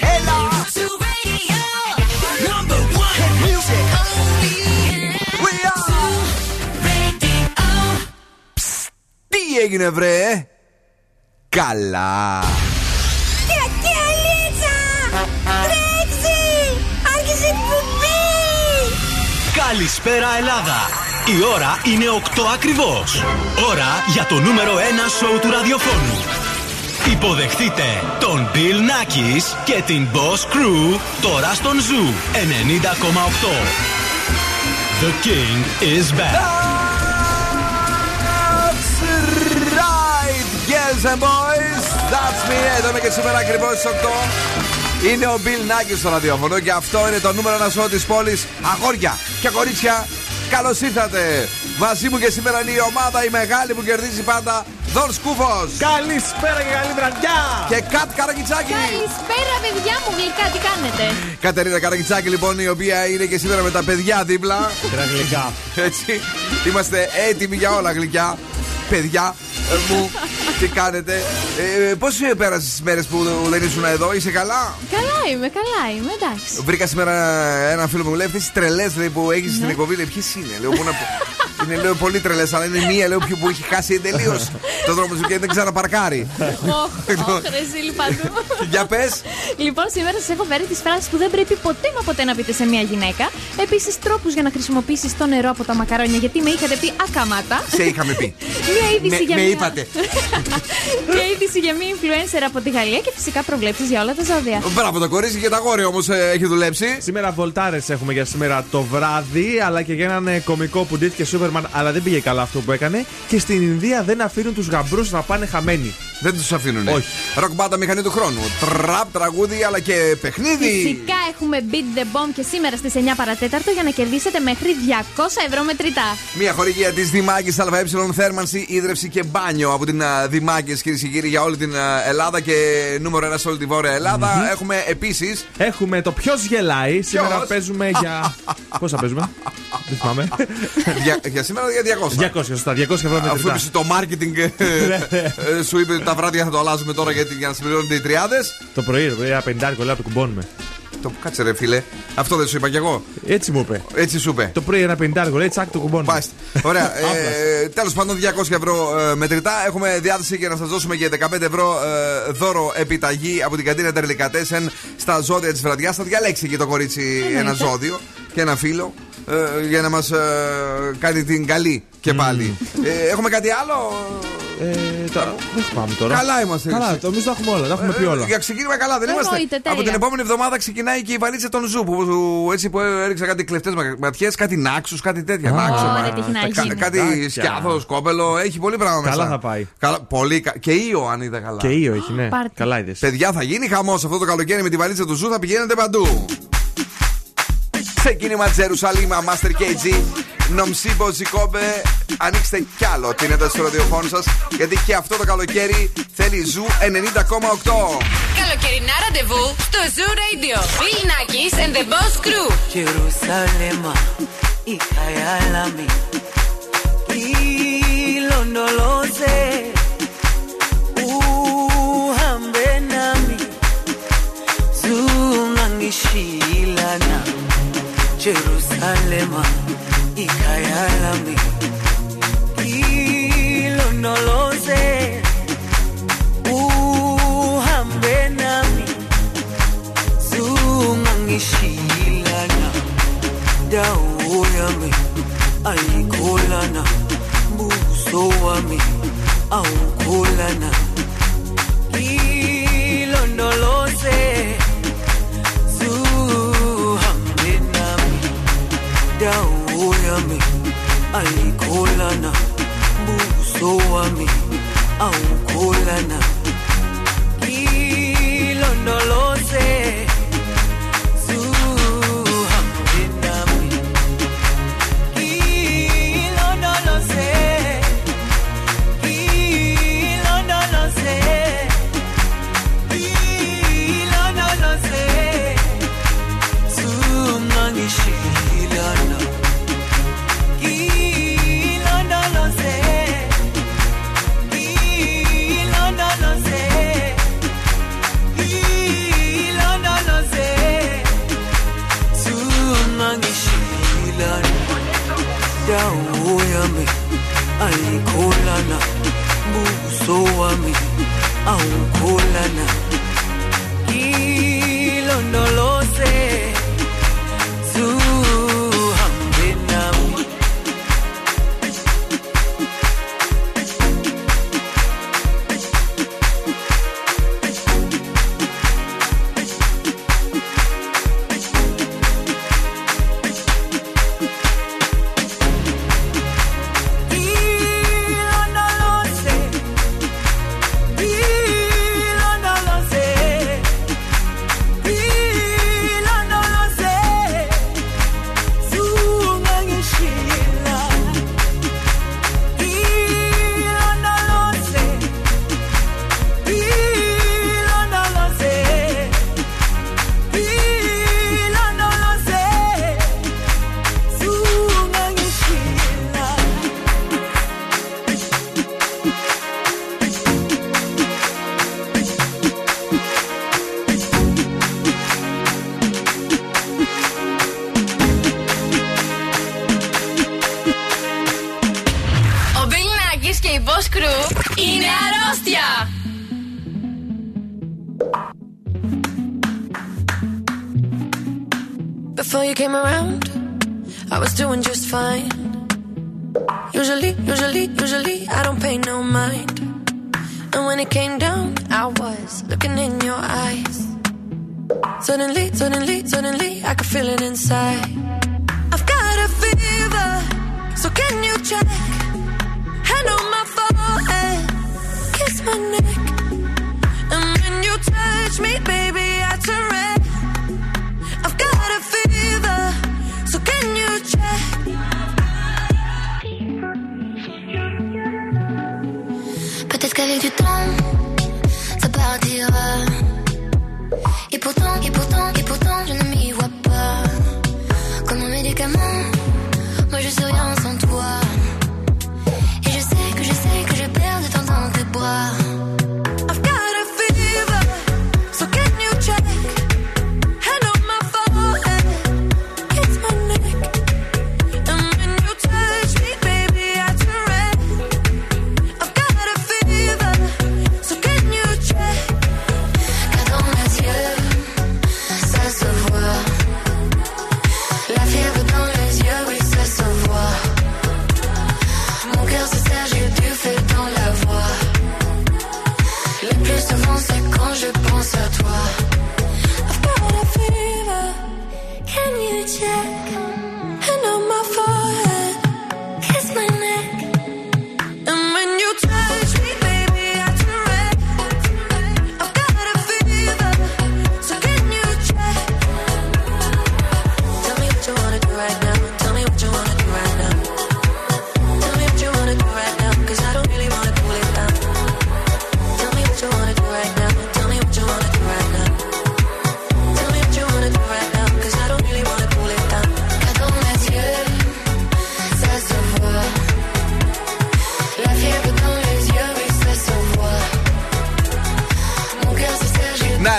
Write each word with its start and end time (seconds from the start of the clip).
Έλα! 0.00 0.66
Τι 9.28 9.58
έγινε 9.62 9.88
βρε; 9.88 10.46
Καλά 11.48 12.42
Καλησπέρα 19.68 20.36
Ελλάδα! 20.38 21.08
Η 21.26 21.42
ώρα 21.54 21.80
είναι 21.84 22.04
8 22.36 22.42
ακριβώς. 22.54 23.24
Ώρα 23.68 24.04
για 24.12 24.26
το 24.26 24.34
νούμερο 24.34 24.74
1 24.76 24.78
σοου 25.18 25.38
του 25.40 25.50
ραδιοφώνου. 25.50 26.37
Υποδεχτείτε 27.12 27.82
τον 28.20 28.50
Bill 28.54 28.78
Nackis 28.90 29.42
και 29.64 29.82
την 29.86 30.08
Boss 30.12 30.40
Crew 30.54 31.00
τώρα 31.22 31.54
στον 31.54 31.76
Zoo 31.78 32.06
90,8. 32.34 32.38
The 35.02 35.10
King 35.26 35.58
is 35.94 36.06
back. 36.18 36.34
That's 38.66 38.92
right, 39.80 40.46
girls 40.70 41.04
and 41.12 41.20
boys. 41.20 41.84
That's 42.12 42.40
me. 42.48 42.60
Εδώ 42.78 42.88
είμαι 42.88 43.00
και 43.00 43.10
σήμερα 43.10 43.38
ακριβώς 43.38 43.78
στις 43.78 43.90
8. 45.04 45.12
Είναι 45.12 45.26
ο 45.26 45.38
Bill 45.44 45.62
Nackis 45.70 45.98
στο 45.98 46.08
ραδιόφωνο 46.08 46.60
και 46.60 46.72
αυτό 46.72 47.08
είναι 47.08 47.18
το 47.18 47.32
νούμερο 47.32 47.56
ένα 47.56 47.68
σώμα 47.70 47.88
της 47.88 48.04
πόλης. 48.04 48.46
Αγόρια 48.72 49.18
και 49.40 49.48
κορίτσια, 49.48 50.06
καλώς 50.50 50.80
ήρθατε. 50.80 51.48
Μαζί 51.78 52.08
μου 52.08 52.18
και 52.18 52.30
σήμερα 52.30 52.60
είναι 52.60 52.70
η 52.70 52.80
ομάδα 52.90 53.24
η 53.24 53.28
μεγάλη 53.30 53.74
που 53.74 53.82
κερδίζει 53.82 54.22
πάντα. 54.22 54.64
Δον 54.92 55.12
Σκούφος. 55.12 55.70
Καλησπέρα 55.78 56.60
και 56.66 56.72
καλή 56.78 56.92
βραδιά! 56.96 57.38
Και 57.68 57.80
Κατ 57.96 58.08
Καραγκιτσάκη. 58.16 58.72
Καλησπέρα, 58.72 59.54
παιδιά 59.64 59.96
μου, 60.02 60.10
γλυκά, 60.16 60.46
τι 60.52 60.58
κάνετε. 60.68 61.04
Κατερίνα 61.40 61.80
Καραγκιτσάκη 61.80 62.28
λοιπόν, 62.28 62.58
η 62.58 62.68
οποία 62.68 63.06
είναι 63.06 63.24
και 63.24 63.38
σήμερα 63.38 63.62
με 63.62 63.70
τα 63.70 63.82
παιδιά 63.82 64.24
δίπλα. 64.24 64.70
Γλυκά. 65.14 65.52
Έτσι. 65.76 66.20
Είμαστε 66.68 67.08
έτοιμοι 67.28 67.56
για 67.56 67.70
όλα 67.74 67.92
γλυκιά. 67.92 68.38
Παιδιά 68.88 69.34
ε, 69.72 69.92
μου, 69.92 70.10
τι 70.60 70.66
κάνετε. 70.66 71.22
Ε, 71.90 71.94
Πώς 71.94 72.14
πέρασες 72.36 72.68
τις 72.68 72.82
μέρες 72.82 73.06
που 73.06 73.26
δεν 73.48 73.62
ήσουν 73.62 73.84
εδώ, 73.84 74.12
είσαι 74.12 74.30
καλά; 74.30 74.74
Καλά 74.90 75.32
είμαι, 75.32 75.48
καλά 75.48 75.96
είμαι, 75.96 76.12
εντάξει. 76.20 76.62
Βρήκα 76.64 76.86
σήμερα 76.86 77.14
ένα 77.70 77.86
φίλο 77.86 78.04
μου 78.04 78.10
που 78.10 78.16
λέει 78.16 78.26
αυτές 78.26 78.44
τι 78.44 78.52
τρελές 78.52 78.92
που 79.14 79.30
έχεις 79.30 79.54
στην 79.54 79.68
εκπομπή. 79.68 79.96
Λέει 79.96 80.06
ποιες 80.06 80.34
είναι; 80.34 80.58
Λέω, 80.60 80.70
πού 80.70 80.84
να 80.84 80.90
πω; 80.90 81.04
Είναι 81.64 81.82
λέω 81.82 81.94
πολύ 81.94 82.20
τρελές, 82.20 82.52
αλλά 82.52 82.64
είναι 82.64 82.84
μία 82.86 83.08
λέω, 83.08 83.18
που 83.18 83.48
έχει 83.48 83.62
χάσει 83.62 84.00
τελείως 84.00 84.48
το 84.86 84.94
δρόμο 84.94 85.14
σου 85.14 85.22
και 85.22 85.38
δεν 85.38 85.48
ξαναπαρκάρει. 85.48 86.28
Όχι, 86.38 87.02
ρε 87.06 87.14
παντού. 87.92 88.26
Για 88.70 88.86
πες. 88.86 89.22
Λοιπόν, 89.56 89.84
σήμερα 89.92 90.18
σας 90.18 90.28
έχω 90.28 90.44
φέρει 90.44 90.64
τις 90.64 90.78
φράσεις 90.78 91.08
που 91.08 91.16
δεν 91.16 91.30
πρέπει 91.30 91.54
ποτέ 91.54 91.88
μα 91.94 92.00
ποτέ 92.02 92.24
να 92.24 92.34
πείτε 92.34 92.52
σε 92.52 92.64
μια 92.64 92.80
γυναίκα. 92.80 93.30
Επίσης, 93.62 93.98
τρόπους 93.98 94.32
για 94.32 94.42
να 94.42 94.50
χρησιμοποιήσεις 94.50 95.16
το 95.16 95.26
νερό 95.26 95.50
από 95.50 95.64
τα 95.64 95.74
μακαρόνια, 95.74 96.18
γιατί 96.18 96.40
με 96.40 96.50
είχατε 96.50 96.76
πει 96.76 96.92
ακαμάτα. 97.06 97.64
Σε 97.74 97.82
είχαμε 97.82 98.12
πει. 98.12 98.34
Μια 98.80 98.90
είδηση 98.96 99.22
Με- 99.22 99.26
για 99.28 99.36
με 99.36 99.42
μια... 99.42 99.50
είπατε. 99.50 99.86
μια 101.14 101.26
είδηση 101.32 101.58
για 101.58 101.74
μια 101.74 101.86
influencer 101.94 102.42
από 102.46 102.60
τη 102.60 102.70
Γαλλία 102.70 102.98
και 102.98 103.12
φυσικά 103.14 103.42
προβλέψεις 103.42 103.88
για 103.88 104.02
όλα 104.02 104.14
τα 104.14 104.24
ζώδια. 104.24 104.62
Μπράβο 104.74 104.98
το 104.98 105.08
κορίτσι 105.08 105.38
και 105.38 105.48
τα 105.48 105.58
γόρια 105.58 105.86
όμως 105.86 106.08
έχει 106.08 106.46
δουλέψει. 106.46 106.86
Σήμερα 107.00 107.30
βολτάρες 107.30 107.88
έχουμε 107.90 108.12
για 108.12 108.24
σήμερα 108.24 108.64
το 108.70 108.82
βράδυ, 108.82 109.60
αλλά 109.66 109.82
και 109.82 109.92
για 109.92 110.04
έναν 110.04 110.28
ε, 110.28 110.38
κωμικό 110.38 110.84
που 110.84 110.98
ντύθηκε 110.98 111.24
Σούπερμαν, 111.24 111.68
αλλά 111.72 111.92
δεν 111.92 112.02
πήγε 112.02 112.20
καλά 112.20 112.42
αυτό 112.42 112.60
που 112.60 112.72
έκανε. 112.72 113.04
Και 113.28 113.38
στην 113.38 113.62
Ινδία 113.62 114.02
δεν 114.02 114.20
αφήνουν 114.20 114.54
τους 114.54 114.68
γαμπρούς 114.68 115.10
να 115.10 115.20
πάνε 115.22 115.46
χαμένοι. 115.46 115.94
Δεν 116.20 116.32
τους 116.32 116.52
αφήνουν. 116.52 116.88
Όχι. 116.88 117.06
Ροκ 117.36 117.52
μπάντα 117.52 117.76
μηχανή 117.76 118.02
του 118.02 118.10
χρόνου. 118.10 118.40
Τραπ, 118.60 119.12
τραγούδι 119.12 119.62
αλλά 119.62 119.80
και 119.80 120.16
παιχνίδι. 120.20 120.70
Φυσικά 120.82 121.14
έχουμε 121.32 121.64
Beat 121.70 121.98
the 121.98 122.02
Bomb 122.02 122.32
και 122.34 122.42
σήμερα 122.42 122.76
στις 122.76 122.92
9 122.94 122.98
παρατέταρτο 123.16 123.70
για 123.70 123.82
να 123.82 123.90
κερδίσετε 123.90 124.40
μέχρι 124.40 124.68
200 125.16 125.22
ευρώ 125.48 125.62
μετρητά. 125.64 126.16
Μια 126.38 126.52
χορηγία 126.52 126.92
της 126.92 127.10
Δημάκης 127.10 127.58
ΑΕ 127.58 127.84
θέρμανση, 128.14 128.66
ίδρυυση 128.68 129.08
και 129.08 129.22
μπάνιο 129.22 129.72
από 129.72 129.84
την 129.86 130.02
Δημάκη, 130.28 130.74
κυρίες 130.74 131.00
και 131.00 131.08
κύριοι, 131.08 131.28
για 131.28 131.42
όλη 131.42 131.56
την 131.56 131.76
α, 131.76 132.08
Ελλάδα 132.08 132.40
και 132.40 132.54
νούμερο 133.00 133.26
ένα 133.26 133.36
σε 133.38 133.48
όλη 133.48 133.58
τη 133.58 133.64
Βόρεια 133.64 133.92
Ελλάδα. 133.92 134.48
Έχουμε 134.50 134.84
επίση. 134.88 135.38
Έχουμε 135.56 136.02
το 136.02 136.12
ποιος 136.12 136.44
γελάει. 136.44 137.02
Σήμερα 137.02 137.36
Ποιος; 137.36 137.48
παίζουμε 137.48 137.90
για. 138.00 138.34
Πόσα 138.78 138.96
παίζουμε, 138.96 139.28
Δεν 139.88 139.98
θυμάμαι. 139.98 140.28
για, 141.02 141.20
για 141.24 141.42
σήμερα 141.42 141.66
για 141.70 142.30
200. 142.32 142.38
200, 142.40 142.44
σωστά. 142.44 142.72
200 142.72 142.78
ευρώ 142.90 143.16
Αφού 143.16 143.26
μετρητά. 143.26 143.48
είπες 143.50 143.70
το 143.70 143.84
marketing 143.90 144.36
ε, 144.36 144.64
ε, 145.58 145.62
σου 145.62 145.78
είπε 145.78 145.98
τα 145.98 146.14
βράδια 146.14 146.44
θα 146.44 146.50
το 146.50 146.58
αλλάζουμε 146.58 146.92
τώρα 146.92 147.10
γιατί, 147.12 147.34
για 147.34 147.48
να 147.48 147.54
συμπληρώνονται 147.54 147.94
οι 147.94 148.00
τριάδες. 148.00 148.50
Το 148.74 148.82
πρωί, 148.82 149.04
ρε, 149.06 149.12
πρωί, 149.12 149.28
ένα 149.28 149.40
πεντάρικο, 149.42 149.84
λέω, 149.84 149.96
το 149.96 150.02
κουμπώνουμε. 150.02 150.42
Το 151.02 151.12
κάτσε 151.22 151.42
ρε 151.42 151.54
φίλε. 151.54 151.82
Αυτό 152.14 152.36
δεν 152.36 152.46
σου 152.46 152.56
είπα 152.56 152.68
κι 152.68 152.76
εγώ. 152.76 153.02
Έτσι 153.26 153.52
μου 153.52 153.60
είπε. 153.60 153.82
Έτσι 153.94 154.18
σου 154.18 154.30
είπε. 154.30 154.50
Το 154.54 154.60
πρωί 154.60 154.82
ένα 154.82 154.96
πεντάρικο, 154.96 155.38
λέει, 155.38 155.48
τσακ 155.48 155.70
το 155.70 155.78
κουμπώνουμε. 155.78 156.12
Μάλιστα. 156.12 156.32
Ωραία. 156.62 156.92
ε, 157.62 157.68
Τέλος 157.68 157.92
πάντων, 157.92 158.16
200 158.16 158.50
ευρώ 158.50 158.98
ε, 158.98 159.14
μετρητά. 159.14 159.52
Έχουμε 159.66 159.98
διάθεση 160.02 160.36
για 160.36 160.48
να 160.48 160.56
σας 160.56 160.68
δώσουμε 160.68 160.96
και 160.96 161.10
15 161.32 161.40
ευρώ 161.40 161.78
ε, 162.28 162.32
δώρο 162.32 162.72
επιταγή 162.76 163.42
από 163.42 163.56
την 163.56 163.64
καντίνα 163.64 163.92
Τερλικατέσεν 163.92 164.70
στα 164.96 165.20
ζώδια 165.20 165.52
της 165.52 165.60
βραδιάς. 165.60 165.96
Θα 165.96 166.04
διαλέξει 166.04 166.48
και 166.48 166.56
το 166.56 166.66
κορίτσι 166.66 167.24
ένα 167.36 167.52
ζώδιο 167.52 168.00
και 168.34 168.40
ένα 168.40 168.56
φίλο 168.56 168.94
ε, 169.30 169.66
για 169.68 169.80
να 169.82 169.88
μας 169.88 170.10
κάνει 170.98 171.24
την 171.24 171.46
καλή 171.46 171.84
και 172.00 172.14
πάλι. 172.14 172.56
Ε, 172.84 173.08
έχουμε 173.10 173.28
κάτι 173.28 173.48
άλλο; 173.50 174.06
Ε, 174.60 175.08
τώρα, 175.12 175.34
δεν 175.54 175.62
θυμάμαι 175.64 175.94
τώρα. 175.98 176.14
Καλά 176.16 176.40
είμαστε. 176.42 176.70
Καλά, 176.70 176.98
το 176.98 177.06
εμείς 177.06 177.24
τα 177.24 177.30
έχουμε 177.38 177.50
όλα. 177.56 177.66
Τα 177.66 177.72
έχουμε 177.72 177.92
πει 177.92 178.04
όλα. 178.04 178.22
Ε, 178.22 178.26
Για 178.26 178.38
ξεκίνημα 178.38 178.76
καλά, 178.76 178.98
δεν 178.98 179.08
Εννοείται, 179.08 179.28
είμαστε. 179.36 179.48
τέλεια. 179.60 179.72
Από 179.72 179.82
την 179.82 179.94
επόμενη 179.94 180.22
εβδομάδα 180.22 180.58
ξεκινάει 180.58 181.02
και 181.02 181.12
η 181.12 181.16
βαλίτσα 181.16 181.48
του 181.48 181.66
Zoo. 181.66 181.84
Που, 181.84 181.94
που- 182.06 182.50
έτσι 182.52 182.70
που 182.70 182.80
έριξα 182.80 183.26
κάτι 183.26 183.44
κλεφτές 183.44 183.72
ματιές, 183.98 184.34
κάτι 184.34 184.56
Νάξους, 184.56 185.00
κάτι 185.00 185.22
τέτοια. 185.24 185.50
Νάξο. 185.50 185.86
Ωραία, 185.98 186.12
τι 186.12 186.20
έχει 186.20 186.30
να 186.30 186.40
Κα- 186.48 186.62
γίνει. 186.62 186.74
κάτι 186.74 186.98
Τάκια. 186.98 187.30
Σκιάθος, 187.30 187.84
Σκόπελο, 187.86 188.38
έχει 188.38 188.58
πολύ 188.58 188.76
πράγμα 188.76 189.00
μέσα. 189.00 189.10
Καλά 189.16 189.28
θα 189.28 189.38
πάει. 189.38 189.66
Καλά, 189.78 190.00
πολύ, 190.00 190.40
κα- 190.40 190.58
και 190.60 190.72
ίο 190.72 191.08
αν 191.12 191.20
είδα 191.20 191.38
καλά. 191.40 191.58
Και 191.60 191.68
Ίο 191.68 191.94
έχει, 191.94 192.12
ναι. 192.12 192.28
Πάρτι. 192.28 192.50
Καλά 192.54 192.78
είδες. 192.78 192.98
Παιδιά, 192.98 193.32
θα 193.32 193.42
γίνει 193.42 193.68
χαμός 193.68 194.04
αυτό 194.04 194.18
το 194.18 194.24
καλοκαίρι 194.24 194.62
με 194.62 194.68
τη 194.68 194.76
βαλίτσα 194.76 195.04
του 195.06 195.14
Zoo, 195.14 195.30
θα 195.30 195.38
πηγαίνετε 195.38 195.74
παντού. 195.74 196.24
Ξεκίνημα 197.98 198.48
Jerusalema, 198.48 199.24
Master 199.26 199.50
KG. 199.50 200.02
Nomcebo 200.48 201.10
Zikode, 201.10 201.82
ανοίξτε 202.16 202.64
κι 202.78 202.84
άλλο 202.84 203.14
την 203.14 203.32
ένταση 203.32 203.56
του 203.56 203.62
ραδιοφώνου 203.62 204.08
σας. 204.08 204.26
Γιατί 204.56 204.78
και 204.86 204.94
αυτό 204.94 205.16
το 205.16 205.24
καλοκαίρι 205.24 205.92
θέλει 206.14 206.44
Zoo 206.44 206.64
90,8. 206.64 206.68
Καλοκαιρινά 208.40 208.92
ραντεβού 209.04 209.54
στο 209.58 209.78
Zoo 209.94 210.12
Radio. 210.20 210.58
Bill 210.80 211.02
Nakis 211.10 211.54
and 211.64 211.72
the 211.76 211.84
Boss 211.92 212.14
Crew. 212.26 212.48
Jerusalema 212.74 213.92
Jerusalema 228.28 229.42
ikhayalami 230.16 231.36
ilondoloze 233.64 234.82
uhambe 236.58 238.16
nami 238.40 238.84
zungangishilana 240.30 242.68
dawo 243.72 244.38
yami 244.58 244.90
ayikholana 245.70 246.82
buso 247.56 248.22
wami 248.44 248.78
awukholana 249.50 250.70
ilondoloze 253.00 254.18
Dau 259.20 259.94
yami 260.06 260.38
alikolana, 261.14 262.32
buso 263.06 263.76
wami 263.92 264.26
aukolana 265.00 266.37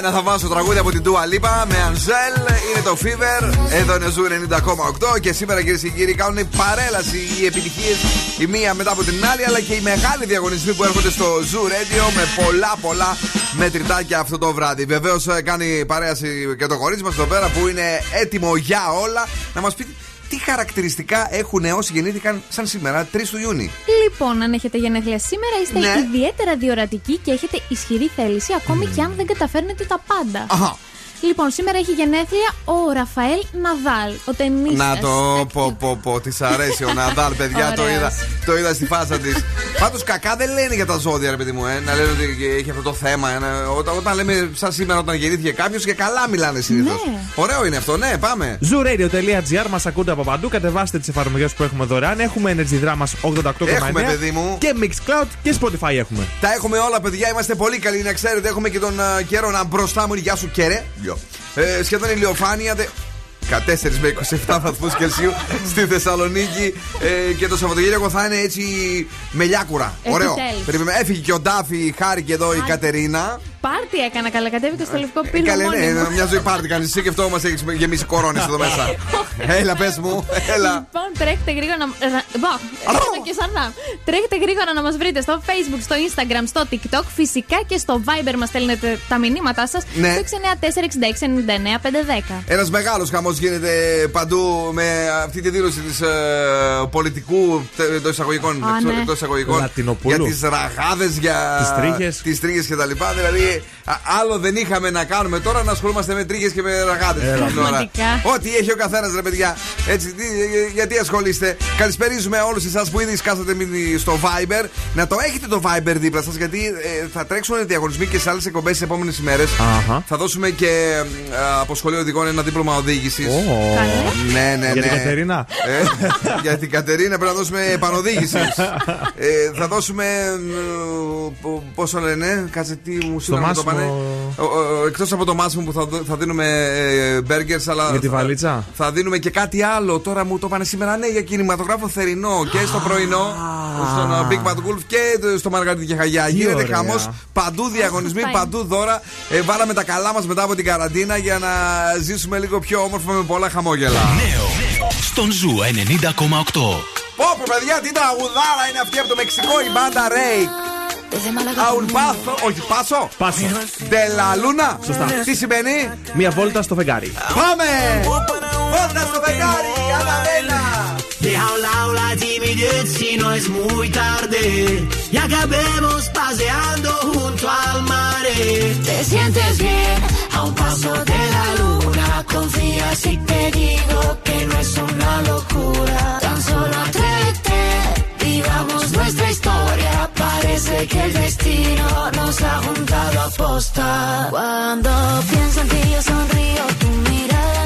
j'ai 0.10 0.16
Ναι, 0.16 0.16
να 0.16 0.24
θαυμάσω 0.24 0.48
τραγούδι 0.48 0.78
από 0.78 0.92
την 0.92 1.04
Dua 1.06 1.34
Lipa 1.34 1.66
με 1.68 1.78
Angèle. 1.88 2.36
Είναι 2.70 2.82
το 2.84 2.98
Fever. 3.04 3.54
Εδώ 3.72 3.96
είναι 3.96 4.10
Zoo 4.10 4.24
90,8. 4.24 5.20
Και 5.20 5.34
σήμερα 5.34 5.62
κυρίες 5.62 5.82
και 5.82 5.90
κύριοι 5.90 6.14
κάνουν 6.14 6.50
παρέλαση 6.58 7.18
οι 7.18 7.46
επιτυχίες 7.46 7.98
η 8.38 8.48
μία 8.48 8.74
μετά 8.74 8.92
από 8.92 9.04
την 9.04 9.26
άλλη. 9.26 9.46
Αλλά 9.46 9.60
και 9.60 9.74
οι 9.74 9.82
μεγάλοι 9.82 10.26
διαγωνισμοί 10.26 10.74
που 10.74 10.84
έρχονται 10.84 11.10
στο 11.10 11.26
Zoo 11.26 11.66
Radio 11.66 12.14
με 12.16 12.44
πολλά 12.44 12.74
πολλά 12.82 13.18
μετρητάκια 13.52 14.20
αυτό 14.20 14.38
το 14.38 14.54
βράδυ. 14.54 14.86
Βεβαίως 14.86 15.28
κάνει 15.44 15.86
παρέλαση 15.86 16.56
και 16.58 16.66
το 16.66 16.78
κορίτσι 16.78 17.04
μας 17.04 17.14
εδώ 17.14 17.26
πέρα 17.26 17.48
που 17.50 17.68
είναι 17.68 18.02
έτοιμο 18.22 18.56
για 18.56 18.92
όλα. 18.92 19.28
Να 19.54 19.62
μας 19.62 19.76
πει 19.76 19.88
τι 20.30 20.40
χαρακτηριστικά 20.40 21.28
έχουν 21.36 21.66
όσοι 21.66 21.94
γεννήθηκαν 21.94 22.42
σαν 22.50 22.68
σήμερα, 22.68 23.08
3 23.14 23.30
του 23.30 23.38
Ιούνιου. 23.38 23.70
Λοιπόν, 24.04 24.42
αν 24.42 24.54
έχετε 24.54 24.78
γενέθλια 24.78 25.20
σήμερα, 25.20 25.56
είστε 25.64 25.80
Ναι. 25.80 26.00
ιδιαίτερα 26.08 26.56
διορατικοί 26.56 27.18
και 27.24 27.32
έχετε 27.32 27.62
ισχυρή 27.70 28.12
θέληση, 28.16 28.54
ακόμη 28.54 28.86
και 28.86 29.02
αν 29.02 29.14
δεν 29.16 29.26
καταφέρνετε 29.26 29.84
τα 29.86 30.04
πάντα. 30.08 30.46
Αχα. 30.50 30.78
Λοιπόν, 31.22 31.50
σήμερα 31.50 31.78
έχει 31.78 31.92
γενέθλια 31.92 32.50
ο 32.66 32.92
Ραφαέλ 32.94 33.42
Ναδάλ, 33.64 34.12
ο 34.26 34.34
ταινίστας. 34.34 34.78
Να 34.88 34.98
το 34.98 35.46
πω, 35.54 35.76
πω, 35.80 36.00
πω, 36.04 36.20
τη 36.20 36.32
αρέσει 36.40 36.84
ο 36.84 36.94
Ναδάλ, 36.94 37.34
παιδιά, 37.34 37.74
το 37.76 37.82
Ωραίος. 37.82 37.98
είδα, 37.98 38.12
το 38.46 38.58
είδα 38.58 38.74
στη 38.74 38.86
φάσα 38.86 39.18
της. 39.20 39.36
Πάντως 39.80 40.04
κακά 40.04 40.36
δεν 40.36 40.54
λένε 40.54 40.76
για 40.76 40.86
τα 40.86 40.98
ζώδια, 40.98 41.30
ρε 41.30 41.38
παιδί 41.38 41.52
μου, 41.52 41.66
ε, 41.66 41.80
να 41.86 41.96
λένε 41.96 42.08
ότι 42.12 42.46
έχει 42.60 42.70
αυτό 42.70 42.82
το 42.82 42.94
θέμα. 42.94 43.30
ε, 43.32 43.40
να- 43.40 43.68
όταν, 43.78 43.98
όταν 43.98 44.16
λέμε 44.16 44.50
σαν 44.54 44.72
σήμερα, 44.72 45.00
όταν 45.00 45.16
γεννήθηκε 45.16 45.52
κάποιος 45.52 45.84
και 45.86 45.94
καλά 45.94 46.28
μιλάνε 46.30 46.60
συνήθως. 46.62 47.02
Ναι. 47.06 47.18
Ωραίο 47.36 47.66
είναι 47.66 47.78
αυτό, 47.78 47.98
ναι, 47.98 48.14
πάμε. 48.20 48.60
Zooradio.gr 48.72 49.68
μας 49.70 49.86
ακούτε 49.86 50.12
από 50.12 50.24
παντού. 50.24 50.50
Κατεβάστε 50.50 51.00
τις 51.00 51.08
εφαρμογές 51.08 51.54
που 51.54 51.64
έχουμε 51.64 51.86
δωρεάν. 51.86 52.20
Έχουμε 52.20 52.56
Energy 52.58 52.86
Drama 52.86 53.04
88,9. 53.22 53.68
Έχουμε, 53.68 54.02
παιδί 54.02 54.32
μου. 54.32 54.58
Και 54.60 54.74
Mixcloud 54.82 55.26
και 55.44 55.56
Spotify 55.62 55.94
έχουμε. 55.98 56.24
Τα 56.42 56.54
έχουμε 56.54 56.78
όλα, 56.78 57.02
παιδιά. 57.02 57.30
Είμαστε 57.30 57.56
πολύ 57.56 57.80
καλοί. 57.80 58.02
Να 58.04 58.14
ξέρετε, 58.14 58.48
έχουμε 58.48 58.70
και 58.70 58.80
τον 58.80 59.00
α, 59.00 59.22
καιρό 59.22 59.50
να 59.52 59.64
μπροστά 59.64 60.08
μου. 60.08 60.14
Γεια 60.14 60.36
σου, 60.36 60.50
κερέ. 60.52 60.84
Γεια. 61.02 61.16
Ε, 61.56 61.84
σχεδόν 61.84 62.10
ηλιοφάνεια. 62.10 62.76
Δε... 62.76 62.84
14 63.50 63.98
με 64.02 64.14
27 64.48 64.60
βαθμούς 64.62 64.96
Κελσίου 64.96 65.32
στη 65.70 65.86
Θεσσαλονίκη. 65.86 66.74
Ε, 67.30 67.34
και 67.34 67.48
το 67.48 67.58
Σαββατοκύριακο 67.58 68.10
θα 68.10 68.26
είναι 68.26 68.38
έτσι 68.38 68.62
μελιάκουρα. 69.32 69.98
Ωραίο. 70.06 70.36
Επιτέλους. 70.38 70.66
Περιμένουμε. 70.66 70.98
Έφυγε 71.00 71.20
και 71.20 71.34
ο 71.34 71.40
Ντάφη, 71.40 71.94
χάρη 71.98 72.22
και 72.24 72.34
εδώ 72.34 72.54
η 72.54 72.60
Κατερίνα. 72.60 73.40
Πάρτι 73.62 73.98
έκανα 74.08 74.30
καλά, 74.36 74.50
κατέβηκα 74.50 74.86
στο 74.86 74.98
λευκό 74.98 75.22
πύργο. 75.32 75.46
Καλέ, 75.52 75.64
μόνη 75.64 75.78
ναι, 75.78 76.02
μου. 76.02 76.12
μια 76.12 76.26
ζωή 76.26 76.40
πάρτι 76.40 76.68
κάνει 76.68 76.84
εσύ 76.90 77.02
και 77.02 77.10
αυτό 77.10 77.30
μας 77.30 77.44
έχεις 77.44 77.64
γεμίσει 77.82 78.06
κορώνες 78.06 78.44
εδώ 78.44 78.58
μέσα. 78.58 78.84
Έλα, 79.60 79.76
πες 79.76 79.98
μου, 79.98 80.26
έλα. 80.56 80.74
Λοιπόν, 80.74 81.08
τρέχετε 81.18 81.52
γρήγορα 81.58 81.78
να. 81.78 81.86
ρα- 81.86 82.26
Μπα, 82.42 82.54
έρχομαι 82.94 83.20
και 83.28 83.34
σαν 83.40 83.50
να. 83.58 83.64
Τρέχετε 84.08 84.36
γρήγορα 84.44 84.72
να 84.74 84.82
μας 84.82 84.98
βρείτε 84.98 85.22
στο 85.22 85.42
Facebook, 85.48 85.82
στο 85.88 85.96
Instagram, 86.06 86.44
στο 86.54 86.62
TikTok. 86.72 87.04
Φυσικά 87.16 87.58
και 87.68 87.78
στο 87.78 88.02
Viber 88.08 88.36
μας 88.38 88.50
στέλνετε 88.50 89.00
τα 89.10 89.18
μηνύματά 89.18 89.68
σας. 89.68 89.84
Ναι. 89.96 90.12
Στο 90.14 90.38
694-6699-510. 92.32 92.44
Ένας 92.48 92.70
μεγάλος 92.70 93.10
χαμός 93.10 93.38
γίνεται 93.38 93.74
παντού 94.12 94.70
με 94.74 94.88
αυτή 95.26 95.42
τη 95.42 95.50
δήλωση 95.50 95.80
της 95.80 96.00
πολιτικού 96.92 97.62
εντός 97.96 98.12
εισαγωγικών. 98.12 98.64
Α, 98.64 98.82
ναι. 98.82 98.94
εκτός 99.00 99.16
εισαγωγικών 99.16 99.60
Λατινοπούλου. 99.60 100.26
για 100.26 100.34
τις 100.34 100.42
ραγάδες, 100.42 101.18
για 101.18 101.58
Τις 101.60 101.74
τρίχες. 101.84 102.22
τις 102.22 102.40
τρίχες 102.40 102.66
και 102.66 102.76
τα 102.76 102.86
λοιπά. 102.86 103.14
Δηλαδή, 103.50 103.64
α, 103.86 103.94
άλλο 104.22 104.38
δεν 104.40 104.56
είχαμε 104.56 104.90
να 104.90 105.04
κάνουμε 105.04 105.40
τώρα 105.40 105.64
να 105.64 105.72
ασχολούμαστε 105.72 106.14
με 106.14 106.24
τρίχε 106.24 106.50
και 106.50 106.62
με 106.62 106.82
ραγάδε. 106.84 107.36
Πραγματικά. 107.54 108.22
Ό,τι 108.36 108.56
έχει 108.56 108.72
ο 108.72 108.76
καθένας, 108.76 109.14
ρε 109.16 109.22
παιδιά. 109.22 109.58
Έτσι, 109.88 110.14
τι, 110.14 110.24
ε, 110.24 110.72
γιατί 110.74 110.98
ασχολείστε. 110.98 111.58
Καλησπερίζουμε 111.78 112.38
όλους 112.40 112.66
εσάς 112.66 112.90
που 112.90 113.00
ήδη 113.00 113.16
σκάσατε 113.16 113.54
μήνυ 113.54 113.98
στο 113.98 114.20
Viber. 114.24 114.66
Να 114.94 115.08
το 115.08 115.18
έχετε 115.28 115.48
το 115.48 115.62
Viber 115.66 115.94
δίπλα 115.96 116.22
σας, 116.22 116.36
γιατί 116.36 116.66
ε, 117.04 117.08
θα 117.14 117.26
τρέξουν 117.26 117.56
διαγωνισμοί 117.68 118.06
και 118.06 118.20
σε 118.20 118.30
άλλες 118.30 118.46
εκπομπές 118.46 118.72
τις 118.72 118.82
επόμενες 118.82 119.18
ημέρες. 119.18 119.50
Αχα. 119.78 120.04
Θα 120.08 120.18
δώσουμε 120.18 120.50
και 120.50 120.68
ε, 121.32 121.36
από 121.60 121.76
σχολείο 121.76 122.00
οδηγών 122.00 122.28
ένα 122.28 122.42
δίπλωμα 122.42 122.76
οδήγησης. 122.76 123.28
Ω. 123.28 123.76
Καλέ. 123.76 124.32
Ναι, 124.34 124.56
ναι, 124.60 124.68
ναι. 124.68 124.72
Για 124.74 124.82
την 124.82 124.92
Κατερίνα. 124.92 125.48
Ε, 125.68 125.84
για 126.44 126.58
την 126.58 126.70
Κατερίνα 126.70 127.18
πρέπει 127.18 127.32
να 127.34 127.38
δώσουμε 127.40 127.66
επανοδήγησης. 127.74 128.58
ε, 129.18 129.52
θα 129.56 129.68
δώσουμε. 129.68 130.04
ε, 130.06 131.32
πο- 131.42 131.64
Πόσο 131.76 132.00
λένε, 132.00 132.48
κάτσε 132.52 132.76
τι 132.84 132.92
μου 132.92 133.20
Στο 133.20 133.20
σύντομα 133.20 133.39
το 133.39 133.39
Μάσιμο. 133.40 133.64
πάνε. 133.66 133.92
Εκτός 134.88 135.12
από 135.12 135.26
το 135.26 135.34
μάσιμο 135.36 135.64
που 135.66 135.74
θα, 135.74 135.86
δω- 135.86 136.02
θα 136.08 136.16
δίνουμε 136.16 136.46
burgers, 137.26 137.68
αλλά. 137.68 137.90
Για 137.92 138.00
τη 138.00 138.08
θα- 138.08 138.16
βαλίτσα; 138.16 138.64
Θα 138.74 138.92
δίνουμε 138.92 139.18
και 139.18 139.30
κάτι 139.30 139.64
άλλο. 139.64 140.00
Τώρα 140.00 140.26
μου 140.26 140.40
το 140.40 140.48
πάνε 140.48 140.64
σήμερα, 140.64 140.98
ναι, 140.98 141.08
για 141.08 141.22
κινηματογράφο 141.22 141.88
θερινό 141.88 142.46
και 142.52 142.58
στο 142.66 142.80
πρωινό. 142.80 143.36
Στον 143.92 144.12
ε, 144.12 144.28
Big 144.30 144.48
Bad 144.48 144.56
Wolf 144.56 144.80
και 144.88 144.98
στο 145.38 145.50
Μαργαρίτη 145.50 145.86
και 145.86 145.96
Χαγιά. 145.96 146.24
Τι 146.26 146.32
Γίνεται 146.32 146.54
ωραία. 146.64 146.76
χαμός. 146.76 147.10
Παντού 147.34 147.68
διαγωνισμοί, 147.70 148.22
Σωστά 148.22 148.38
παντού 148.40 148.64
δώρα. 148.64 149.02
Ε, 149.30 149.42
βάλαμε 149.42 149.74
τα 149.74 149.84
καλά 149.84 150.14
μας 150.14 150.26
μετά 150.28 150.44
από 150.44 150.56
την 150.56 150.66
καραντίνα 150.66 151.18
για 151.18 151.40
να 151.40 151.48
ζήσουμε 152.02 152.40
λίγο 152.40 152.60
πιο 152.60 152.80
όμορφα 152.82 153.12
με 153.12 153.24
πολλά 153.24 153.50
χαμόγελα. 153.50 154.00
Νέο 154.16 154.48
στον 155.02 155.32
Zoo 155.32 155.50
90,8. 155.50 156.84
Πω, 157.20 157.26
πω, 157.38 157.44
παιδιά, 157.52 157.80
τι 157.84 157.92
τραγουδάρα 157.92 158.64
είναι 158.70 158.80
αυτή 158.86 159.00
από 159.00 159.08
το 159.10 159.16
Μεξικό, 159.16 159.56
η 159.68 159.70
μπάντα 159.74 160.04
Ray. 160.16 160.42
Desde 161.13 161.31
Málaga. 161.37 161.61
Αουν 161.69 161.87
πάθο, 161.93 162.33
όχι, 162.47 162.61
πάσο. 162.69 163.09
Πάσο. 163.19 163.47
Ντελα 163.89 164.37
Λούνα. 164.37 164.79
Σωστά. 164.87 165.05
Τι 165.25 165.35
σημαίνει, 165.35 165.91
Μία 166.13 166.31
βόλτα 166.31 166.63
στο 166.63 166.75
φεγγάρι. 166.75 167.13
Πάμε! 167.35 167.69
Βόλτα 168.75 169.01
στο 169.11 169.21
φεγγάρι, 169.25 169.75
Αναβέλα. 170.01 170.63
Deja 171.25 171.47
a 171.49 171.55
un 171.55 171.63
lado 171.63 171.93
la 171.95 172.11
timidez 172.25 172.85
si 172.99 173.17
no 173.17 173.29
es 173.39 173.49
muy 173.49 173.89
tarde. 174.03 174.43
Y 175.15 175.17
acabemos 175.17 176.01
paseando 176.21 176.91
junto 177.13 177.45
al 177.49 177.83
mare. 177.93 178.37
Te 178.89 178.97
sientes 179.11 179.53
bien 179.59 179.97
a 180.37 180.39
un 180.49 180.55
paso 180.55 180.93
de 181.13 181.21
la 181.37 181.47
luna. 181.61 182.07
Confía 182.35 182.87
si 183.03 183.13
te 183.29 183.41
digo 183.61 184.01
que 184.27 184.37
no 184.49 184.55
es 184.65 184.71
una 184.91 185.13
locura. 185.31 186.01
Tan 186.25 186.39
solo 186.43 186.77
atrévete, 186.87 187.08
Parece 190.62 190.88
que 190.88 191.02
el 191.02 191.14
destino 191.14 192.12
nos 192.18 192.42
ha 192.42 192.62
juntado 192.62 193.22
a 193.22 193.30
posta. 193.30 194.28
Cuando 194.30 194.90
pienso 195.30 195.62
en 195.62 195.70
ti 195.70 195.78
yo 195.90 196.02
sonrío, 196.02 196.66
tu 196.80 197.10
mirada 197.10 197.66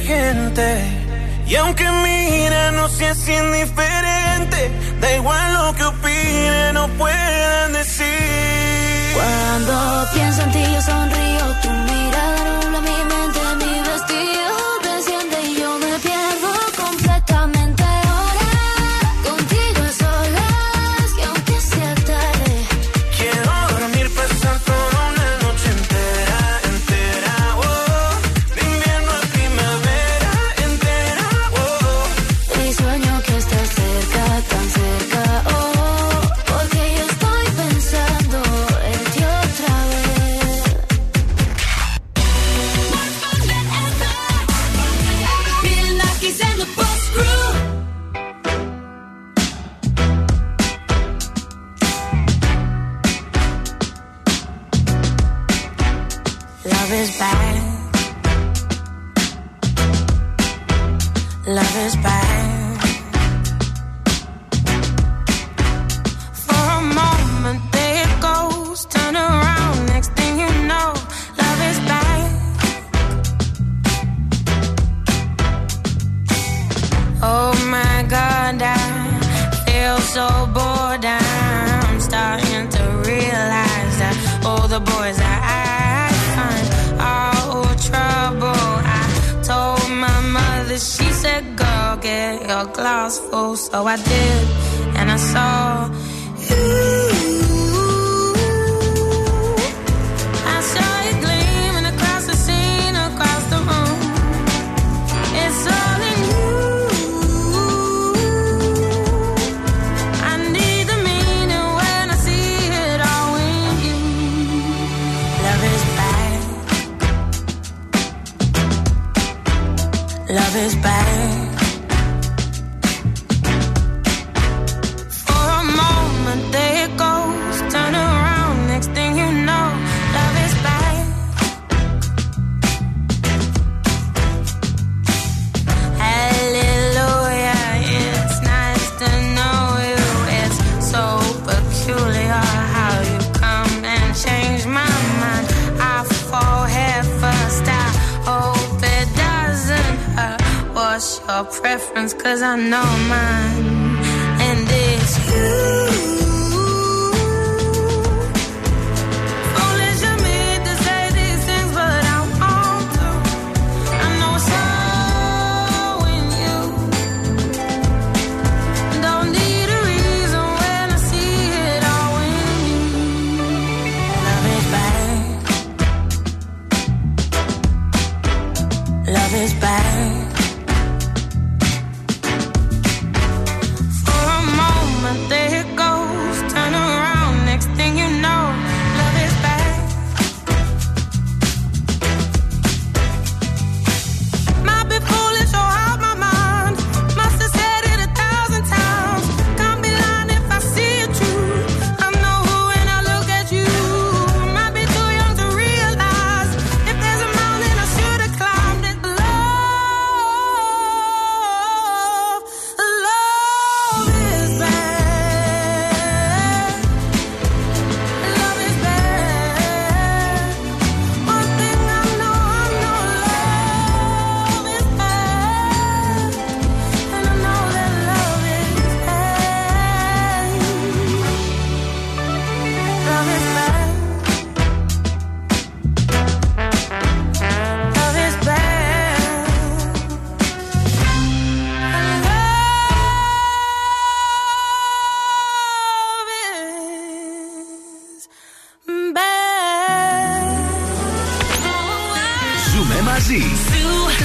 Gente. 0.00 0.68
Y 1.46 1.56
aunque 1.56 1.84
mira, 2.04 2.72
no 2.72 2.88
seas 2.88 3.26
indiferente. 3.28 4.70
Da 5.00 5.14
igual 5.14 5.52
lo 5.54 5.74
que 5.74 5.84
opinen 5.84 6.76
o 6.76 6.88
puedan 6.98 7.72
decir. 7.72 8.06
Cuando 9.14 9.74
pienso 10.14 10.42
en 10.42 10.50
ti 10.52 10.62
yo 10.74 10.82
sonrío, 10.82 11.44
tu 11.62 11.70
mirada 11.88 12.40
nubla 12.48 12.80
mi 12.88 12.98
mente, 13.10 13.40
mi 13.60 13.67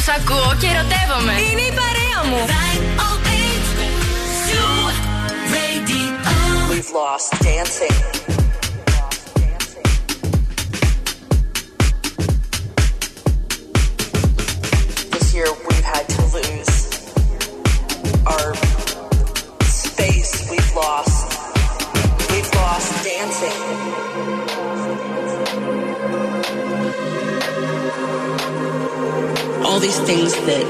Τους 0.05 0.13
ακούω 0.13 0.55
και 0.59 0.67
ερωτεύομαι. 0.67 1.31
Είναι 1.31 1.61
η 1.61 1.73
παρέα 1.79 2.19
μου. 2.29 2.45
We've 6.69 6.91
lost 6.99 7.29
dancing. 7.45 8.32
these 29.83 29.99
things 29.99 30.33
that 30.33 30.65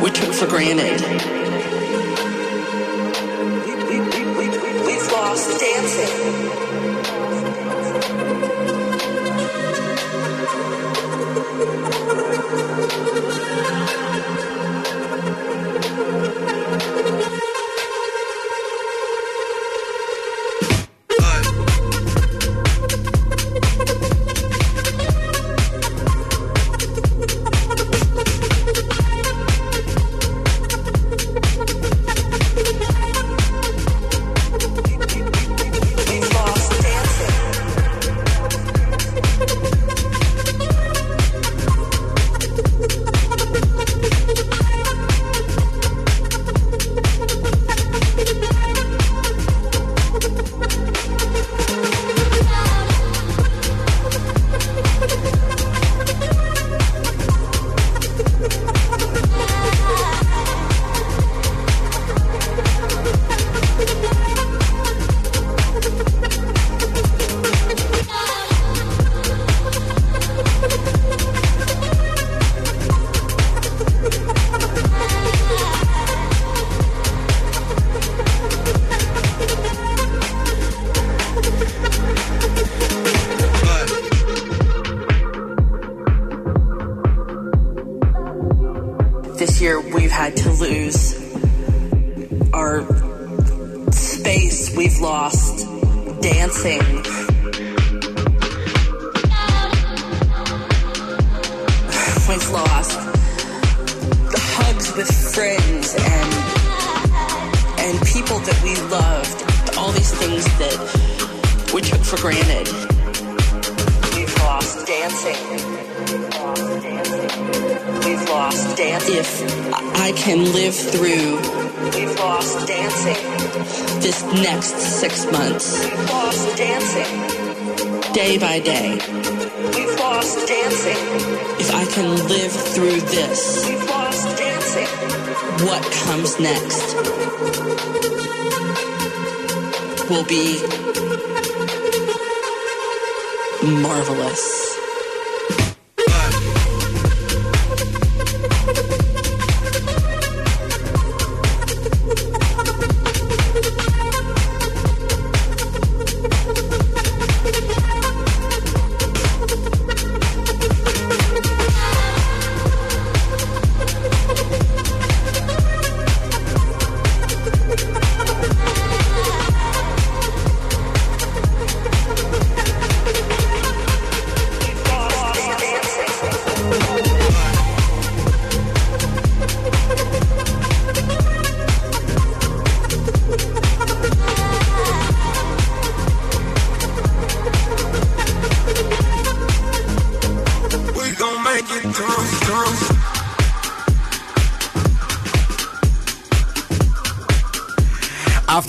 we 0.00 0.10
took 0.12 0.32
for 0.32 0.46
granted. 0.46 1.37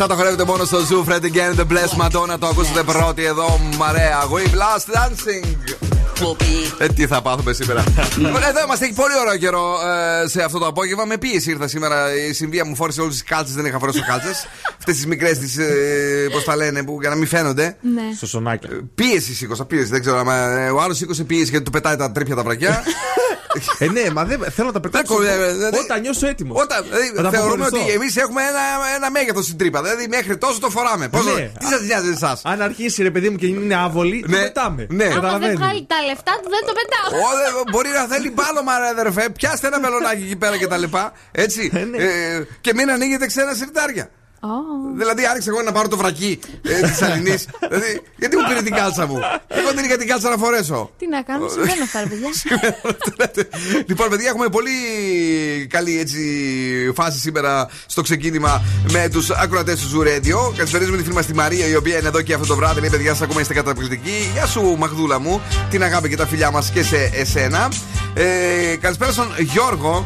Αυτά 0.01 0.15
τα 0.15 0.19
χορεύετε 0.21 0.45
μόνο 0.45 0.65
στο 0.65 0.77
Zoo 0.89 1.11
Fred 1.11 1.21
again. 1.21 1.59
The 1.59 1.65
Bless 1.73 2.05
Madonna. 2.05 2.39
Το 2.39 2.47
ακούσατε 2.47 2.83
πρώτοι 2.83 3.25
εδώ. 3.25 3.59
Μαρέα. 3.77 4.19
We 4.21 4.47
blast 4.47 4.95
dancing. 4.95 5.55
Ε, 6.77 6.87
τι 6.87 7.07
θα 7.07 7.21
πάθουμε 7.21 7.53
σήμερα. 7.53 7.83
Λοιπόν, 8.17 8.43
Εδώ 8.43 8.63
είμαστε. 8.63 8.85
Έχει 8.85 8.93
πολύ 8.93 9.13
ωραίο 9.19 9.37
καιρό 9.37 9.77
ε, 10.23 10.27
σε 10.27 10.43
αυτό 10.43 10.59
το 10.59 10.67
απόγευμα. 10.67 11.05
Με 11.05 11.17
πίεση 11.17 11.51
ήρθα 11.51 11.67
σήμερα. 11.67 12.15
Η 12.15 12.33
συμβία 12.33 12.65
μου 12.65 12.75
φόρησε 12.75 13.01
όλες 13.01 13.13
τις 13.13 13.23
κάλτσες. 13.23 13.55
Δεν 13.55 13.65
είχα 13.65 13.79
φορέσει 13.79 14.01
κάλτσες. 14.01 14.47
Αυτές 14.79 14.95
τις 14.95 15.05
μικρές, 15.05 15.37
τις. 15.37 15.57
Ε, 15.57 16.27
Πώς 16.31 16.43
τα 16.43 16.55
λένε, 16.55 16.83
που, 16.83 16.97
για 17.01 17.09
να 17.09 17.15
μην 17.15 17.27
φαίνονται. 17.27 17.77
Ναι. 17.81 18.01
Στο 18.15 18.25
σονάκι. 18.27 18.67
Πίεση 18.95 19.33
σήκωσα, 19.33 19.65
πίεση. 19.65 19.89
Δεν 19.89 20.01
ξέρω. 20.01 20.17
άμα, 20.17 20.35
ε, 20.35 20.69
Ο 20.69 20.81
άλλος 20.81 20.97
σήκωσε 20.97 21.23
πίεση 21.23 21.49
γιατί 21.49 21.65
του 21.65 21.71
πετάει 21.71 21.95
τα 21.95 22.11
τρίπια 22.11 22.35
τα 22.35 22.43
βρακιά. 22.43 22.83
ε, 23.79 23.85
ναι, 23.87 24.03
μα 24.13 24.23
δεν 24.25 24.39
θέλω 24.55 24.67
να 24.67 24.73
τα 24.73 24.79
πετάξω. 24.79 25.15
Δεν 25.15 25.35
κολλάει, 25.35 25.51
δηλαδή- 25.53 25.77
Όταν 25.77 26.01
νιώσω 26.01 26.27
έτοιμος. 26.27 26.61
Όταν, 26.63 26.83
δηλαδή, 26.83 27.07
Θα 27.15 27.21
τα 27.23 27.29
θεωρούμε 27.29 27.53
αποχωριστώ. 27.53 27.79
ότι 27.85 27.91
εμείς 27.93 28.15
έχουμε 28.15 28.41
ένα, 28.41 28.63
ένα 28.95 29.11
μέγεθος 29.11 29.45
στην 29.45 29.57
τρύπα. 29.57 29.81
Δηλαδή 29.81 30.07
μέχρι 30.07 30.37
τόσο 30.37 30.59
το 30.59 30.69
φοράμε. 30.69 31.07
Πώς, 31.09 31.25
Ναι. 31.25 31.51
Τι 31.59 31.65
σας 31.65 31.81
νοιάζει 31.81 32.09
εσάς; 32.09 32.41
Αν 32.43 32.61
αρχίσει 32.61 33.03
ρε 33.03 33.11
παιδί 33.11 33.29
μου 33.29 33.37
και 33.37 33.45
είναι 33.47 33.75
άβολη, 33.75 34.19
το 34.21 34.27
Ναι. 34.35 34.41
πετάμε. 34.41 34.87
Ναι. 34.89 35.03
Άμα 35.03 35.13
δεν 35.13 35.21
Καταλαβαίνεις. 35.21 35.57
βγάλει 35.59 35.85
τα 35.93 35.95
λεφτά 36.09 36.33
του, 36.41 36.49
δεν 36.55 36.61
το 36.67 36.73
πετάω. 36.79 37.21
Ω, 37.25 37.27
δε- 37.39 37.71
μπορεί 37.71 37.89
να 37.99 38.03
θέλει 38.15 38.29
πάλωμα, 38.39 38.73
ρε 38.79 38.87
αδερφέ. 38.87 39.29
Πιάστε 39.29 39.67
ένα 39.67 39.79
μελονάκι 39.79 40.23
εκεί 40.23 40.35
πέρα 40.35 40.57
και 40.57 40.67
τα 40.67 40.77
λοιπά. 40.77 41.11
Έτσι. 41.31 41.61
ναι. 41.73 41.97
Ε, 42.03 42.47
και 42.61 42.71
μην 42.75 42.89
ανοίγετε 42.91 43.25
ξένα 43.25 43.53
σιρτάρια. 43.53 44.09
Ω. 44.41 44.47
Δηλαδή, 44.97 45.25
άρχισα 45.25 45.49
εγώ 45.49 45.61
να 45.61 45.71
πάρω 45.71 45.87
το 45.87 45.97
βρακί 45.97 46.39
ε, 46.61 46.87
της 46.87 47.01
Αλληνής. 47.01 47.47
δηλαδή, 47.71 48.01
γιατί 48.17 48.35
μου 48.37 48.43
πήρε 48.47 48.61
την 48.61 48.73
κάλτσα 48.73 49.07
μου; 49.07 49.19
Εγώ 49.47 49.71
δεν 49.75 49.85
είχα 49.85 49.97
την 49.97 50.07
κάλτσα 50.07 50.29
να 50.29 50.37
φορέσω. 50.37 50.91
Τι 50.97 51.07
να 51.07 51.21
κάνουμε, 51.21 51.49
συμβαίνουν 51.49 51.81
αυτά, 51.81 51.99
ρε 51.99 52.05
παιδιά. 52.05 52.29
λοιπόν, 53.89 54.09
παιδιά, 54.09 54.29
έχουμε 54.29 54.47
πολύ 54.47 54.71
καλή 55.69 55.99
έτσι, 55.99 56.19
φάση 56.95 57.19
σήμερα 57.19 57.69
στο 57.85 58.01
ξεκίνημα 58.01 58.63
με 58.91 59.09
τους 59.11 59.29
ακροατές 59.29 59.79
του 59.79 59.87
Zoo 59.97 60.07
Radio. 60.07 60.53
Καλησπέριζουμε 60.55 60.97
τη 60.97 61.03
φίλη 61.03 61.15
μας 61.15 61.25
τη 61.25 61.33
Μαρία, 61.33 61.67
η 61.67 61.75
οποία 61.75 61.97
είναι 61.97 62.07
εδώ 62.07 62.21
και 62.21 62.33
αυτό 62.33 62.45
το 62.45 62.55
βράδυ. 62.55 62.79
Λέει, 62.79 62.89
παιδιά, 62.89 63.09
σας 63.09 63.21
ακόμα 63.21 63.41
είστε 63.41 63.53
καταπληκτικοί. 63.53 64.29
Γεια 64.33 64.45
σου, 64.45 64.75
Μαγδούλα 64.77 65.19
μου. 65.19 65.41
Την 65.69 65.83
αγάπη 65.83 66.09
και 66.09 66.15
τα 66.15 66.25
φιλιά 66.25 66.51
μας 66.51 66.69
και 66.69 66.83
σε 66.83 67.09
εσένα. 67.13 67.71
Ε, 68.13 68.75
καλησπέρα 68.75 69.11
στον 69.11 69.33
Γιώργο. 69.37 70.05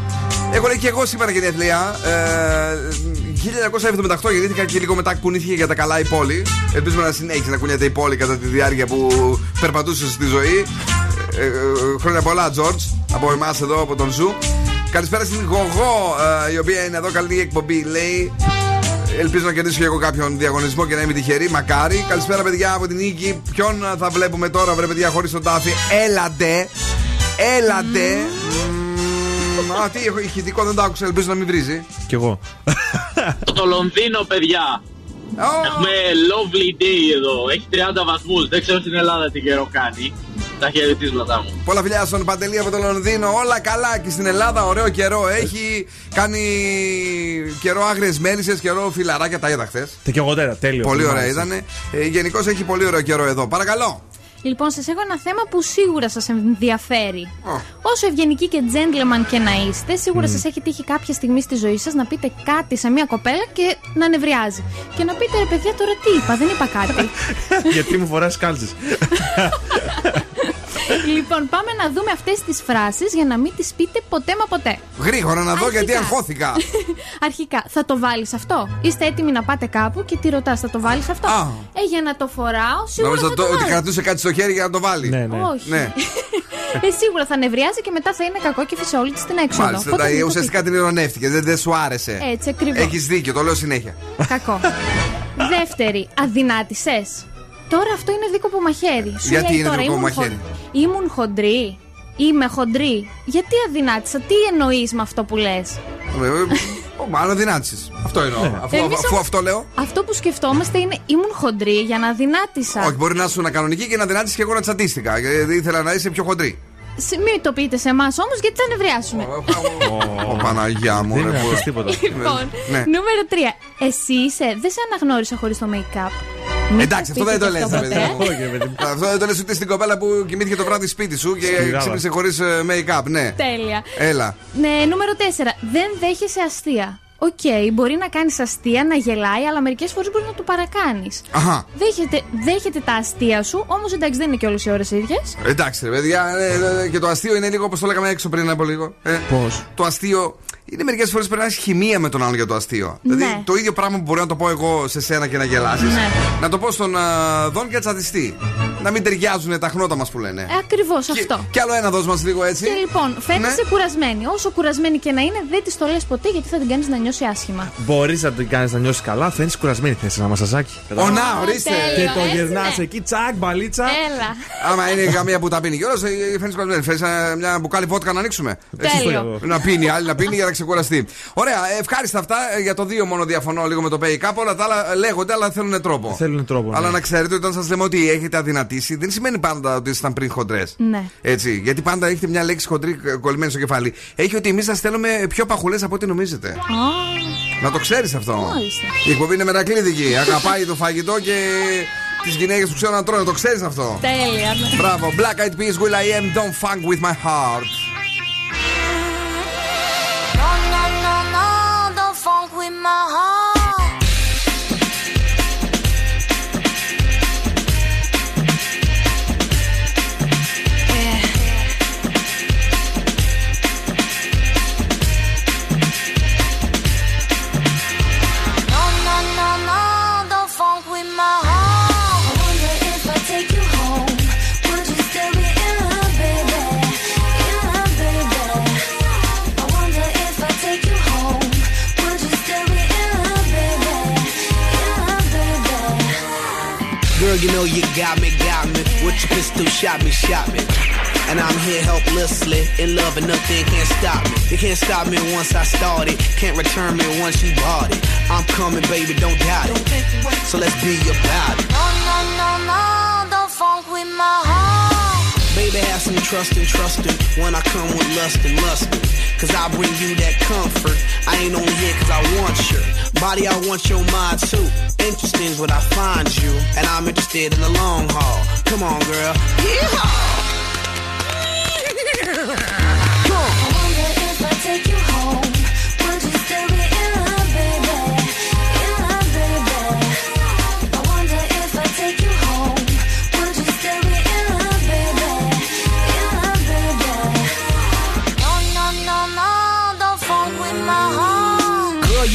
Έχω 0.53 0.67
λέει 0.67 0.77
και 0.77 0.87
εγώ 0.87 1.05
σήμερα 1.05 1.31
γενέθλια. 1.31 1.95
Ε, 2.05 3.22
1978 3.43 4.31
γεννήθηκα 4.31 4.65
και 4.65 4.79
λίγο 4.79 4.95
μετά 4.95 5.15
κουνήθηκε 5.15 5.53
για 5.53 5.67
τα 5.67 5.75
καλά 5.75 5.99
η 5.99 6.05
πόλη. 6.05 6.45
Ελπίζουμε 6.73 7.03
να 7.03 7.11
συνέχισε 7.11 7.49
να 7.49 7.57
κουνιέται 7.57 7.85
η 7.85 7.89
πόλη 7.89 8.15
κατά 8.15 8.37
τη 8.37 8.47
διάρκεια 8.47 8.87
που 8.87 9.09
περπατούσε 9.59 10.09
στη 10.09 10.25
ζωή. 10.25 10.65
Ε, 11.37 11.45
ε, 11.45 11.51
χρόνια 11.99 12.21
πολλά, 12.21 12.49
Τζορτζ, 12.49 12.83
από 13.13 13.31
εμάς 13.31 13.61
εδώ, 13.61 13.81
από 13.81 13.95
τον 13.95 14.11
Zoo. 14.11 14.33
Καλησπέρα 14.91 15.23
στην 15.25 15.45
Γογό, 15.45 16.15
ε, 16.47 16.51
η 16.51 16.57
οποία 16.57 16.85
είναι 16.85 16.97
εδώ. 16.97 17.11
Καλή 17.11 17.39
εκπομπή, 17.39 17.83
λέει. 17.83 18.33
Ελπίζω 19.19 19.45
να 19.45 19.53
κερδίσω 19.53 19.79
και 19.79 19.85
εγώ 19.85 19.97
κάποιον 19.97 20.37
διαγωνισμό 20.37 20.85
και 20.85 20.95
να 20.95 21.01
είμαι 21.01 21.13
τυχερή. 21.13 21.49
Μακάρι. 21.49 22.05
Καλησπέρα, 22.09 22.43
παιδιά 22.43 22.73
από 22.73 22.87
την 22.87 22.97
Νίκη. 22.97 23.41
Ποιον 23.51 23.85
θα 23.99 24.09
βλέπουμε 24.09 24.49
τώρα, 24.49 24.73
βρε 24.73 24.87
παιδιά, 24.87 25.09
χωρίς 25.09 25.31
τον 25.31 25.43
τάφι. 25.43 25.69
Έλατε. 26.07 26.67
Έλατε. 27.57 28.17
Μμμ, 28.69 28.82
Α, 29.83 29.89
τι 29.89 30.05
έχω 30.05 30.19
ηχητικό, 30.19 30.63
δεν 30.63 30.75
το 30.75 30.81
άκουσα. 30.81 31.05
Ελπίζω 31.05 31.27
να 31.27 31.35
μην 31.35 31.47
βρίζει. 31.47 31.85
Κι 32.07 32.13
εγώ. 32.15 32.39
Το 33.43 33.65
Λονδίνο, 33.65 34.23
παιδιά. 34.27 34.81
Έχουμε 35.65 35.89
lovely 36.31 36.81
day 36.81 37.15
εδώ. 37.17 37.49
Έχει 37.49 37.67
30 37.71 38.05
βαθμούς. 38.05 38.47
Δεν 38.49 38.61
ξέρω 38.61 38.79
στην 38.79 38.93
Ελλάδα 38.93 39.31
τι 39.31 39.41
καιρό 39.41 39.69
κάνει. 39.71 40.13
Τα 40.59 40.69
χαιρετίσματά 40.69 41.41
μου. 41.43 41.61
Πολλά 41.65 41.81
φιλιά 41.81 42.05
στον 42.05 42.25
Παντελή 42.25 42.59
από 42.59 42.69
το 42.69 42.77
Λονδίνο. 42.77 43.27
Όλα 43.43 43.59
καλά 43.59 43.97
και 43.97 44.09
στην 44.09 44.25
Ελλάδα. 44.25 44.65
Ωραίο 44.65 44.89
καιρό 44.89 45.27
έχει. 45.27 45.87
Κάνει 46.13 46.41
καιρό 47.61 47.85
άγριες 47.85 48.19
μέλισσες, 48.19 48.59
καιρό 48.59 48.91
φιλαράκια. 48.93 49.39
Τα 49.39 49.49
είδα 49.49 49.65
χθες. 49.65 49.91
Τα 50.03 50.11
και 50.11 50.19
εγώ 50.19 50.33
τέρα, 50.33 50.55
τέλειο. 50.55 50.83
Πολύ 50.83 51.03
ωραία 51.05 51.21
Μάλιστα. 51.21 51.45
ήταν. 51.45 51.61
Ε, 51.91 52.05
Γενικώς 52.05 52.47
έχει 52.47 52.63
πολύ 52.63 52.85
ωραίο 52.85 53.01
καιρό 53.01 53.25
εδώ. 53.25 53.47
Παρακαλώ. 53.47 54.01
Λοιπόν, 54.43 54.71
σας 54.71 54.87
έχω 54.87 54.99
ένα 55.01 55.19
θέμα 55.19 55.41
που 55.49 55.61
σίγουρα 55.61 56.09
σας 56.09 56.29
ενδιαφέρει. 56.29 57.31
Όσο 57.81 58.07
ευγενικοί 58.07 58.47
και 58.47 58.61
gentleman 58.73 59.25
και 59.29 59.37
να 59.39 59.51
είστε, 59.67 59.95
σίγουρα 59.95 60.27
Μμ. 60.27 60.31
σας 60.31 60.41
σα 60.41 60.47
έχει 60.47 60.61
τύχει 60.61 60.83
κάποια 60.83 61.13
στιγμή 61.13 61.41
στη 61.41 61.55
ζωή 61.55 61.77
σας 61.77 61.93
να 61.93 62.05
πείτε 62.05 62.31
κάτι 62.43 62.77
σε 62.77 62.89
μια 62.89 63.05
κοπέλα 63.05 63.45
και 63.53 63.77
να 63.93 64.09
νευριάζει. 64.09 64.63
Και 64.95 65.03
να 65.03 65.13
πείτε 65.13 65.37
ρε 65.37 65.45
παιδιά, 65.45 65.73
τώρα 65.73 65.91
τι 66.03 66.09
είπα, 66.23 66.35
δεν 66.37 66.47
είπα 66.47 66.67
κάτι. 66.67 67.09
Γιατί 67.75 67.97
μου 67.97 68.07
φοράς 68.07 68.37
κάλτσες. 68.37 68.73
λοιπόν, 71.15 71.49
πάμε 71.49 71.71
να 71.81 71.87
δούμε 71.89 72.11
αυτές 72.11 72.39
τις 72.45 72.61
φράσεις 72.61 73.13
για 73.13 73.25
να 73.25 73.37
μην 73.37 73.51
τις 73.57 73.73
πείτε 73.77 74.01
ποτέ 74.09 74.33
μα 74.39 74.45
ποτέ. 74.45 74.77
Γρήγορα 74.99 75.43
να 75.43 75.55
δω 75.55 75.69
γιατί 75.69 75.91
Αρχικά. 75.91 75.99
αγχώθηκα. 75.99 76.53
Αρχικά, 77.27 77.63
θα 77.69 77.85
το 77.85 77.99
βάλεις 77.99 78.33
αυτό; 78.33 78.67
Είστε 78.81 79.05
έτοιμοι 79.05 79.31
να 79.31 79.43
πάτε 79.43 79.65
κάπου 79.65 80.05
και 80.05 80.17
τη 80.17 80.29
ρωτάς, 80.29 80.59
θα 80.59 80.69
το 80.69 80.79
βάλεις 80.79 81.09
αυτό; 81.09 81.27
Α. 81.27 81.47
Ε, 81.73 81.81
για 81.89 82.01
να 82.01 82.15
το 82.15 82.27
φοράω, 82.27 82.87
σίγουρα 82.87 83.15
Νόμιζα 83.15 83.27
θα 83.29 83.33
το- 83.35 83.41
το 83.43 83.47
ότι 83.49 83.57
βάλω. 83.57 83.67
κρατούσε 83.69 84.01
κάτι 84.01 84.19
στο 84.19 84.33
χέρι 84.33 84.53
για 84.53 84.63
να 84.63 84.69
το 84.69 84.79
βάλει. 84.79 85.09
Ναι, 85.09 85.25
ναι. 85.25 85.41
Όχι. 85.41 85.69
Ναι. 85.69 85.93
Ε, 86.81 86.91
σίγουρα 86.99 87.25
θα 87.25 87.37
νευριάζει 87.37 87.81
και 87.81 87.91
μετά 87.91 88.13
θα 88.13 88.23
είναι 88.23 88.39
κακό 88.43 88.65
και 88.65 88.75
σε 88.85 88.97
όλη 88.97 89.11
της 89.11 89.25
την 89.25 89.37
έξοδο. 89.37 89.63
Μάλιστα. 89.63 89.89
Οπότε 89.89 90.03
τα- 90.03 90.09
μην 90.09 90.19
το 90.19 90.25
ουσιαστικά 90.25 90.63
την 90.63 90.73
ειρωνεύτηκε. 90.73 91.29
Δεν, 91.29 91.43
δεν 91.43 91.57
σου 91.57 91.75
άρεσε. 91.75 92.19
Έτσι, 92.33 92.49
ακριβώς. 92.49 92.83
Έχεις 92.83 93.05
δίκιο, 93.07 93.33
το 93.33 93.41
λέω 93.41 93.55
συνέχεια. 93.55 93.95
πείτε 94.17 94.25
Κακό. 94.27 94.59
Δεύτερη, 95.57 96.07
αδυνάτησες; 96.21 97.25
Τώρα 97.75 97.91
αυτό 97.93 98.11
είναι 98.11 98.27
δίκοπο 98.31 98.61
μαχαίρι. 98.61 99.13
Σου 99.19 99.29
Γιατί 99.33 99.47
λέει 99.49 99.59
είναι 99.59 99.67
τώρα, 99.69 99.81
δίκοπο 99.81 99.97
ήμουν 99.97 100.11
μαχαίρι; 100.15 100.37
χον- 100.41 100.81
Ήμουν 100.83 101.09
χοντρή. 101.09 101.77
Είμαι 102.17 102.47
χοντρή. 102.47 103.09
Γιατί 103.25 103.55
αδυνάτησα, 103.67 104.19
τι 104.19 104.35
εννοείς 104.51 104.93
με 104.93 105.01
αυτό 105.01 105.23
που 105.23 105.35
λες; 105.37 105.67
Ε, 106.23 106.27
ε, 106.27 106.31
Μάλλον 107.09 107.37
δυνάτησες. 107.37 107.91
Αυτό 108.05 108.19
εννοώ. 108.19 108.43
Αφού, 108.63 108.75
Εμείς 108.75 108.93
αφού 108.97 109.07
όμως- 109.07 109.19
αυτό 109.19 109.41
λέω. 109.41 109.65
Αυτό 109.75 110.03
που 110.03 110.13
σκεφτόμαστε 110.13 110.77
είναι 110.79 110.97
ήμουν 111.05 111.31
χοντρή 111.33 111.79
για 111.79 111.99
να 111.99 112.07
αδυνάτησα. 112.07 112.81
Όχι, 112.85 112.95
μπορεί 112.95 113.15
να 113.15 113.23
ήσουν 113.23 113.51
κανονική 113.51 113.87
και 113.87 113.97
να 113.97 114.05
δυνάτησες 114.05 114.35
και 114.35 114.41
εγώ 114.41 114.53
να 114.53 114.61
τσατίστηκα. 114.61 115.17
Γιατί 115.19 115.53
ήθελα 115.55 115.81
να 115.83 115.93
είσαι 115.93 116.09
πιο 116.09 116.23
χοντρή. 116.23 116.59
σ- 116.97 117.17
μην 117.17 117.41
το 117.41 117.51
πείτε 117.53 117.77
σε 117.77 117.89
εμάς 117.89 118.17
όμως 118.19 118.39
γιατί 118.39 118.55
θα 118.61 118.67
νευριάσουμε. 118.69 119.23
Ω 120.31 120.35
Παναγιά 120.43 121.03
μου, 121.03 121.13
Δεν 121.13 121.23
ρε, 121.23 121.29
είναι 121.29 121.37
πώς- 121.37 121.45
αυτός 121.47 121.63
τίποτα. 121.63 121.89
Λοιπόν, 122.01 122.49
Ναι. 122.71 122.77
νούμερο 122.79 123.21
3. 123.29 123.55
Εσύ 123.79 124.13
είσαι, 124.13 124.57
δεν 124.61 124.71
σε 124.71 124.79
αναγνώρισα 124.91 125.35
χωρίς 125.37 125.57
το 125.57 125.67
make-up. 125.73 126.11
Μην 126.71 126.79
Εντάξει, 126.81 127.11
αυτό 127.11 127.23
δεν 127.23 127.33
πείτε 127.33 127.45
το 127.45 127.51
και 127.51 127.57
λες, 127.59 127.63
αυτό 127.63 127.75
ρε 127.75 127.87
παιδί 127.87 127.93
ποτέ. 127.93 128.07
μου. 128.11 128.17
Όχι, 128.19 128.41
ρε 128.43 128.47
παιδί 128.57 128.65
μου. 128.65 128.75
Αυτό 128.91 129.07
δεν 129.09 129.19
το 129.19 129.25
λες 129.25 129.39
ούτε 129.39 129.53
στην 129.53 129.67
κοπέλα 129.67 129.97
που 129.97 130.25
κοιμήθηκε 130.27 130.55
το 130.55 130.63
βράδυ 130.63 130.87
σπίτι 130.87 131.17
σου 131.17 131.35
και 131.35 131.45
Σκληρά, 131.45 131.77
ξύπνησε 131.77 132.09
χωρίς 132.09 132.39
make-up. 132.69 133.03
Ναι, 133.03 133.31
Τέλεια. 133.37 133.83
έλα. 133.97 134.35
Ναι, 134.53 134.69
νούμερο 134.89 135.11
4. 135.17 135.21
Δεν 135.71 135.87
δέχεσαι 135.99 136.39
αστεία. 136.47 136.97
Οκ, 137.17 137.71
μπορεί 137.73 137.95
να 137.99 138.07
κάνεις 138.07 138.39
αστεία, 138.39 138.83
να 138.83 138.95
γελάει, 138.95 139.45
αλλά 139.49 139.61
μερικές 139.61 139.91
φορές 139.91 140.11
μπορεί 140.11 140.25
να 140.25 140.33
το 140.33 140.43
παρακάνεις. 140.43 141.21
Αχα. 141.31 141.65
Δέχεται, 141.77 142.21
δέχεται 142.45 142.79
τα 142.85 142.93
αστεία 142.93 143.43
σου, 143.43 143.63
όμως 143.67 143.93
εντάξει 143.93 144.17
δεν 144.19 144.27
είναι 144.27 144.35
και 144.37 144.45
όλες 144.47 144.65
οι 144.65 144.69
ώρες 144.71 144.91
ίδιες. 144.91 145.37
Εντάξει, 145.45 145.85
ρε 145.85 145.91
παιδιά, 145.91 146.25
ε, 146.37 146.83
ε, 146.83 146.87
και 146.89 146.99
το 146.99 147.07
αστείο 147.07 147.35
είναι 147.35 147.49
λίγο 147.49 147.65
όπως 147.65 147.79
το 147.79 147.87
λέγαμε 147.87 148.09
έξω 148.09 148.29
πριν 148.29 148.49
από 148.49 148.63
λίγο. 148.63 148.93
Ε, 149.03 149.19
Πώς; 149.29 149.63
Το 149.75 149.83
αστείο 149.83 150.39
είναι 150.73 150.83
μερικές 150.83 151.09
φορές 151.09 151.27
πρέπει 151.27 151.41
να 151.41 151.47
έχει 151.47 151.61
χημεία 151.61 151.99
με 151.99 152.09
τον 152.09 152.21
άλλον 152.23 152.35
για 152.35 152.45
το 152.45 152.55
αστείο. 152.55 152.99
Δηλαδή 153.01 153.41
το 153.43 153.53
ίδιο 153.55 153.73
πράγμα 153.73 153.97
που 153.97 154.03
μπορεί 154.03 154.19
να 154.19 154.25
το 154.27 154.35
πω 154.35 154.49
εγώ 154.49 154.87
σε 154.87 155.01
σένα 155.01 155.27
και 155.27 155.37
να 155.37 155.43
γελάσεις, 155.43 155.93
Ναι. 155.93 156.07
να 156.41 156.49
το 156.49 156.57
πω 156.57 156.71
στον 156.71 156.97
α, 156.97 157.49
Δον 157.49 157.67
και 157.67 157.73
να 157.73 157.79
τσατιστεί. 157.79 158.35
Να 158.81 158.91
μην 158.91 159.03
ταιριάζουν 159.03 159.59
τα 159.59 159.67
χνότα 159.67 159.95
μας 159.95 160.11
που 160.11 160.19
λένε. 160.19 160.47
Ακριβώς 160.63 161.09
αυτό. 161.09 161.45
Κι 161.51 161.59
άλλο 161.59 161.73
ένα 161.73 161.89
δώσ' 161.89 162.05
μας 162.05 162.23
λίγο 162.23 162.43
έτσι. 162.43 162.63
Και 162.63 162.71
λοιπόν, 162.79 163.15
φαίνεσαι 163.19 163.61
Ναι. 163.63 163.69
κουρασμένη. 163.69 164.25
Όσο 164.25 164.49
κουρασμένη 164.51 164.97
και 164.97 165.11
να 165.11 165.21
είναι, 165.21 165.39
δεν 165.49 165.63
της 165.63 165.77
το 165.77 165.85
λες 165.85 166.03
ποτέ 166.05 166.29
γιατί 166.29 166.47
θα 166.47 166.57
την 166.57 166.67
κάνεις 166.69 166.87
να 166.87 166.97
νιώσει 166.97 167.25
άσχημα. 167.25 167.71
Μπορείς 167.77 168.21
να 168.23 168.31
την 168.31 168.47
κάνεις 168.49 168.71
να 168.71 168.79
νιώσεις 168.79 169.01
καλά, 169.01 169.29
φαίνει 169.31 169.49
κουρασμένη 169.59 169.95
θέση 170.01 170.15
ένα 170.19 170.27
μασαζάκι. 170.29 170.73
Ω, 170.95 171.09
να, 171.09 171.21
ορίστε. 171.41 171.69
Και 171.95 172.09
το 172.15 172.19
έτσι, 172.19 172.35
γυρνά 172.35 172.61
ναι. 172.61 172.83
εκεί, 172.83 173.01
τσακ, 173.01 173.33
μπαλίτσα. 173.35 173.83
Έλα. 173.83 174.29
Άμα 174.71 174.91
είναι 174.91 175.11
καμία 175.11 175.39
που 175.39 175.47
τα 175.47 175.61
πίνει 175.61 175.77
κιόλας, 175.77 175.99
φαίνει 176.39 176.51
κουρασμένη. 176.53 176.81
Φέρει 176.83 176.99
μια 177.37 177.59
μπουκάλι 177.61 177.85
βότκα 177.85 178.13
να 178.13 178.19
ανοίξουμε. 178.19 178.57
Τέλειο. 178.77 179.39
Να 179.41 179.59
πίνει, 179.59 179.89
άλλη 179.89 180.07
να 180.07 180.15
πίνει 180.15 180.35
για 180.35 180.45
να 180.45 180.51
ξεκουραστεί. 180.63 181.05
Ωραία, 181.33 181.57
ευχάριστα 181.79 182.19
αυτά. 182.19 182.35
Ε, 182.57 182.61
Για 182.61 182.73
το 182.73 182.85
δύο 182.85 183.05
μόνο 183.05 183.25
διαφωνώ 183.25 183.65
λίγο 183.67 183.81
με 183.81 183.89
το 183.89 183.99
pay 184.03 184.13
cap. 184.27 184.31
Όλα 184.35 184.55
τα 184.55 184.63
άλλα 184.63 184.95
λέγονται, 184.95 185.33
αλλά 185.33 185.51
θέλουν 185.51 185.81
τρόπο. 185.81 186.15
Θέλουν 186.17 186.45
τρόπο. 186.45 186.69
ναι. 186.69 186.77
Αλλά 186.77 186.89
να 186.89 186.99
ξέρετε 186.99 187.25
ότι 187.35 187.45
όταν 187.45 187.53
σας 187.53 187.69
λέμε 187.69 187.83
ότι 187.83 188.09
έχετε 188.09 188.37
αδυνατήσει, 188.37 188.95
δεν 188.95 189.11
σημαίνει 189.11 189.37
πάντα 189.39 189.75
ότι 189.75 189.89
ήσασταν 189.89 190.13
πριν 190.13 190.31
χοντρές. 190.31 190.75
Ναι. 190.77 191.03
Έτσι. 191.21 191.61
Γιατί 191.63 191.81
πάντα 191.81 192.07
έχετε 192.07 192.27
μια 192.27 192.43
λέξη 192.43 192.67
χοντρή 192.67 192.99
ε, 193.05 193.15
κολλημένη 193.15 193.51
στο 193.51 193.59
κεφάλι. 193.59 193.93
Έχει 194.15 194.35
ότι 194.35 194.49
εμείς 194.49 194.65
σας 194.65 194.77
στέλνουμε 194.77 195.09
πιο 195.29 195.45
παχουλές 195.45 195.83
από 195.83 195.95
ό,τι 195.95 196.05
νομίζετε. 196.05 196.47
Α, 196.49 196.55
Να 197.63 197.71
το 197.71 197.79
ξέρεις 197.79 198.13
αυτό. 198.15 198.35
Μάλιστα. 198.35 198.81
Η 199.07 199.11
εκπομπή 199.11 199.33
είναι 199.33 199.43
μερακλείδικη. 199.43 200.15
Αγαπάει 200.17 200.65
το 200.65 200.75
φαγητό 200.75 201.19
και 201.19 201.35
τις 202.23 202.35
γυναίκες 202.35 202.69
που 202.69 202.75
ξέρουν 202.75 202.95
να 202.95 203.03
τρώνε. 203.03 203.23
Το 203.23 203.31
ξέρεις 203.31 203.61
αυτό. 203.61 203.99
Τέλεια. 204.01 204.47
ναι. 204.53 204.77
Μπράβο. 204.77 205.13
Black 205.17 205.39
Eyed 205.41 205.55
Peas, 205.59 205.75
Will 205.81 205.93
I 205.93 206.05
Am, 206.17 206.37
Don't 206.37 206.55
Funk 206.67 206.81
with 206.91 207.01
My 207.09 207.15
Heart. 207.25 207.69
With 212.63 212.71
my 212.81 213.07
heart. 213.09 213.52
You 247.43 247.51
know 247.51 247.65
you 247.65 247.81
got 247.93 248.21
me, 248.21 248.31
got 248.39 248.67
me. 248.67 248.79
With 249.03 249.19
your 249.19 249.35
pistol, 249.35 249.65
shot 249.65 250.01
me, 250.03 250.11
shot 250.11 250.47
me. 250.53 250.59
And 251.27 251.39
I'm 251.39 251.57
here 251.67 251.83
helplessly, 251.83 252.63
in 252.79 252.95
love 252.95 253.17
and 253.17 253.27
nothing 253.27 253.65
can't 253.65 253.87
stop 253.99 254.23
me. 254.23 254.37
You 254.49 254.57
can't 254.57 254.77
stop 254.77 255.07
me 255.07 255.17
once 255.33 255.53
I 255.53 255.63
started, 255.63 256.17
can't 256.39 256.57
return 256.57 256.95
me 256.95 257.05
once 257.19 257.43
you 257.43 257.53
bought 257.55 257.91
it. 257.91 257.99
I'm 258.31 258.45
coming, 258.45 258.83
baby, 258.83 259.13
don't 259.13 259.37
doubt 259.39 259.69
it. 259.69 259.83
So 260.47 260.57
let's 260.57 260.75
be 260.81 260.95
about 260.95 261.59
it. 261.59 261.92
Baby, 265.73 265.87
have 265.87 266.01
some 266.03 266.15
trust 266.17 266.55
and 266.55 266.67
trusting 266.67 267.41
when 267.41 267.55
I 267.55 267.61
come 267.61 267.87
with 267.97 268.07
lust 268.15 268.45
and 268.45 268.61
lusting. 268.61 269.01
Cause 269.39 269.55
I 269.55 269.67
bring 269.69 269.89
you 269.97 270.13
that 270.21 270.37
comfort. 270.41 270.97
I 271.27 271.35
ain't 271.37 271.55
on 271.55 271.63
here 271.65 271.93
cause 271.97 272.11
I 272.11 272.21
want 272.37 272.71
your 272.71 272.83
body, 273.19 273.47
I 273.47 273.57
want 273.67 273.89
your 273.89 274.05
mind 274.11 274.37
too. 274.39 274.69
Interesting 275.03 275.47
is 275.47 275.59
what 275.59 275.71
I 275.71 275.79
find 275.79 276.29
you, 276.43 276.51
and 276.77 276.85
I'm 276.85 277.07
interested 277.07 277.55
in 277.55 277.59
the 277.59 277.69
long 277.69 278.07
haul. 278.07 278.45
Come 278.65 278.83
on, 278.83 278.99
girl. 279.01 279.33
Yeehaw! 279.65 280.43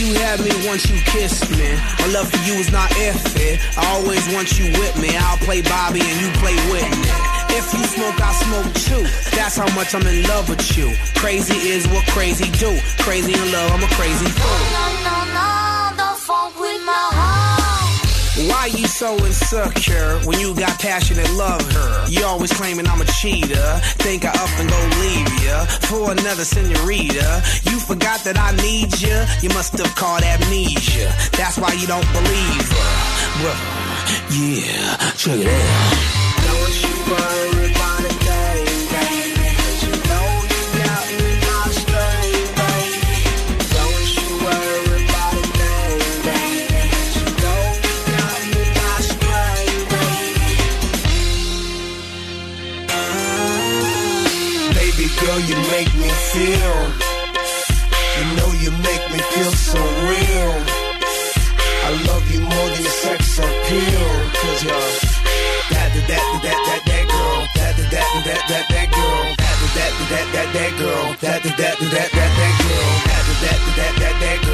you 0.08 0.14
had 0.14 0.40
me 0.40 0.50
once 0.66 0.88
you 0.88 0.96
kissed 1.04 1.50
me. 1.50 1.68
My 2.00 2.08
love 2.12 2.30
for 2.30 2.40
you 2.48 2.54
is 2.54 2.72
not 2.72 2.88
iffy. 2.92 3.60
I 3.76 3.84
always 3.96 4.24
want 4.32 4.58
you 4.58 4.66
with 4.80 4.96
me. 5.00 5.14
I'll 5.16 5.36
play 5.38 5.60
Bobby 5.60 6.00
and 6.00 6.20
you 6.20 6.30
play 6.40 6.56
Whitney. 6.72 7.12
If 7.52 7.72
you 7.74 7.84
smoke, 7.84 8.16
I 8.20 8.32
smoke 8.44 8.72
too. 8.88 9.04
That's 9.36 9.56
how 9.56 9.68
much 9.74 9.94
I'm 9.94 10.06
in 10.06 10.22
love 10.24 10.48
with 10.48 10.76
you. 10.76 10.94
Crazy 11.16 11.56
is 11.68 11.86
what 11.88 12.06
crazy 12.08 12.50
do. 12.52 12.78
Crazy 13.04 13.34
in 13.34 13.52
love, 13.52 13.70
I'm 13.72 13.82
a 13.82 13.92
crazy 13.94 14.26
fool. 14.26 14.60
No, 14.72 14.84
no, 15.04 15.16
no, 15.36 15.96
don't 15.96 16.18
funk 16.18 16.58
with 16.58 16.82
my. 16.84 17.17
Why 18.46 18.66
you 18.66 18.86
so 18.86 19.16
insecure 19.26 20.20
when 20.24 20.38
you 20.38 20.54
got 20.54 20.78
passion 20.78 21.18
and 21.18 21.36
love 21.36 21.60
her? 21.72 22.06
You 22.08 22.24
always 22.24 22.52
claiming 22.52 22.86
I'm 22.86 23.00
a 23.00 23.04
cheater. 23.04 23.80
Think 23.98 24.24
I 24.24 24.30
up 24.30 24.50
and 24.60 24.70
go 24.70 24.78
leave 25.02 25.44
ya 25.44 25.64
for 25.90 26.12
another 26.12 26.44
senorita. 26.44 27.42
You 27.64 27.80
forgot 27.80 28.22
that 28.22 28.38
I 28.38 28.54
need 28.62 28.94
ya. 29.00 29.26
You 29.42 29.48
must 29.50 29.76
have 29.78 29.92
caught 29.96 30.22
amnesia. 30.22 31.12
That's 31.32 31.58
why 31.58 31.72
you 31.72 31.88
don't 31.88 32.06
believe 32.12 32.68
her. 32.78 32.94
Well, 33.42 33.58
yeah, 34.30 34.96
check 35.18 35.40
it 35.40 35.48
out. 35.50 36.18
Don't 36.46 36.74
you 36.82 36.94
worry 37.10 37.37
feel. 56.32 56.78
You 58.18 58.26
know 58.36 58.50
you 58.62 58.70
make 58.84 59.04
me 59.12 59.20
feel 59.32 59.52
so 59.52 59.80
real. 60.12 60.54
I 61.86 61.90
love 62.08 62.24
you 62.32 62.40
more 62.40 62.68
than 62.74 62.84
sex 63.02 63.38
appeal. 63.38 64.08
Cause 64.40 64.60
you're 64.64 65.18
that, 65.72 65.88
that, 65.94 66.08
that, 66.08 66.24
that, 66.44 66.58
that, 66.68 66.82
that 66.90 67.04
girl. 67.12 67.38
That, 67.56 67.74
that, 67.76 67.90
that, 67.92 68.08
that, 68.26 68.42
that, 68.48 68.64
that 68.68 68.88
girl. 68.92 69.24
That, 69.38 69.58
that, 69.76 69.92
that, 70.10 70.26
that, 70.34 70.48
that 70.52 70.72
girl. 70.78 71.06
That, 71.20 71.42
that, 71.42 71.56
that, 71.56 71.76
that, 71.78 72.10
that, 72.12 72.30
that 72.38 72.54
girl. 72.60 72.92
That, 73.08 73.24
that, 73.42 73.58
that, 73.76 73.92
that, 74.00 74.14
that 74.20 74.38
girl. 74.42 74.47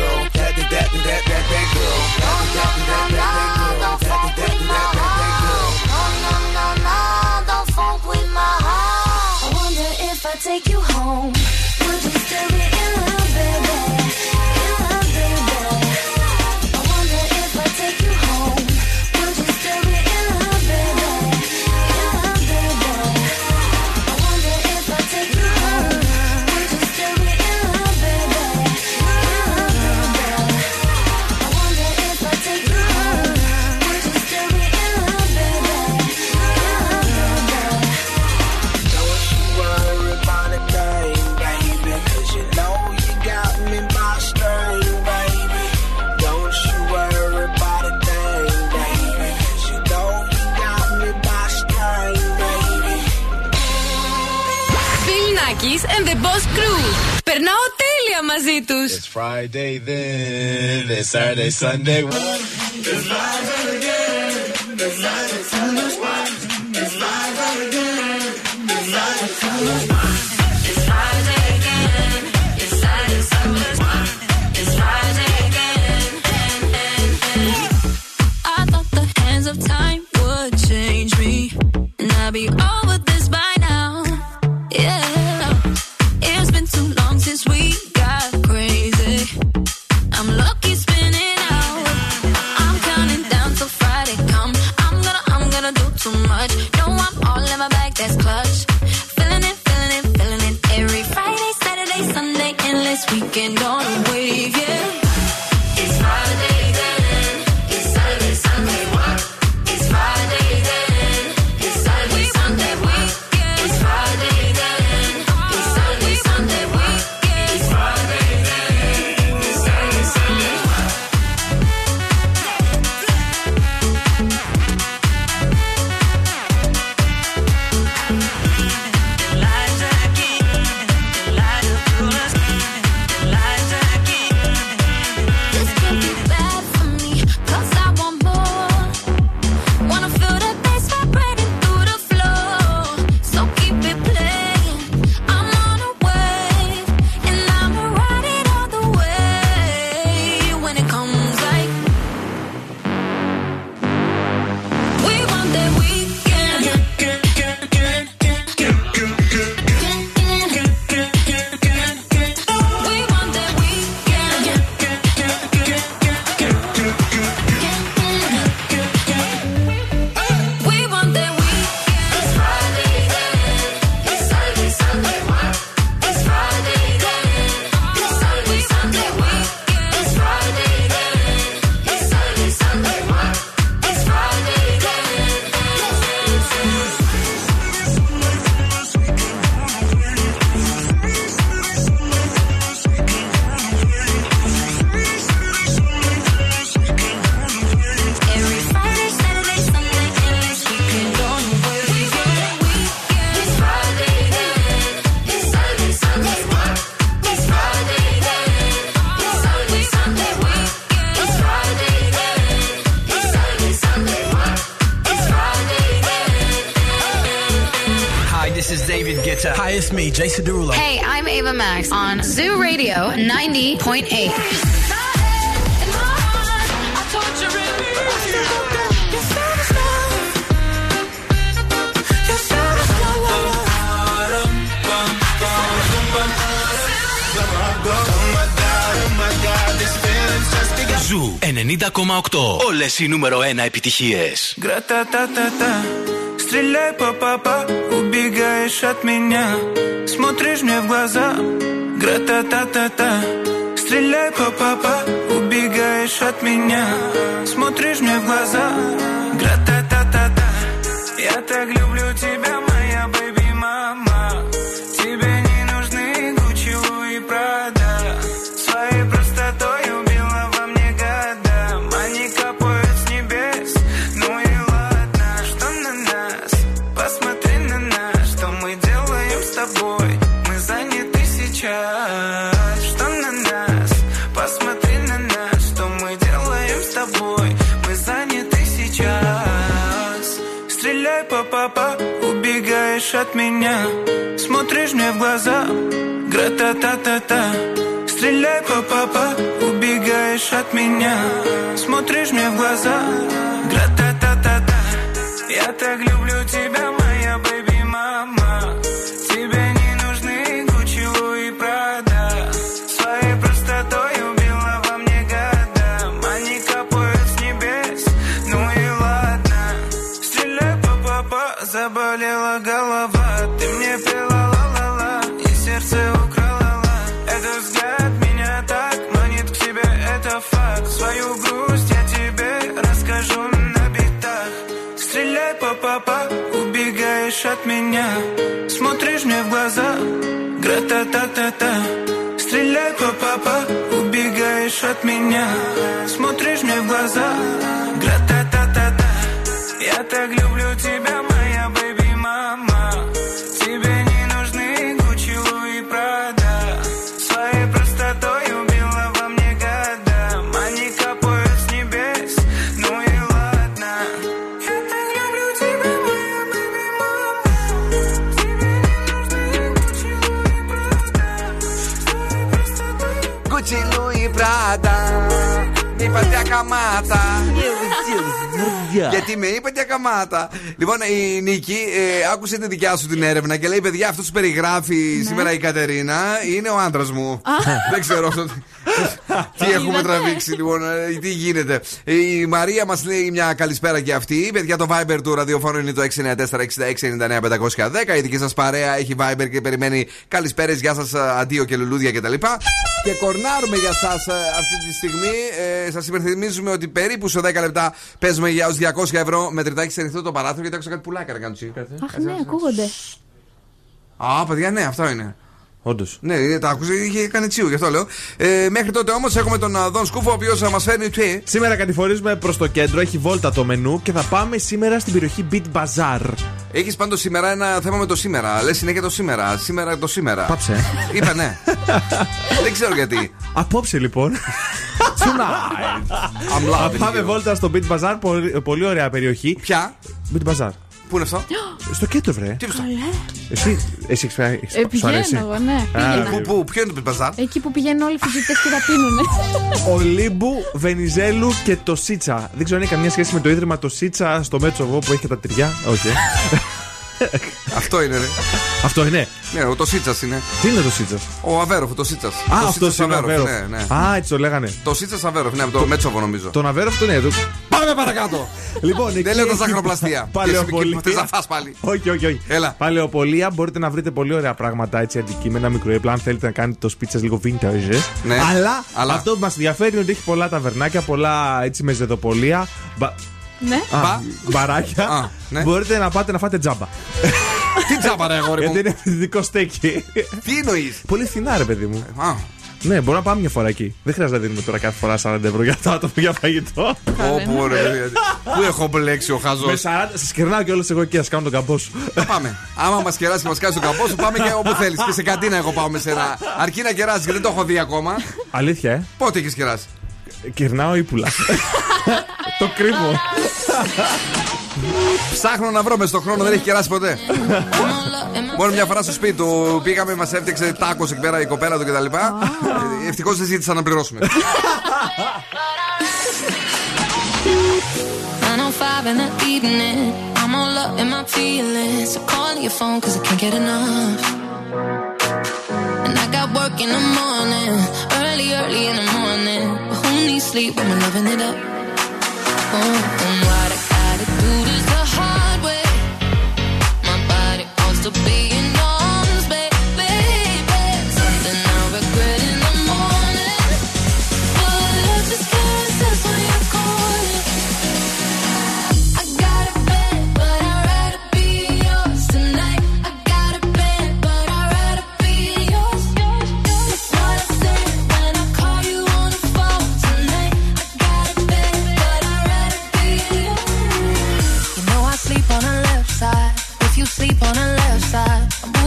News. 58.84 58.96
It's 58.98 59.06
Friday 59.06 59.78
then. 59.78 60.90
It's 60.90 61.08
Saturday, 61.08 61.48
Sunday. 61.48 62.02
DJ 220.14 220.30
Cedullo. 220.30 220.72
Hey, 220.72 221.00
I'm 221.00 221.26
Ava 221.26 221.52
Max 221.52 221.90
on 221.90 222.22
Zoo 222.22 222.56
Radio 222.60 223.10
90.8. 223.16 224.30
Ζου 241.08 241.38
90,8. 241.40 242.64
Όλες 242.66 242.98
οι 242.98 243.08
νούμερο 243.08 243.38
1 243.38 243.58
επιτυχίε. 243.64 244.32
Γρατά 244.62 245.06
τα 245.10 245.28
τα 245.34 245.52
τα. 245.58 246.03
стреляй 246.54 246.92
папа, 246.92 247.36
папа, 247.42 247.66
убегаешь 247.98 248.84
от 248.84 249.02
меня. 249.02 249.44
Смотришь 250.06 250.62
мне 250.62 250.80
в 250.82 250.86
глаза, 250.86 251.34
гра-та-та-та-та. 252.00 253.10
Стреляй 253.76 254.30
папа, 254.30 254.76
папа, 254.82 254.94
убегаешь 255.36 256.22
от 256.22 256.42
меня. 256.44 256.86
Смотришь 257.44 258.00
мне 258.00 258.16
в 258.20 258.24
глаза, 258.24 258.66
гра-та-та-та-та. 259.40 260.48
Я 261.18 261.40
так 261.42 261.66
люблю 261.76 261.93
та-та-та-та-та. 296.58 297.42
Стреляй, 298.06 298.62
па-па-па, 298.68 299.26
убегаешь 299.66 300.52
от 300.52 300.74
меня. 300.74 301.16
Смотришь 301.76 302.32
мне 302.32 302.48
в 302.50 302.56
глаза, 302.56 302.98
гра-та-та-та-та 303.70 304.78
Я 305.50 305.72
так 305.72 305.98
люблю 306.00 306.13
меня. 337.66 338.06
Смотришь 338.68 339.24
мне 339.24 339.42
в 339.42 339.50
глаза. 339.50 339.96
Гра-та-та-та-та 340.60 341.74
Стреляй, 342.38 342.92
папа, 343.20 343.64
убегаешь 343.98 344.84
от 344.84 345.02
меня. 345.02 345.46
Смотришь 346.06 346.62
мне 346.62 346.80
в 346.80 346.86
глаза. 346.86 347.63
Είπατε 376.54 376.74
ακαμάτα. 376.94 377.42
Γιατί 379.10 379.36
με 379.36 379.46
είπατε 379.46 379.80
ακαμάτα. 379.80 380.48
Λοιπόν, 380.76 380.96
η 381.00 381.40
Νίκη 381.40 381.72
ε, 381.72 382.30
άκουσε 382.32 382.58
τη 382.58 382.66
δικιά 382.66 382.96
σου 382.96 383.06
την 383.06 383.22
έρευνα 383.22 383.56
και 383.56 383.68
λέει: 383.68 383.80
Παιδιά, 383.80 384.08
αυτό 384.08 384.22
που 384.22 384.28
περιγράφει 384.32 385.22
σήμερα 385.26 385.52
η 385.52 385.58
Κατερίνα 385.58 386.16
είναι 386.56 386.68
ο 386.68 386.78
άντρας 386.78 387.10
μου. 387.10 387.40
Δεν 387.90 388.00
ξέρω 388.00 388.26
αυτό. 388.30 388.46
Τι 389.58 389.70
έχουμε 389.72 390.02
τραβήξει, 390.02 390.50
λοιπόν, 390.50 390.82
ε, 390.82 391.18
τι 391.20 391.30
γίνεται. 391.30 391.80
Η 392.04 392.46
Μαρία 392.46 392.84
μας 392.84 393.04
λέει 393.04 393.30
μια 393.30 393.54
καλησπέρα 393.54 394.00
και 394.00 394.14
αυτή. 394.14 394.50
Παιδιά, 394.52 394.76
το 394.76 394.86
Viber 394.90 395.18
του 395.22 395.34
ραδιοφώνου 395.34 395.78
είναι 395.78 395.92
το 395.92 396.02
694-6699-510. 396.02 398.16
Η 398.16 398.20
δική 398.20 398.38
σας 398.38 398.54
παρέα 398.54 398.96
έχει 398.96 399.14
Viber 399.18 399.50
και 399.50 399.60
περιμένει 399.60 400.06
καλησπέρες. 400.28 400.80
Γεια 400.80 400.94
σας, 400.94 401.14
αντίο 401.14 401.64
και 401.64 401.76
λουλούδια 401.76 402.12
κτλ. 402.12 402.32
Και 403.04 403.12
κορνάρουμε 403.20 403.76
για 403.76 403.88
εσά 403.88 404.12
αυτή 404.58 404.76
τη 404.88 404.92
στιγμή. 404.92 405.32
Ε, 405.86 405.90
σας 405.90 406.06
υπενθυμίζουμε 406.06 406.70
ότι 406.70 406.88
περίπου 406.88 407.28
σε 407.28 407.40
10 407.40 407.60
λεπτά 407.60 407.94
παίζουμε 408.18 408.50
για 408.50 408.66
ως 408.66 408.78
200 408.78 409.18
ευρώ 409.18 409.50
με 409.50 409.62
τριτάκι 409.62 409.92
σε 409.92 410.00
ανοιχτό 410.00 410.22
το 410.22 410.32
παράθυρο 410.32 410.60
γιατί 410.60 410.74
άκουσα 410.74 410.90
κάτι 410.90 411.02
πουλάκια 411.02 411.32
να 411.32 411.38
κάνουν 411.38 411.54
τσίκα. 411.54 411.80
Αχ, 411.80 412.18
ναι, 412.18 412.36
ακούγονται. 412.40 412.88
Α, 414.16 414.46
παιδιά, 414.46 414.70
ναι, 414.70 414.82
αυτό 414.82 415.08
είναι. 415.08 415.36
Όντως. 415.86 416.18
Ναι, 416.20 416.34
ε, 416.34 416.58
τα 416.58 416.68
άκουσε, 416.68 416.92
είχε 416.94 417.28
κάνει 417.28 417.46
τσίου, 417.46 417.68
γι' 417.68 417.74
αυτό 417.74 417.90
λέω. 417.90 418.06
Ε, 418.36 418.68
μέχρι 418.70 418.90
τότε 418.90 419.12
όμως 419.12 419.36
έχουμε 419.36 419.58
τον 419.58 419.76
α, 419.76 419.90
Δον 419.90 420.06
Σκούφο, 420.06 420.30
ο 420.30 420.32
οποίος 420.32 420.60
μας 420.60 420.82
φέρνει 420.84 421.10
τι; 421.10 421.40
Σήμερα 421.44 421.76
κατηφορίζουμε 421.76 422.36
προς 422.36 422.56
το 422.56 422.66
κέντρο, 422.66 423.00
έχει 423.00 423.18
βόλτα 423.18 423.52
το 423.52 423.64
μενού 423.64 424.02
και 424.02 424.12
θα 424.12 424.22
πάμε 424.22 424.58
σήμερα 424.58 424.98
στην 424.98 425.12
περιοχή 425.12 425.46
Beat 425.52 425.62
Bazaar. 425.72 426.20
Έχεις 426.72 426.96
πάντως 426.96 427.20
σήμερα 427.20 427.50
ένα 427.50 427.80
θέμα 427.82 427.96
με 427.96 428.06
το 428.06 428.16
σήμερα. 428.16 428.62
Λες 428.62 428.76
συνέχεια 428.76 429.02
το 429.02 429.10
σήμερα. 429.10 429.56
Σήμερα 429.56 429.98
το 429.98 430.06
σήμερα. 430.06 430.42
Πάψε. 430.42 430.84
Είπα 431.12 431.34
ναι. 431.34 431.58
Δεν 432.62 432.72
ξέρω 432.72 432.94
γιατί. 432.94 433.34
Απόψε 433.52 433.98
λοιπόν. 433.98 434.32
Tonight. 435.18 436.12
I'm 436.12 436.70
Θα 436.70 436.88
loving 436.90 436.98
πάμε 436.98 437.20
you. 437.20 437.24
βόλτα 437.24 437.54
στο 437.54 437.70
Beat 437.74 437.96
Bazaar, 437.96 438.16
πολύ, 438.20 438.60
πολύ 438.60 438.86
ωραία 438.86 439.10
περιοχή. 439.10 439.56
Ποια; 439.60 439.94
Beat 440.34 440.52
Bazaar. 440.52 440.70
Πού 441.14 441.20
είναι 441.20 441.28
αυτό; 441.32 441.44
Στο 441.92 442.06
κέντρο, 442.06 442.32
βρε. 442.32 442.56
Τι 442.58 442.64
είναι 442.64 442.74
αυτό; 442.74 442.82
Εσύ, 443.50 443.70
εσύ 444.06 444.26
έχεις 444.26 444.34
φάει- 444.34 444.58
Ε, 444.62 444.96
σου 444.98 445.06
αρέσει; 445.06 445.30
πηγαίνω 445.30 445.46
εγώ, 445.50 445.58
ναι. 445.58 445.72
Α, 445.72 446.10
Πήγαινα. 446.14 446.30
Πού, 446.30 446.40
πού, 446.40 446.64
ποιο 446.64 446.82
είναι 446.82 446.92
το 446.92 447.00
πιπαζάρ; 447.00 447.32
Εκεί 447.36 447.60
που 447.60 447.70
πηγαίνουν 447.70 448.02
όλοι 448.02 448.14
οι 448.14 448.18
φοιτητές 448.18 448.56
και 448.62 448.68
τα 448.70 448.78
πίνουνε. 448.86 449.22
Ο 449.94 450.00
Λίμπου, 450.00 450.54
Βενιζέλου 450.72 451.52
και 451.64 451.76
το 451.82 451.94
Σίτσα. 451.96 452.50
Δεν 452.54 452.64
ξέρω 452.64 452.76
αν 452.78 452.84
έχει 452.84 452.94
καμία 452.94 453.10
σχέση 453.10 453.34
με 453.34 453.40
το 453.40 453.48
ίδρυμα 453.48 453.78
το 453.78 453.88
Σίτσα 453.88 454.40
στο 454.42 454.60
Μέτσοβο 454.60 454.98
που 454.98 455.12
έχει 455.12 455.20
και 455.20 455.28
τα 455.28 455.38
τυριά. 455.38 455.72
Όχι. 455.90 456.08
Αυτό 457.76 458.02
είναι, 458.02 458.16
ρε. 458.16 458.24
Αυτό 458.84 459.06
είναι; 459.06 459.28
Ναι, 459.54 459.74
το 459.74 459.86
Σίτσας 459.86 460.22
είναι. 460.22 460.42
Τι 460.62 460.68
είναι 460.68 460.80
το 460.80 460.90
Σίτσας; 460.90 461.22
Ο 461.40 461.60
Αβέροφ, 461.60 461.94
το 461.94 462.04
Σίτσας. 462.04 462.34
Α, 462.34 462.68
αυτό 462.68 463.04
είναι 463.04 463.14
ο 463.14 463.18
Αβέροφ. 463.18 463.50
Ναι, 463.50 463.66
ναι. 463.76 463.94
Α, 463.94 464.16
έτσι 464.16 464.30
το 464.30 464.38
λέγανε. 464.38 464.72
Το 464.84 464.94
Σίτσας 464.94 465.24
Αβέροφ, 465.24 465.54
ναι, 465.54 465.62
από 465.62 465.78
το 465.78 465.86
Μέτσοβο 465.86 466.20
νομίζω. 466.20 466.48
Τον 466.50 466.66
Αβέροφ 466.66 466.98
τον 466.98 467.08
είναι. 467.10 467.22
Πάμε 467.68 467.94
παρακάτω. 467.94 468.48
Λοιπόν, 468.80 469.08
εκεί 469.10 469.22
Δεν 469.22 469.34
λέω 469.34 469.44
τα 469.46 469.50
έχει 469.50 469.60
ζαχαροπλαστεία. 469.60 470.28
Παλαιοπολία. 470.32 471.00
Θε 471.02 471.12
να 471.12 471.26
φας 471.26 471.46
πάλι. 471.46 471.76
Όχι, 471.80 472.10
όχι, 472.10 472.26
όχι. 472.26 472.40
Έλα. 472.48 472.74
Παλαιοπολία 472.78 473.50
μπορείτε 473.50 473.78
να 473.78 473.90
βρείτε 473.90 474.10
πολύ 474.10 474.34
ωραία 474.34 474.54
πράγματα 474.54 475.00
έτσι 475.00 475.18
αντικείμενα, 475.18 475.68
μικροέπλα. 475.68 476.12
Αν 476.12 476.18
θέλετε 476.18 476.46
να 476.46 476.52
κάνετε 476.52 476.78
το 476.80 476.88
σπίτι 476.88 477.12
σας 477.12 477.22
λίγο 477.22 477.40
vintage. 477.44 477.90
ε. 477.90 477.96
Ναι. 478.24 478.38
Αλλά, 478.50 478.84
Αλλά. 478.94 479.14
αυτό 479.14 479.32
που 479.32 479.38
μας 479.40 479.52
ενδιαφέρει 479.52 479.90
είναι 479.90 480.00
ότι 480.00 480.10
έχει 480.10 480.22
πολλά 480.24 480.48
ταβερνάκια, 480.48 481.00
πολλά 481.00 481.64
έτσι 481.64 481.82
μεζεδοπολία. 481.82 482.68
Μπα... 483.64 483.68
Ναι. 483.68 483.82
Α, 483.90 484.00
Μπα. 484.00 484.20
μπαράκια. 484.50 485.08
Α, 485.08 485.28
ναι. 485.48 485.60
Μπορείτε 485.62 485.98
να 485.98 486.10
πάτε 486.10 486.32
να 486.32 486.38
φάτε 486.38 486.58
τζάμπα. 486.58 486.86
Τι 487.88 487.98
τσάπα, 487.98 488.26
ρε, 488.28 488.34
αγόρι 488.34 488.66
μου; 488.66 488.72
Γιατί 488.72 488.88
είναι 488.88 488.96
φοιτητικό 489.02 489.42
στέκι. 489.42 490.04
Τι 490.44 490.58
εννοείς; 490.58 491.00
Πολύ 491.06 491.24
φθηνά, 491.26 491.56
ρε 491.58 491.64
παιδί 491.64 491.86
μου. 491.86 492.04
Α, 492.16 492.34
Ναι, 492.82 492.94
μπορούμε 492.94 493.16
να 493.16 493.22
πάμε 493.22 493.40
μια 493.40 493.48
φορά 493.48 493.68
εκεί. 493.68 493.94
Δεν 494.02 494.14
χρειάζεται 494.14 494.38
να 494.38 494.44
δίνουμε 494.44 494.62
τώρα 494.64 494.78
κάθε 494.78 494.98
φορά 494.98 495.18
40 495.22 495.38
ευρώ 495.44 495.62
για 495.62 495.76
το 495.82 495.90
άτομο 495.90 496.12
για 496.16 496.32
φαγητό. 496.32 496.96
όπου 497.32 497.66
ρε. 497.68 497.82
δηλαδή. 497.82 498.12
Πού 498.44 498.62
έχω 498.66 498.86
μπλέξει 498.88 499.32
ο 499.32 499.38
χαζός; 499.38 499.66
Με 499.66 499.90
40 500.06 500.10
σας 500.14 500.32
κερνάω 500.32 500.62
κιόλα 500.62 500.84
εγώ 500.90 501.00
εκεί, 501.00 501.18
ας 501.18 501.28
κάνω 501.28 501.42
τον 501.42 501.52
καμπό 501.52 501.78
σου. 501.78 501.90
Πάμε. 502.26 502.56
Άμα 502.76 503.00
μας 503.00 503.16
κεράσει 503.16 503.42
και 503.42 503.48
μας 503.48 503.58
κάνει 503.58 503.74
τον 503.74 503.82
καπό 503.82 504.06
σου, 504.08 504.14
πάμε 504.14 504.38
και 504.38 504.52
όπου 504.58 504.74
θέλεις. 504.74 504.98
Και 505.06 505.12
σε 505.12 505.22
καντίνα 505.22 505.56
εγώ 505.56 505.72
πάω 505.72 505.88
με 505.90 505.98
σένα. 505.98 506.38
Αρκεί 506.58 506.82
να 506.82 506.92
κεράσει, 506.92 507.18
γιατί 507.18 507.32
δεν 507.32 507.42
το 507.42 507.48
έχω 507.48 507.64
δει 507.64 507.78
ακόμα. 507.78 508.14
Αλήθεια, 508.50 508.90
ε; 508.92 509.04
Πότε 509.18 509.38
έχεις 509.38 509.54
κεράσει; 509.54 509.84
Κερνάω 510.54 510.94
ύπουλα. 510.94 511.28
το 512.58 512.68
κρύβω. 512.74 513.20
Ψάχνω 515.32 515.70
να 515.70 515.82
βρω 515.82 515.96
μες 515.96 516.08
στον 516.08 516.22
χρόνο, 516.22 516.44
δεν 516.44 516.52
έχει 516.52 516.62
κεράσει 516.62 516.88
ποτέ. 516.88 517.18
Μόνο 518.58 518.72
μια 518.72 518.84
φορά 518.84 519.02
στο 519.02 519.12
σπίτι 519.12 519.32
του 519.32 519.80
πήγαμε, 519.84 520.14
μας 520.14 520.32
έφτιαξε 520.32 520.72
τάκος 520.72 521.10
εκεί 521.10 521.20
πέρα 521.20 521.40
η 521.40 521.46
κοπέλα 521.46 521.78
του 521.78 521.84
κτλ. 521.84 522.16
Ευτυχώς 523.08 523.36
δεν 523.36 523.46
ζήτησα 523.46 523.74
να 523.74 523.82
πληρώσουμε. 523.82 524.20
905 528.40 529.06
in 529.06 529.16
the 529.18 529.28
evening. 529.46 530.12
I'm 530.36 530.54
all 530.54 530.78
up 530.78 530.98
in 530.98 531.10
my 531.10 531.24
feelings. 531.24 532.14
So 532.14 532.20
calling 532.26 532.62
your 532.62 532.70
phone 532.70 533.00
cause 533.00 533.18
I 533.18 533.22
can't 533.24 533.40
get 533.40 533.54
enough. 533.54 534.20
And 536.06 536.18
I 536.18 536.26
got 536.32 536.46
work 536.54 536.76
in 536.80 536.90
the 536.98 537.04
morning. 537.20 537.72
Early, 538.22 538.48
early 538.60 538.86
in 538.90 538.96
the 538.96 539.08
morning. 539.18 539.83
Sleep 540.40 540.74
when 540.76 540.88
we're 540.88 540.98
loving 540.98 541.26
it 541.28 541.40
up? 541.40 541.54
Oh, 541.56 543.20
oh 543.20 543.63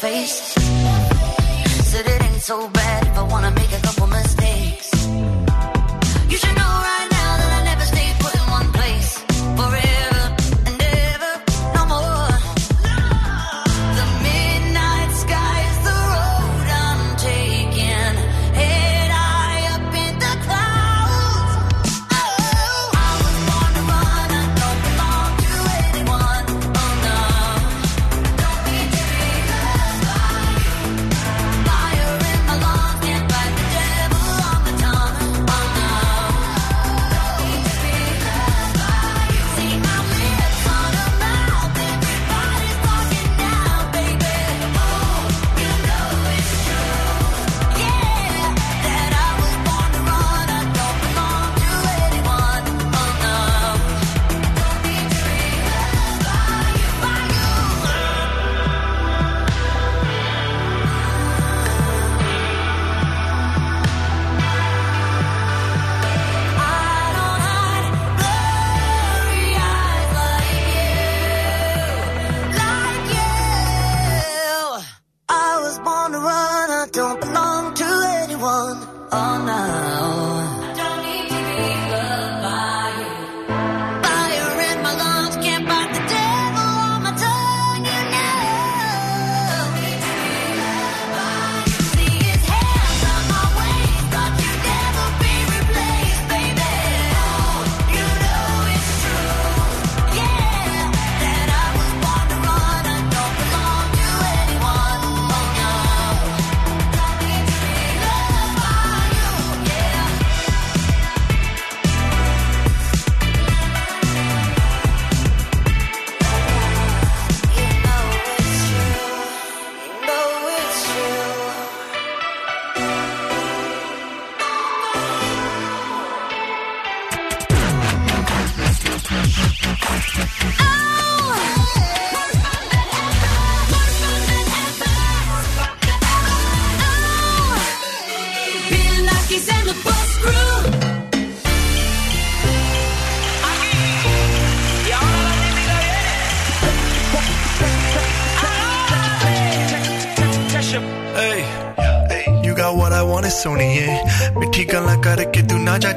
face. 0.00 0.47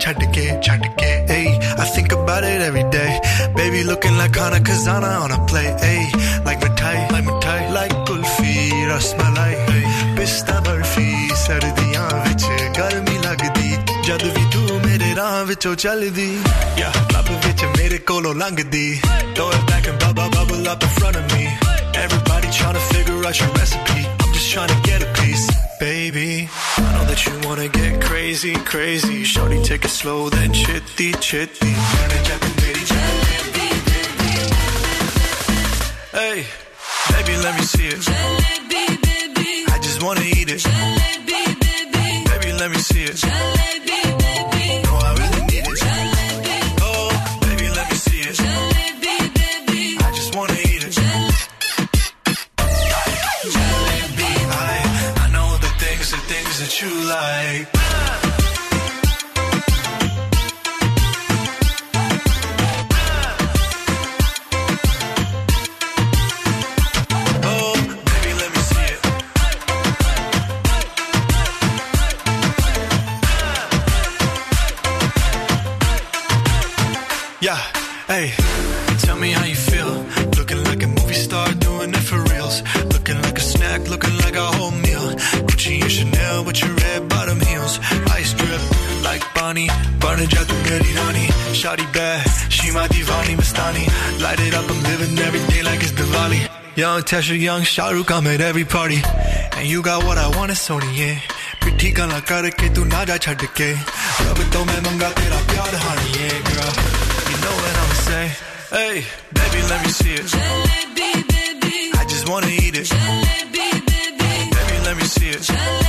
ਛੱਡ 0.04 0.24
ਕੇ 0.36 0.49
ਛੱਡ 0.68 0.88
I 1.84 1.86
think 1.95 2.12
about 2.16 2.43
it 2.43 2.62
every 2.62 2.84
day. 2.95 3.12
Baby 3.56 3.84
looking 3.84 4.16
like 4.18 4.36
Hana 4.36 4.60
Kazana 4.68 5.12
on 5.24 5.32
a 5.36 5.39
play 5.49 5.68
A 5.89 5.93
like 6.47 6.60
mithai 6.66 6.97
like 7.14 7.26
mithai 7.30 7.62
like 7.78 7.95
kulfi 8.10 8.54
rasmalai 8.89 9.54
pista 10.18 10.58
barfi 10.68 11.08
ਸਰਦੀਆਂ 11.43 12.08
ਵਿੱਚ 12.28 12.45
ਗਰਮੀ 12.78 13.18
ਲੱਗਦੀ 13.26 13.70
ਜਦ 14.08 14.24
ਵੀ 14.38 14.45
ਤੂੰ 14.54 14.80
ਮੇਰੇ 14.86 15.14
ਰਾਹ 15.16 15.43
ਵਿੱਚੋਂ 15.52 15.76
ਚੱਲਦੀ 15.86 16.30
ਯਾ 16.80 16.91
ਲੱਭ 17.14 17.32
ਵਿੱਚ 17.45 17.64
ਮੇਰੇ 17.78 17.97
ਕੋਲੋਂ 18.12 18.34
ਲੰਘਦੀ 18.43 18.86
throw 19.36 19.49
it 19.58 19.66
back 19.72 19.89
and 19.91 19.99
bubble 20.06 20.30
bubble 20.38 20.70
up 20.74 20.88
in 20.88 20.93
front 20.99 21.20
of 21.22 21.26
me. 21.34 21.43
Everybody 22.04 22.49
trying 22.60 22.78
to 22.80 22.86
figure 22.93 23.20
out 23.30 23.41
your 23.41 23.52
recipe. 23.60 24.02
I'm 24.22 24.32
just 24.38 24.49
trying 24.54 24.72
to 24.76 24.80
get 24.89 25.08
a 25.08 25.12
piece. 25.22 25.47
Baby 25.84 26.30
I 26.86 26.89
know 26.93 27.06
that 27.12 27.26
you 27.28 27.34
wanna 27.47 27.70
get 27.80 27.91
crazy, 28.32 28.56
crazy. 28.64 29.24
Shorty, 29.26 29.62
take 29.62 29.84
it 29.84 29.90
slow, 29.90 30.30
then 30.30 30.54
chitty, 30.54 31.12
chitty. 31.20 31.68
Hey, 36.14 36.46
baby, 37.10 37.38
let 37.44 37.56
me 37.58 37.64
see 37.64 37.88
it. 37.88 38.11
Tasha 97.12 97.38
Young, 97.38 97.64
Shahrukh, 97.64 98.09
I'm 98.09 98.26
at 98.26 98.39
every 98.39 98.64
party. 98.64 99.01
And 99.57 99.68
you 99.68 99.82
got 99.82 100.05
what 100.05 100.18
I 100.18 100.30
want, 100.38 100.49
it's 100.49 100.66
Sony, 100.66 100.88
yeah. 100.95 101.20
पिट्ठी 101.59 101.89
गला 101.91 102.20
करके 102.24 102.70
तू 102.74 102.84
ना 102.88 103.03
जा 103.05 103.18
छड़ 103.20 103.36
के 103.57 103.70
रब 103.76 104.39
तो 104.53 104.59
मैं 104.66 104.80
मंगा 104.88 105.09
तेरा 105.20 105.39
प्यार 105.51 105.76
हानी 105.84 106.12
है 106.22 106.32
girl. 106.47 106.72
You 107.32 107.38
know 107.43 107.55
what 107.59 107.76
I'm 107.84 107.93
saying 108.07 108.34
hey 108.72 108.95
baby 109.36 109.62
let 109.72 109.80
me 109.86 109.91
see 109.99 110.16
it. 110.22 110.26
Jalebi, 110.32 111.12
baby. 111.36 111.76
I 111.99 112.03
just 112.14 112.30
wanna 112.32 112.47
eat 112.47 112.76
it. 112.82 112.88
Jalebi, 112.95 113.68
baby. 113.91 114.32
Baby 114.55 114.76
let 114.88 114.95
me 114.95 115.03
see 115.03 115.30
it. 115.36 115.41
Jalebi, 115.51 115.81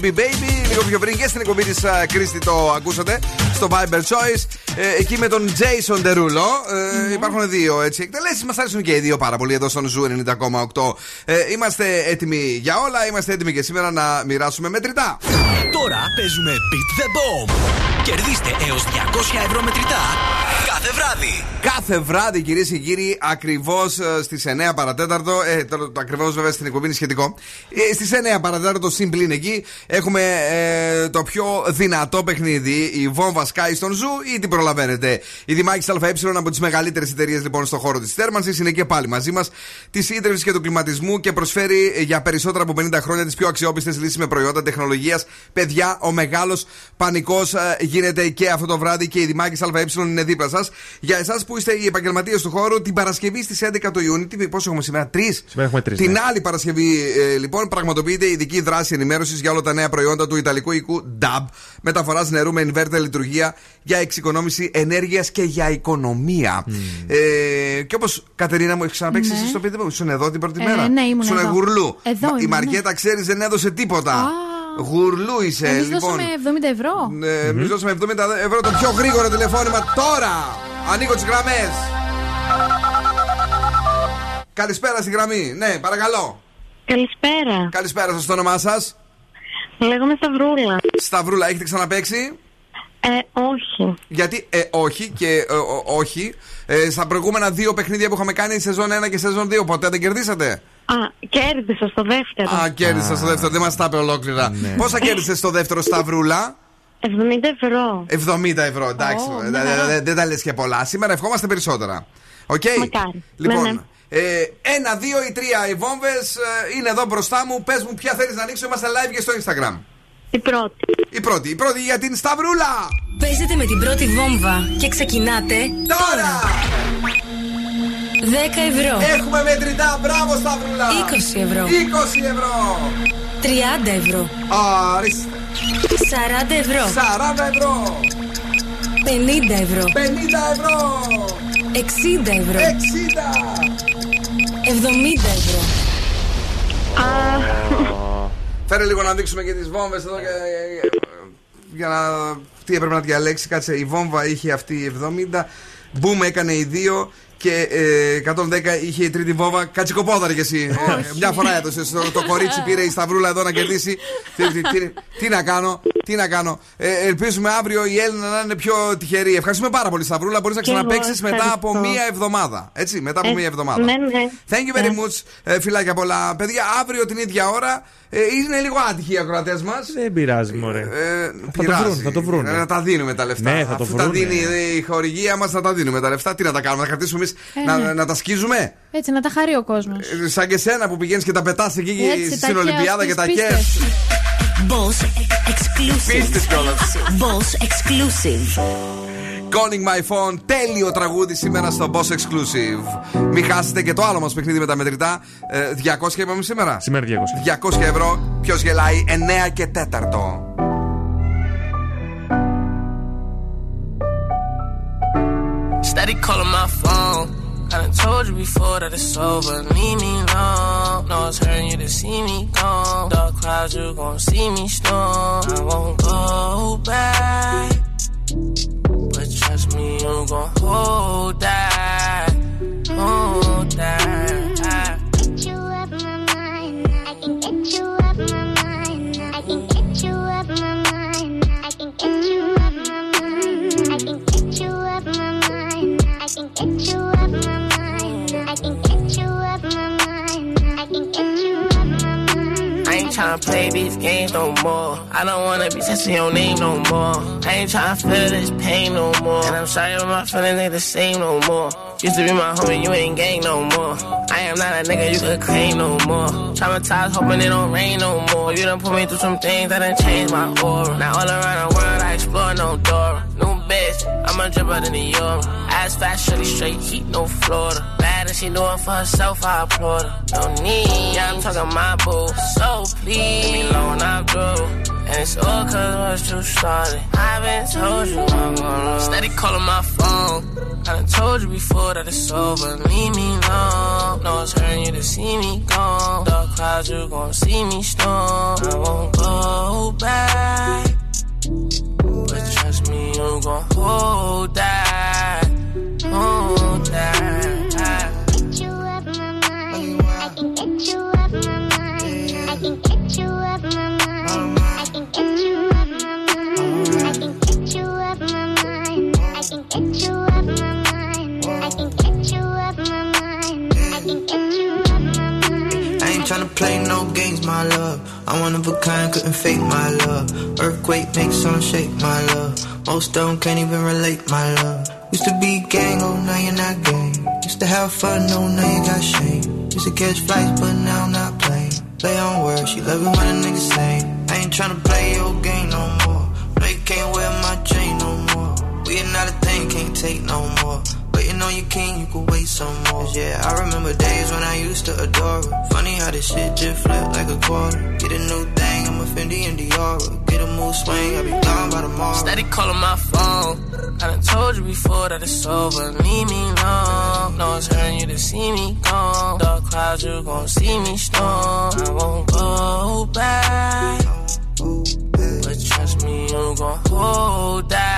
Jalebi 0.00 0.22
Baby, 0.22 0.68
λίγο 0.68 0.82
πιο 0.82 0.98
πριν 0.98 1.16
και 1.16 1.28
στην 1.28 1.40
εκπομπή 1.40 1.64
της 1.64 1.78
Κρίστη 2.12 2.38
το 2.38 2.72
ακούσατε 2.72 3.18
στο 3.54 3.68
Viber 3.70 3.98
Choice. 3.98 4.44
Ε, 4.76 4.94
εκεί 4.98 5.18
με 5.18 5.28
τον 5.28 5.48
Jason 5.58 6.06
Derulo. 6.06 6.46
Ε, 7.08 7.12
Υπάρχουν 7.12 7.50
δύο 7.50 7.82
έτσι 7.82 8.02
εκτελέσεις. 8.02 8.44
Μας 8.44 8.58
αρέσουν 8.58 8.82
και 8.82 8.96
οι 8.96 9.00
δύο 9.00 9.16
πάρα 9.16 9.36
πολύ 9.36 9.54
εδώ 9.54 9.68
στον 9.68 9.86
Zoo 9.86 10.06
90,8. 10.72 10.96
Ε, 11.24 11.50
είμαστε 11.52 12.04
έτοιμοι 12.06 12.58
για 12.62 12.78
όλα. 12.80 13.06
Είμαστε 13.06 13.32
έτοιμοι 13.32 13.52
και 13.52 13.62
σήμερα 13.62 13.90
να 13.90 14.22
μοιράσουμε 14.26 14.68
μετρητά. 14.68 15.18
Τώρα 15.72 15.98
παίζουμε 16.16 16.52
Beat 16.70 16.90
the 17.00 17.06
Bomb. 17.16 17.52
Κερδίστε 18.02 18.56
έως 18.68 18.84
200 18.84 18.88
ευρώ 19.46 19.62
μετρητά 19.62 20.02
κάθε 20.66 20.90
βράδυ. 20.94 21.44
Κάθε 21.62 21.98
βράδυ, 21.98 22.42
κυρίες 22.42 22.68
και 22.68 22.78
κύριοι, 22.78 23.18
ακριβώς 23.20 23.98
στις 24.22 24.44
9 24.46 24.74
παρά 24.74 24.93
τέταρτο. 24.93 25.32
Ε, 25.42 25.64
το, 25.64 25.90
το 25.90 26.00
ακριβώς 26.00 26.34
βέβαια 26.34 26.52
στην 26.52 26.66
εκπομπή 26.66 26.84
είναι 26.84 26.94
σχετικό. 26.94 27.34
Ε, 27.90 27.94
στις 27.94 28.10
9 28.36 28.40
παρά 28.40 28.57
τέταρτο, 28.57 28.90
συν 28.90 29.07
πλην 29.07 29.30
εκεί, 29.30 29.64
έχουμε 29.86 30.20
ε, 30.50 31.08
το 31.08 31.22
πιο 31.22 31.64
δυνατό 31.68 32.24
παιχνίδι. 32.24 32.90
Η 32.94 33.08
βόμβα 33.08 33.46
σκάει 33.46 33.72
στον 33.74 33.92
Zoo 33.92 34.08
ή 34.34 34.38
την 34.38 34.50
προλαβαίνετε. 34.50 35.20
Η 35.44 35.54
Δημάκης 35.54 35.88
ΑΕ 35.88 36.12
από 36.34 36.50
τις 36.50 36.60
μεγαλύτερες 36.60 37.10
εταιρείες 37.10 37.42
λοιπόν 37.42 37.66
στον 37.66 37.78
χώρο 37.78 38.00
της 38.00 38.12
θέρμανσης 38.12 38.58
είναι 38.58 38.70
και 38.70 38.84
πάλι 38.84 39.08
μαζί 39.08 39.32
μας. 39.32 39.50
Της 39.90 40.10
ύδρευσης 40.10 40.44
και 40.44 40.52
του 40.52 40.60
κλιματισμού 40.60 41.20
και 41.20 41.32
προσφέρει 41.32 41.92
ε, 41.96 42.00
για 42.00 42.22
περισσότερα 42.22 42.64
από 42.68 42.74
50 42.76 42.98
χρόνια 43.00 43.24
τις 43.24 43.34
πιο 43.34 43.48
αξιόπιστες 43.48 43.98
λύσεις 43.98 44.16
με 44.16 44.26
προϊόντα 44.26 44.62
τεχνολογίας. 44.62 45.26
Παιδιά, 45.52 45.98
ο 46.00 46.12
μεγάλος 46.12 46.66
πανικός 46.96 47.54
γίνεται 47.80 48.28
και 48.28 48.50
αυτό 48.50 48.66
το 48.66 48.78
βράδυ 48.78 49.08
και 49.08 49.20
η 49.20 49.26
Δημάκης 49.26 49.62
ΑΕ 49.62 49.84
είναι 49.96 50.24
δίπλα 50.24 50.48
σας. 50.48 50.70
Για 51.00 51.18
εσάς 51.18 51.44
που 51.50 51.56
είστε 51.58 51.72
οι 51.72 51.86
επαγγελματίες 51.86 52.42
του 52.42 52.50
χώρου, 52.50 52.82
την 52.82 52.94
Παρασκευή 52.94 53.42
στις 53.42 53.60
11 53.62 53.90
του 53.92 54.00
Ιούνιου, 54.00 54.26
τι, 54.26 54.48
πόσο 54.48 54.68
έχουμε 54.68 54.82
σήμερα, 54.84 55.08
τρεις; 55.08 55.44
Σήμερα 55.46 55.66
έχουμε 55.66 55.82
τρεις. 55.82 55.98
Την 55.98 56.16
άλλη 56.28 56.40
Παρασκευή, 56.40 56.98
ε, 57.34 57.36
λοιπόν, 57.38 57.68
πραγματοποιείται 57.68 58.26
ειδική 58.30 58.60
δράση 58.60 58.94
ενημέρωσης 58.94 59.40
για 59.40 59.50
όλα 59.50 59.60
τα 59.60 59.72
νέα 59.72 59.88
προϊόντα 59.88 60.26
του 60.26 60.36
Ιταλικού 60.36 60.72
οικού 60.72 61.02
DAB. 61.22 61.44
Μεταφοράς 61.82 62.30
νερού 62.30 62.52
με 62.52 62.70
inverter 62.74 63.00
λειτουργία 63.00 63.54
για 63.82 63.98
εξοικονόμηση 63.98 64.70
ενέργειας 64.74 65.30
και 65.30 65.42
για 65.42 65.70
οικονομία. 65.70 66.64
Ε, 67.06 67.82
και 67.82 67.94
όπως 67.94 68.24
Κατερίνα 68.34 68.76
μου, 68.76 68.82
έχεις 68.82 68.94
ξαναπέξει 68.94 69.30
Ναι. 69.30 69.36
εσύ 69.36 69.48
στο 69.48 69.60
παιδί 69.60 69.76
μου, 69.76 69.86
ήσουν 69.86 70.08
εδώ 70.08 70.30
την 70.30 70.40
πρώτη 70.40 70.60
Ε, 70.62 70.64
μέρα. 70.64 70.88
ναι, 70.88 71.02
ήμουν 71.02 71.20
Ήσουν 71.22 71.38
εδώ. 71.38 71.48
γουρλού. 71.50 71.96
Εδώ 72.02 72.28
Μα- 72.28 72.36
η 72.38 72.42
ήμουν, 72.42 72.48
Μαριέτα, 72.48 72.94
ξέρεις, 72.94 73.26
δεν 73.26 73.40
έδωσε 73.40 73.70
τίποτα. 73.70 74.12
Γουρλού 74.12 74.49
είσαι, 75.46 75.66
Εμείς 75.66 75.82
λοιπόν. 75.88 76.00
δώσαμε 76.00 76.22
70 76.44 76.64
ευρώ. 76.72 77.10
Ε, 77.22 77.46
Εμείς 77.48 77.68
δώσαμε 77.68 77.90
70 77.90 78.06
ευρώ 78.44 78.60
το 78.60 78.70
πιο 78.78 78.90
γρήγορο 78.90 79.28
τηλεφώνημα 79.28 79.92
τώρα. 79.94 80.56
Ανοίγω 80.92 81.14
τις 81.14 81.24
γραμμές. 81.24 81.70
Καλησπέρα 84.52 85.00
στη 85.02 85.10
γραμμή. 85.10 85.54
Ναι, 85.56 85.78
παρακαλώ. 85.80 86.40
Καλησπέρα. 86.84 87.68
Καλησπέρα 87.70 88.12
σας, 88.12 88.26
το 88.26 88.32
όνομά 88.32 88.58
σας. 88.58 88.96
Λέγομαι 89.78 90.14
Σταυρούλα. 90.16 90.76
Σταυρούλα, 90.94 91.48
έχετε 91.48 91.64
ξαναπέξει; 91.64 92.38
Ε, 93.00 93.08
όχι. 93.32 93.94
Γιατί 94.08 94.46
ε, 94.50 94.60
όχι 94.70 95.08
και 95.18 95.46
ε, 95.48 95.54
ο- 95.54 95.82
όχι. 95.86 96.34
Ε, 96.72 96.90
στα 96.90 97.06
προηγούμενα 97.06 97.50
δύο 97.50 97.74
παιχνίδια 97.74 98.08
που 98.08 98.14
είχαμε 98.14 98.32
κάνει, 98.32 98.58
σεζόν 98.60 98.90
1 99.04 99.08
και 99.10 99.18
σεζόν 99.18 99.48
2, 99.48 99.64
ποτέ 99.66 99.88
δεν 99.88 100.00
κερδίσατε; 100.00 100.62
Α, 100.84 100.94
κέρδισα 101.28 101.88
στο 101.88 102.02
δεύτερο. 102.02 102.62
Α, 102.64 102.68
κέρδισα 102.68 103.16
στο 103.16 103.26
δεύτερο, 103.26 103.52
δεν 103.52 103.60
μας 103.60 103.76
τα 103.76 103.84
είπε 103.84 103.96
ολόκληρα. 103.96 104.52
Πόσα 104.76 105.00
κέρδισε 105.00 105.34
στο 105.34 105.50
δεύτερο, 105.50 105.82
Σταυρούλα; 105.82 106.56
70 107.00 107.08
ευρώ. 107.62 108.06
70 108.08 108.62
ευρώ, 108.62 108.88
εντάξει. 108.88 109.24
Ω, 109.30 109.42
Ε, 109.44 109.48
μια 109.50 109.62
δε- 109.62 109.68
χαρά. 109.68 109.86
δε- 109.86 110.00
Δεν 110.00 110.14
τα 110.16 110.26
λες 110.26 110.42
και 110.42 110.52
πολλά. 110.52 110.84
Σήμερα 110.84 111.12
ευχόμαστε 111.12 111.46
περισσότερα. 111.46 112.06
Οκ. 112.46 112.62
Μακάρι. 112.78 113.22
Λοιπόν, 113.36 113.62
Ναι, 113.62 113.70
ναι. 113.70 113.78
ε, 114.08 114.20
ένα, 114.62 114.94
δύο 114.96 115.18
ή 115.28 115.32
τρία 115.32 115.68
οι 115.68 115.74
βόμβες 115.74 116.36
είναι 116.78 116.88
εδώ 116.88 117.04
μπροστά 117.04 117.46
μου. 117.46 117.62
Πες 117.64 117.82
μου, 117.84 117.94
ποια 117.94 118.14
θέλεις 118.14 118.34
να 118.36 118.42
ανοίξω. 118.42 118.66
Είμαστε 118.66 118.86
live 118.86 119.10
και 119.14 119.20
στο 119.20 119.32
Instagram. 119.32 119.78
Η 120.30 120.38
πρώτη. 120.38 120.74
Η 121.10 121.20
πρώτη, 121.20 121.48
η 121.50 121.54
πρώτη 121.54 121.82
για 121.82 121.98
την 121.98 122.16
Σταυρούλα. 122.16 122.88
Παίζετε 123.18 123.54
με 123.56 123.64
την 123.64 123.78
πρώτη 123.78 124.06
βόμβα 124.06 124.68
και 124.78 124.88
ξεκινάτε 124.88 125.54
τώρα! 125.94 126.32
10 128.20 128.34
ευρώ. 128.70 128.98
Έχουμε 129.14 129.42
μετρητά, 129.42 129.98
μπράβο 130.02 130.36
Σταυρούλα! 130.36 130.86
20 130.88 131.40
ευρώ. 131.44 131.66
20 131.66 131.68
ευρώ! 132.32 132.78
30 133.42 133.46
ευρώ. 133.86 134.28
Ορίστε. 134.96 135.28
40 136.46 136.50
ευρώ. 136.50 136.84
40 136.84 137.48
ευρώ. 137.54 138.00
50 139.04 139.60
ευρώ. 139.60 139.84
50 139.84 140.40
ευρώ. 140.52 141.00
60 141.72 141.78
ευρώ. 142.40 142.58
60. 142.58 142.64
70 144.68 145.24
ευρώ. 145.36 145.60
Φέρε 148.70 148.84
λίγο 148.84 149.02
να 149.02 149.14
δείξουμε 149.14 149.42
και 149.42 149.54
τις 149.54 149.68
βόμβες 149.68 150.04
εδώ. 150.04 150.18
Για, 150.18 150.30
για 151.74 151.88
να. 151.88 152.00
Τι 152.64 152.74
έπρεπε 152.74 152.94
να 152.94 153.00
διαλέξει, 153.00 153.48
κάτσε. 153.48 153.78
Η 153.78 153.84
βόμβα 153.84 154.26
είχε 154.26 154.52
αυτή 154.52 154.74
η 154.74 154.92
70. 155.32 155.44
Μπούμ 155.92 156.22
έκανε 156.22 156.54
οι 156.54 156.64
δύο. 156.64 157.12
Και 157.42 157.68
ε, 157.70 158.32
110 158.36 158.82
είχε 158.82 159.04
η 159.04 159.10
τρίτη 159.10 159.32
βόμβα. 159.32 159.64
Κατσικοπόδαρη 159.64 160.34
κι 160.34 160.40
εσύ. 160.40 160.70
Ε, 160.88 161.00
Μια 161.16 161.32
φορά 161.32 161.56
έδωσε. 161.56 161.80
Το, 161.92 162.10
το 162.12 162.24
κορίτσι 162.26 162.62
πήρε 162.64 162.82
η 162.82 162.90
Σταυρούλα 162.90 163.28
εδώ 163.28 163.42
να 163.42 163.52
κερδίσει. 163.52 163.98
τι, 164.36 164.48
τι, 164.52 164.60
τι, 164.60 164.90
τι 165.18 165.28
να 165.28 165.42
κάνω, 165.42 165.82
τι 166.04 166.14
να 166.14 166.28
κάνω. 166.28 166.60
Ε, 166.76 166.88
ελπίζουμε 167.06 167.50
αύριο 167.50 167.84
η 167.86 167.98
Έλληνα 167.98 168.28
να 168.28 168.40
είναι 168.44 168.54
πιο 168.56 168.74
τυχερή. 168.98 169.34
Ευχαριστούμε 169.36 169.70
πάρα 169.70 169.88
πολύ, 169.88 170.04
Σταυρούλα. 170.04 170.40
Μπορείς 170.40 170.56
να 170.56 170.62
Κι 170.62 170.70
εγώ 170.70 170.78
ξαναπέξει 170.86 171.22
μετά 171.22 171.52
από 171.52 171.68
ευχαριστώ. 171.68 171.80
μία 171.92 172.06
εβδομάδα. 172.10 172.70
Έτσι, 172.72 173.00
μετά 173.00 173.20
από 173.20 173.28
Ε, 173.28 173.34
μία 173.34 173.46
εβδομάδα. 173.46 173.82
Ναι, 173.84 173.92
ναι. 173.92 174.30
Thank 174.50 174.54
you 174.54 174.78
very 174.78 174.82
Ναι. 174.90 175.02
much. 175.04 175.22
Ε, 175.44 175.60
φιλάκια 175.60 175.94
πολλά. 175.94 176.36
Παιδιά, 176.36 176.62
αύριο 176.80 177.06
την 177.06 177.16
ίδια 177.16 177.48
ώρα 177.48 177.82
ε, 178.10 178.18
είναι 178.20 178.60
λίγο 178.60 178.76
άτυχοι 178.90 179.12
οι 179.12 179.18
ακροατές 179.18 179.62
μας. 179.62 179.92
Δεν 179.94 180.12
πειράζει, 180.12 180.52
μωρέ. 180.52 180.88
θα 181.52 181.62
το 181.64 181.72
βρουν, 181.82 181.96
θα 181.96 182.12
το 182.12 182.22
βρουν. 182.22 182.44
Να 182.44 182.66
τα 182.66 182.80
δίνουμε 182.80 183.14
τα 183.14 183.24
λεφτά. 183.24 183.52
Ναι, 183.52 183.64
θα 183.64 183.76
το 183.76 183.82
Αφού 183.84 183.96
τα 183.96 184.02
βρούνε. 184.02 184.18
δίνει 184.18 184.76
η 184.76 184.82
χορηγία 184.82 185.36
μας, 185.36 185.50
θα 185.50 185.60
τα 185.60 185.72
δίνουμε 185.72 186.00
τα 186.00 186.08
λεφτά. 186.08 186.34
Τι 186.34 186.42
να 186.42 186.52
τα 186.52 186.60
κάνουμε, 186.60 186.82
να 186.82 186.88
κρατήσουμε 186.88 187.18
εμείς 187.18 187.29
Ε, 187.29 187.29
να, 187.66 187.78
ναι. 187.78 187.92
να 187.92 188.04
τα 188.06 188.14
σκίζουμε; 188.14 188.72
Έτσι, 188.90 189.10
να 189.12 189.20
τα 189.20 189.30
χαρεί 189.34 189.54
ο 189.54 189.62
κόσμος. 189.64 189.98
Ε, 190.24 190.28
Σαν 190.28 190.48
και 190.48 190.58
σένα 190.58 190.88
που 190.88 190.96
πηγαίνεις 190.96 191.24
και 191.24 191.32
τα 191.32 191.42
πετάς 191.42 191.76
εκεί 191.76 191.90
Έτσι, 192.12 192.30
τα 192.30 192.36
στην 192.36 192.48
καίω 192.48 192.58
Ολυμπιάδα 192.60 193.02
στις 193.02 193.06
και 193.14 193.20
τα 193.20 193.24
πίστες. 193.24 193.48
καίς. 193.48 193.78
Boss 194.68 195.04
exclusive. 195.50 196.12
Πίστες 196.20 196.46
κιόλας. 196.46 196.96
Boss 197.18 197.64
exclusive. 197.66 198.60
Calling 199.50 199.84
my 199.90 200.00
phone, 200.08 200.38
τέλειο 200.46 200.90
τραγούδι 200.90 201.34
σήμερα 201.34 201.70
στο 201.70 201.90
Boss 201.94 201.98
Exclusive. 202.12 203.20
Μην 203.32 203.44
χάσετε 203.44 203.82
και 203.82 203.92
το 203.92 204.04
άλλο 204.04 204.20
μας 204.20 204.32
παιχνίδι 204.32 204.58
με 204.58 204.66
τα 204.66 204.76
μετρητά. 204.76 205.20
Ε, 205.50 205.74
200 206.08 206.16
είπαμε 206.16 206.42
σήμερα; 206.42 206.80
Σήμερα 206.80 207.06
200. 207.06 207.10
200 207.44 207.80
ευρώ. 207.82 208.38
Ποιος 208.42 208.62
γελάει; 208.62 209.04
9 209.08 209.48
και 209.52 209.66
4. 209.66 210.69
Calling 216.20 216.50
my 216.50 216.66
phone. 216.66 217.40
I 217.72 217.82
done 217.82 217.92
told 217.92 218.26
you 218.26 218.34
before 218.34 218.80
that 218.80 218.92
it's 218.92 219.16
over. 219.16 219.62
Leave 219.62 220.00
me 220.00 220.12
alone. 220.22 221.08
No, 221.08 221.28
it's 221.28 221.38
hurting 221.38 221.70
you 221.70 221.76
to 221.76 221.88
see 221.88 222.22
me 222.22 222.48
gone. 222.52 223.10
Dark 223.10 223.36
clouds, 223.36 223.74
you 223.76 223.94
gon' 223.94 224.18
see 224.18 224.50
me 224.50 224.68
storm. 224.68 225.44
I 225.46 225.62
won't 225.62 226.02
go 226.02 226.80
back. 226.84 227.72
But 229.14 229.28
trust 229.38 229.74
me, 229.76 229.94
you 229.94 230.26
gon' 230.28 230.50
hold 230.58 231.40
that. 231.40 231.69
I 246.60 246.64
ain't 252.96 253.12
tryna 253.12 253.42
play 253.42 253.70
these 253.70 253.96
games 253.96 254.34
no 254.34 254.52
more. 254.62 254.98
I 255.10 255.24
don't 255.24 255.44
wanna 255.44 255.70
be 255.70 255.80
testing 255.80 256.16
your 256.16 256.30
name 256.30 256.58
no 256.58 256.78
more. 256.90 257.16
I 257.46 257.54
ain't 257.54 257.70
tryna 257.70 258.02
feel 258.02 258.28
this 258.28 258.50
pain 258.62 258.92
no 258.92 259.10
more. 259.22 259.42
And 259.46 259.56
I'm 259.56 259.66
sorry, 259.66 259.96
but 259.96 260.06
my 260.08 260.26
feelings 260.26 260.58
ain't 260.58 260.72
the 260.72 260.80
same 260.80 261.20
no 261.20 261.40
more. 261.48 261.70
Used 262.02 262.16
to 262.16 262.24
be 262.24 262.32
my 262.32 262.54
homie, 262.54 262.82
you 262.82 262.90
ain't 262.92 263.14
gang 263.14 263.42
no 263.42 263.62
more. 263.62 263.94
I 264.32 264.40
am 264.48 264.56
not 264.56 264.72
a 264.72 264.88
nigga 264.88 265.12
you 265.12 265.20
could 265.20 265.42
claim 265.42 265.76
no 265.76 265.98
more. 266.06 266.28
Traumatized, 266.56 267.12
hoping 267.12 267.42
it 267.42 267.50
don't 267.50 267.70
rain 267.70 267.98
no 267.98 268.24
more. 268.32 268.54
You 268.54 268.64
done 268.64 268.80
put 268.80 268.94
me 268.94 269.04
through 269.04 269.18
some 269.18 269.38
things 269.38 269.68
that 269.68 269.80
done 269.80 269.96
changed 269.98 270.32
my 270.32 270.48
aura. 270.62 270.96
Now 270.96 271.18
all 271.18 271.28
around 271.28 271.68
the 271.68 271.76
world, 271.76 272.02
I 272.02 272.14
explore 272.14 272.54
no 272.54 272.78
door. 272.78 273.22
New 273.36 273.54
bitch, 273.68 274.26
I'm 274.26 274.40
a 274.40 274.48
dripper 274.48 274.82
than 274.82 274.92
the 274.94 274.98
euro. 274.98 275.40
Ass 275.68 275.96
fat, 275.96 276.16
shorty 276.16 276.44
straight 276.46 276.80
heat, 276.80 277.04
no 277.04 277.26
Florida. 277.26 277.96
Bad 277.98 278.28
and 278.28 278.36
she 278.36 278.48
doing 278.48 278.78
for 278.78 278.92
herself, 278.92 279.44
I 279.44 279.64
applaud 279.64 280.02
her. 280.02 280.24
No 280.32 280.62
need, 280.62 281.14
yeah, 281.14 281.34
I'm 281.34 281.42
talking 281.42 281.74
my 281.74 281.96
boo. 281.96 282.28
So 282.56 282.84
please, 283.02 283.18
leave 283.18 283.52
me 283.52 283.68
alone, 283.68 284.00
I'm. 284.00 284.99
And 285.10 285.22
it's 285.22 285.36
all 285.36 285.64
cause 285.64 285.96
once 285.96 286.30
you 286.30 286.42
started. 286.42 287.02
I've 287.14 287.42
been 287.42 287.66
told 287.66 288.08
you 288.08 288.20
I'm 288.20 288.54
gonna. 288.54 289.00
Steady 289.00 289.28
calling 289.30 289.64
my 289.64 289.82
phone. 289.82 290.40
I 290.86 290.94
done 290.94 291.06
told 291.06 291.42
you 291.42 291.48
before 291.48 291.94
that 291.94 292.06
it's 292.06 292.30
over. 292.30 292.76
Leave 292.88 293.16
me 293.16 293.26
alone. 293.26 294.22
No, 294.22 294.42
it's 294.42 294.52
hurting 294.52 294.86
you 294.86 294.92
to 294.92 295.02
see 295.02 295.36
me 295.36 295.64
gone. 295.66 296.24
Dark 296.26 296.50
clouds, 296.54 296.90
you 296.90 297.08
gon' 297.08 297.32
see 297.32 297.64
me 297.64 297.82
storm. 297.82 298.58
I 298.62 298.74
won't 298.76 299.16
go 299.16 299.92
back. 299.98 300.86
But 302.30 302.52
trust 302.54 302.88
me, 302.90 303.08
you 303.08 303.40
gon' 303.42 303.64
hold 303.72 304.54
that. 304.54 305.44
Hold 306.04 306.49
tryna 326.30 326.54
play 326.54 326.78
no 326.84 327.10
games, 327.10 327.44
my 327.44 327.64
love. 327.64 327.98
I'm 328.28 328.38
one 328.38 328.54
of 328.54 328.64
a 328.68 328.76
kind, 328.78 329.12
couldn't 329.12 329.32
fake 329.32 329.58
my 329.58 329.90
love. 330.06 330.30
Earthquake 330.60 331.08
makes 331.16 331.34
some 331.34 331.60
shake, 331.60 331.90
my 331.94 332.24
love. 332.26 332.54
Most 332.86 333.12
don't 333.14 333.40
can't 333.40 333.58
even 333.58 333.82
relate, 333.82 334.30
my 334.30 334.54
love. 334.62 334.86
Used 335.10 335.24
to 335.24 335.36
be 335.40 335.58
gang, 335.68 335.98
oh 336.02 336.14
now 336.22 336.38
you're 336.38 336.54
not 336.54 336.76
gang. 336.84 337.14
Used 337.42 337.58
to 337.58 337.66
have 337.66 337.92
fun, 337.92 338.30
oh 338.30 338.46
now 338.46 338.70
you 338.76 338.80
got 338.86 339.02
shame. 339.02 339.42
Used 339.74 339.86
to 339.88 339.90
catch 339.90 340.20
flights, 340.20 340.60
but 340.60 340.72
now 340.74 341.06
I'm 341.06 341.10
not 341.10 341.36
playing. 341.40 341.72
Play 341.98 342.16
on 342.16 342.44
words, 342.44 342.70
she 342.70 342.80
love 342.80 343.02
it 343.02 343.10
when 343.16 343.26
a 343.34 343.36
nigga 343.44 343.62
say. 343.74 343.94
I 344.30 344.36
ain't 344.38 344.52
tryna 344.52 344.84
play 344.84 345.14
your 345.14 345.34
game 345.42 345.68
no 345.70 345.82
more. 346.06 346.30
You 346.68 346.78
can't 346.84 347.12
wear 347.12 347.30
my 347.42 347.56
chain 347.64 347.98
no 347.98 348.10
more. 348.30 348.54
We 348.86 349.00
are 349.00 349.12
not 349.12 349.26
a 349.28 349.34
thing, 349.44 349.68
can't 349.68 349.96
take 349.96 350.22
no 350.22 350.46
more. 350.62 350.80
Waiting 351.20 351.42
on 351.42 351.54
your 351.54 351.66
king, 351.66 352.00
you 352.00 352.06
could 352.06 352.30
wait 352.30 352.48
some 352.48 352.74
more. 352.84 353.06
Yeah, 353.12 353.42
I 353.44 353.52
remember 353.60 353.92
days 353.92 354.30
when 354.32 354.42
I 354.42 354.56
used 354.56 354.86
to 354.86 354.94
adore 355.02 355.42
her. 355.44 355.68
Funny 355.68 355.92
how 355.96 356.10
this 356.10 356.26
shit 356.32 356.56
just 356.56 356.82
flipped 356.82 357.12
like 357.12 357.28
a 357.28 357.38
quarter. 357.46 357.78
Get 357.98 358.10
a 358.10 358.18
new 358.30 358.44
thing, 358.58 358.86
I'm 358.88 359.00
a 359.02 359.04
Fendi 359.04 359.40
and 359.46 359.58
Dior. 359.58 360.26
Get 360.26 360.40
a 360.40 360.46
mood 360.46 360.74
swing, 360.74 361.16
I'll 361.16 361.24
be 361.24 361.30
gone 361.46 361.70
by 361.72 361.82
tomorrow. 361.82 362.16
Steady 362.16 362.44
calling 362.44 362.80
my 362.80 362.96
phone. 362.96 363.56
I 364.00 364.06
done 364.06 364.22
told 364.22 364.56
you 364.56 364.62
before 364.62 365.10
that 365.10 365.22
it's 365.22 365.44
over. 365.44 365.92
Leave 365.92 366.30
me 366.30 366.40
alone. 366.52 367.36
No 367.36 367.48
one's 367.50 367.66
hurting 367.66 368.00
you 368.00 368.06
to 368.06 368.18
see 368.18 368.52
me 368.52 368.78
gone. 368.82 369.40
Dark 369.40 369.64
clouds, 369.66 370.02
you 370.02 370.22
gon' 370.22 370.48
see 370.48 370.78
me 370.80 370.96
storm. 370.96 371.74
I 371.84 371.90
won't 371.98 372.32
go 372.32 373.04
back. 373.12 374.00
But 374.56 375.58
trust 375.68 376.02
me, 376.02 376.22
you 376.32 376.54
gon' 376.56 376.78
hold 376.88 377.68
that. 377.68 377.89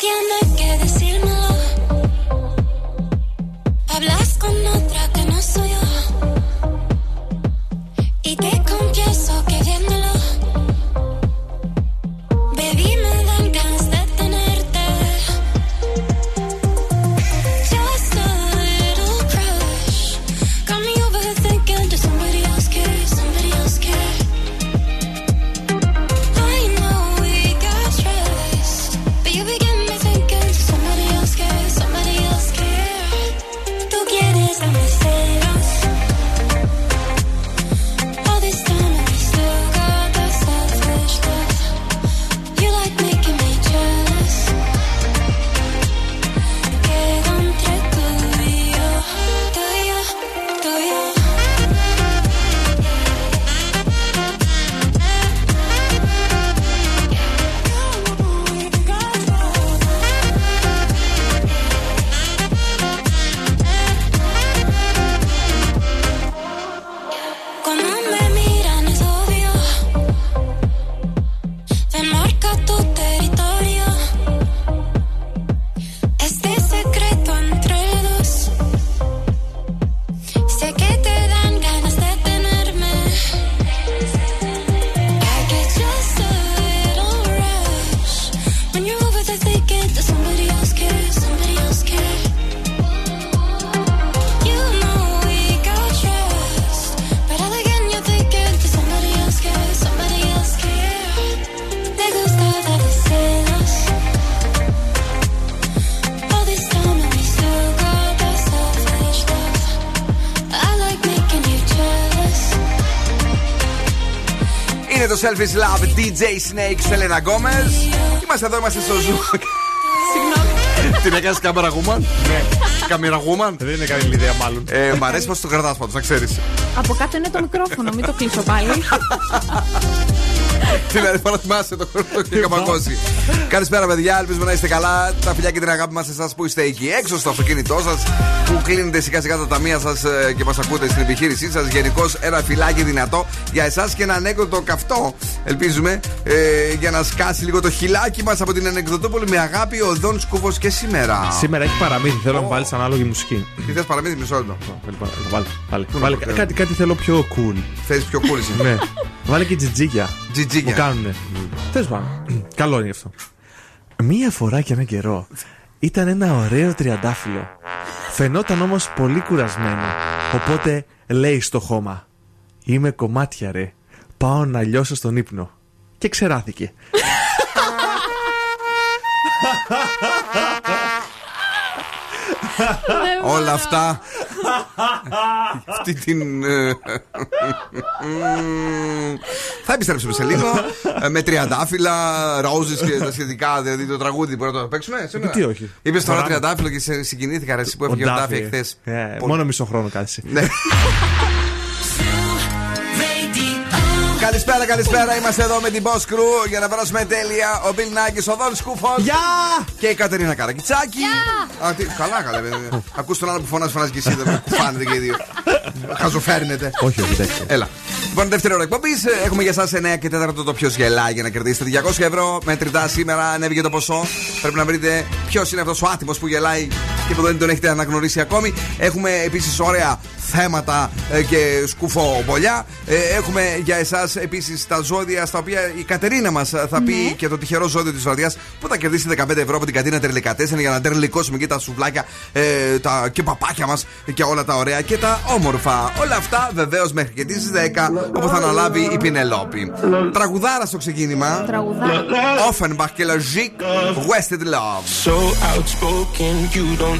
Tiene 0.00 0.56
que 0.56 0.78
decírmelo. 0.78 1.56
Hablas 3.88 4.38
con 4.38 4.66
otro. 4.66 4.89
Selfish 115.40 115.56
Love 115.56 115.84
DJ 115.96 116.22
Snake 116.50 116.80
Selena 116.90 117.18
Gomez. 117.26 117.70
Είμαστε 118.22 118.46
εδώ, 118.46 118.56
είμαστε 118.58 118.80
στο 118.80 118.94
Ζου. 118.94 119.18
Την 121.02 121.12
έκανες 121.12 121.38
camera 121.38 121.68
woman. 121.68 122.06
Ναι. 122.28 122.42
Camera 122.88 123.16
woman. 123.16 123.56
Δεν 123.58 123.74
είναι 123.74 123.84
καλή 123.84 124.14
ιδέα, 124.14 124.34
μάλλον. 124.34 124.64
Ε, 124.70 124.92
μ' 124.98 125.04
αρέσει 125.04 125.26
πώς 125.26 125.40
το 125.40 125.48
κρατάς 125.48 125.76
πάντως, 125.76 125.94
να 125.94 126.00
ξέρεις. 126.00 126.38
Από 126.76 126.94
κάτω 126.94 127.16
είναι 127.16 127.28
το 127.28 127.40
μικρόφωνο, 127.40 127.90
μην 127.94 128.04
το 128.04 128.12
κλείσω 128.12 128.42
πάλι. 128.42 128.68
Την 130.92 131.06
άλλη 131.06 131.18
φορά 131.18 131.38
θυμάσαι 131.38 131.76
το 131.76 131.88
χρόνο 131.92 132.22
και 132.22 132.36
καμακώσει. 132.36 132.98
Καλησπέρα, 133.48 133.86
παιδιά. 133.86 134.18
Ελπίζουμε 134.18 134.44
να 134.44 134.52
είστε 134.52 134.68
καλά. 134.68 135.12
Τα 135.24 135.34
φιλιά 135.34 135.50
και 135.50 135.60
την 135.60 135.70
αγάπη 135.70 135.94
μας 135.94 136.08
εσάς 136.08 136.34
που 136.34 136.44
είστε 136.44 136.62
εκεί 136.62 136.88
έξω 136.98 137.18
στο 137.18 137.30
αυτοκίνητό 137.30 137.80
σας, 137.84 138.02
που 138.44 138.60
κλείνετε 138.62 139.00
σιγά 139.00 139.20
σιγά 139.20 139.36
τα 139.36 139.46
ταμεία 139.46 139.78
σας 139.78 140.02
και 140.36 140.44
μας 140.44 140.58
ακούτε 140.58 140.88
στην 140.88 141.02
επιχείρησή 141.02 141.50
σας. 141.50 141.66
Γενικώς 141.66 142.14
ένα 142.14 142.42
φιλάκι 142.42 142.82
δυνατό 142.82 143.26
για 143.52 143.64
εσάς 143.64 143.94
και 143.94 144.02
ένα 144.02 144.14
ανέκδοτο 144.14 144.60
καυτό. 144.60 145.14
Ελπίζουμε 145.44 146.00
ε, 146.22 146.72
για 146.72 146.90
να 146.90 147.02
σκάσει 147.02 147.44
λίγο 147.44 147.60
το 147.60 147.70
χιλάκι 147.70 148.22
μας 148.22 148.40
από 148.40 148.52
την 148.52 148.66
ανεκδοτόπολη 148.66 149.28
με 149.28 149.38
αγάπη 149.38 149.80
ο 149.80 149.94
Δον 149.94 150.20
Σκούφος 150.20 150.58
και 150.58 150.70
σήμερα. 150.70 151.30
Σήμερα 151.30 151.64
έχει 151.64 151.78
παραμύθι. 151.78 152.16
Θέλω 152.22 152.34
να 152.34 152.40
μου 152.40 152.48
βάλεις 152.48 152.72
ανάλογη 152.72 153.04
μουσική. 153.04 153.46
Τι 153.66 153.72
θες 153.72 153.84
παραμύθι, 153.84 154.16
μισό 154.16 154.36
λεπτό. 154.36 154.56
Βάλε. 155.30 155.44
βάλε. 155.70 155.84
βάλε. 155.92 156.16
Κάτι, 156.16 156.54
κάτι 156.54 156.74
θέλω 156.74 156.94
πιο 156.94 157.18
cool. 157.36 157.56
Θες 157.86 158.04
πιο 158.04 158.20
cool 158.20 158.38
εσύ. 158.38 158.62
ναι. 158.62 158.76
Βάλε 159.24 159.44
και 159.44 159.56
τζιτζίκια. 159.56 160.08
Τζιτζίκια. 160.32 160.70
Μου 160.70 160.76
κάνουνε. 160.76 161.14
Τέλος 161.72 161.88
πάντων. 161.88 162.46
Καλό 162.54 162.80
είναι 162.80 162.90
αυτό. 162.90 163.10
Μία 164.02 164.30
φορά 164.30 164.60
και 164.60 164.72
έναν 164.72 164.84
καιρό 164.86 165.26
ήταν 165.78 166.08
ένα 166.08 166.34
ωραίο 166.34 166.74
τριαντάφυλλο. 166.74 167.48
Φαινόταν 168.10 168.62
όμως 168.62 168.90
πολύ 168.96 169.20
κουρασμένο. 169.20 169.82
Οπότε 170.34 170.84
λέει 171.06 171.40
στο 171.40 171.60
χώμα: 171.60 172.06
Είμαι 172.64 172.90
κομμάτια 172.90 173.52
ρε. 173.52 173.72
Πάω 174.20 174.44
να 174.44 174.62
λιώσω 174.62 174.94
στον 174.94 175.16
ύπνο. 175.16 175.50
Και 175.98 176.08
ξεράθηκε. 176.08 176.72
Όλα 183.24 183.52
αυτά. 183.52 184.00
Αυτή 185.66 185.94
την. 185.94 186.42
ε, 186.44 186.72
Θα 189.64 189.72
επιστρέψουμε 189.72 190.12
σε 190.12 190.24
λίγο 190.24 190.46
ε, 191.02 191.08
με 191.08 191.22
τριαντάφυλλα, 191.22 191.94
ρόζες 192.40 192.80
και 192.80 192.98
τα 192.98 193.12
σχετικά. 193.12 193.62
Δηλαδή 193.62 193.86
το 193.86 193.96
τραγούδι 193.96 194.36
μπορεί 194.36 194.52
να 194.52 194.60
το 194.60 194.66
παίξουμε 194.66 195.06
σήμερα. 195.08 195.32
Γιατί 195.32 195.50
όχι. 195.50 195.70
Είπες 195.82 196.04
τώρα 196.04 196.18
Φοράμε. 196.20 196.38
τριαντάφυλλο 196.38 196.68
και 196.70 196.78
σε 196.78 197.02
συγκινήθηκα 197.02 197.54
ρε, 197.56 197.60
εσύ 197.62 197.76
που 197.76 197.84
έφυγε 197.84 198.04
ο 198.10 198.14
Ντάφι 198.14 198.34
εχθές. 198.36 198.78
Ε, 198.84 199.16
μόνο 199.20 199.44
μισό 199.44 199.64
χρόνο 199.64 199.88
κάθισε. 199.88 200.22
Ναι. 204.20 204.26
Καλησπέρα, 204.26 204.66
καλησπέρα. 204.66 205.16
Είμαστε 205.16 205.42
εδώ 205.42 205.60
με 205.60 205.70
την 205.70 205.82
Boss 205.82 206.00
Crew 206.12 206.48
για 206.48 206.60
να 206.60 206.68
περάσουμε 206.68 207.04
τέλεια. 207.04 207.62
Ο 207.66 207.72
Μπιλ 207.72 207.92
Νάκη, 207.92 208.30
ο 208.30 208.36
Δον 208.36 208.56
Σκούφο. 208.56 208.94
Γεια! 208.98 209.14
Και 209.78 209.86
η 209.86 209.94
Κατερίνα 209.94 210.34
Καρακιτσάκη. 210.34 211.04
Α, 211.66 211.74
τι, 211.74 211.84
καλά, 211.84 212.22
καλά. 212.22 212.40
βέβαια. 212.40 212.82
Ακούς 212.96 213.18
τον 213.18 213.30
άλλο 213.30 213.40
που 213.40 213.46
φωνάζει, 213.46 213.72
φωνάζει 213.72 213.90
και 213.90 213.98
εσύ. 213.98 214.14
Δεν 214.14 214.42
κουφάνετε 214.44 214.84
και 214.84 214.94
οι 214.94 214.98
δύο. 214.98 215.16
Χαζοφέρνετε. 215.98 216.70
Όχι, 216.80 217.00
όχι, 217.02 217.12
εντάξει. 217.12 217.44
Έλα. 217.46 217.68
Λοιπόν, 218.08 218.28
δεύτερη 218.28 218.54
ώρα 218.54 218.62
εκπομπής. 218.62 219.04
Έχουμε 219.24 219.42
για 219.42 219.50
εσάς 219.50 219.72
9 219.74 219.96
και 219.98 220.08
4 220.08 220.44
το 220.44 220.52
ποιος 220.52 220.76
γελάει 220.76 221.12
για 221.12 221.22
να 221.22 221.28
κερδίσετε 221.28 221.82
200 221.84 222.04
ευρώ. 222.04 222.38
Μετρητά 222.44 222.88
σήμερα 222.88 223.30
ανέβηκε 223.30 223.60
το 223.60 223.70
ποσό. 223.70 224.06
Πρέπει 224.40 224.56
να 224.56 224.64
βρείτε 224.64 225.06
ποιος 225.26 225.52
είναι 225.52 225.60
αυτός 225.60 225.82
ο 225.82 225.88
άτιμος 225.92 226.18
που 226.18 226.26
γελάει 226.26 226.68
και 227.10 227.16
που 227.16 227.22
δεν 227.22 227.38
τον 227.38 227.50
έχετε 227.50 227.68
αναγνωρίσει 227.68 228.20
ακόμη. 228.20 228.54
Έχουμε 228.78 229.10
επίσης 229.24 229.60
ωραία 229.60 230.00
θέματα 230.16 230.90
ε, 231.12 231.22
και 231.22 231.64
σκουφομπολιά. 231.66 232.66
Ε, 232.86 232.94
Έχουμε 233.16 233.42
για 233.64 233.76
εσάς 233.76 234.16
επίσης 234.16 234.66
τα 234.66 234.80
ζώδια 234.80 235.26
στα 235.26 235.38
οποία 235.38 235.60
η 235.78 235.82
Κατερίνα 235.82 236.30
μας 236.30 236.48
θα 236.48 236.82
πει 236.84 237.14
και 237.16 237.28
το 237.28 237.38
τυχερό 237.38 237.66
ζώδιο 237.68 237.92
της 237.92 238.02
βραδιάς 238.02 238.36
που 238.60 238.68
θα 238.68 238.76
κερδίσει 238.76 239.08
15 239.16 239.36
ευρώ 239.36 239.56
από 239.56 239.64
την 239.64 239.74
κατίνα 239.74 240.00
Τερλικατέσεν 240.00 240.58
για 240.58 240.70
να 240.70 240.80
τερλικώσουμε 240.80 241.38
και 241.38 241.46
τα 241.46 241.58
σουβλάκια 241.58 242.04
ε, 242.32 242.78
τα, 242.78 243.08
και 243.12 243.22
παπάκια 243.22 243.66
μας 243.66 243.86
και 244.14 244.22
όλα 244.22 244.44
τα 244.44 244.56
ωραία 244.56 244.80
και 244.80 244.98
τα 244.98 245.20
όμορφα. 245.34 245.92
Όλα 246.00 246.16
αυτά 246.16 246.50
βεβαίως 246.54 246.92
μέχρι 246.92 247.12
και 247.12 247.24
τις 247.24 247.50
10 247.54 247.90
όπου 248.16 248.28
θα 248.28 248.36
αναλάβει 248.36 248.90
η 248.92 248.96
Πινελόπη. 248.96 249.72
Τραγουδάρα 250.12 250.66
στο 250.66 250.78
ξεκίνημα. 250.78 251.44
Τραγουδάρα. 251.46 252.04
Offenbach 252.50 252.90
και 252.94 253.04
Logic 253.06 253.62
Wasted 254.10 254.42
Love. 254.54 254.82
So 255.04 255.14
outspoken, 255.52 256.34
you 256.54 256.66
don't 256.84 256.99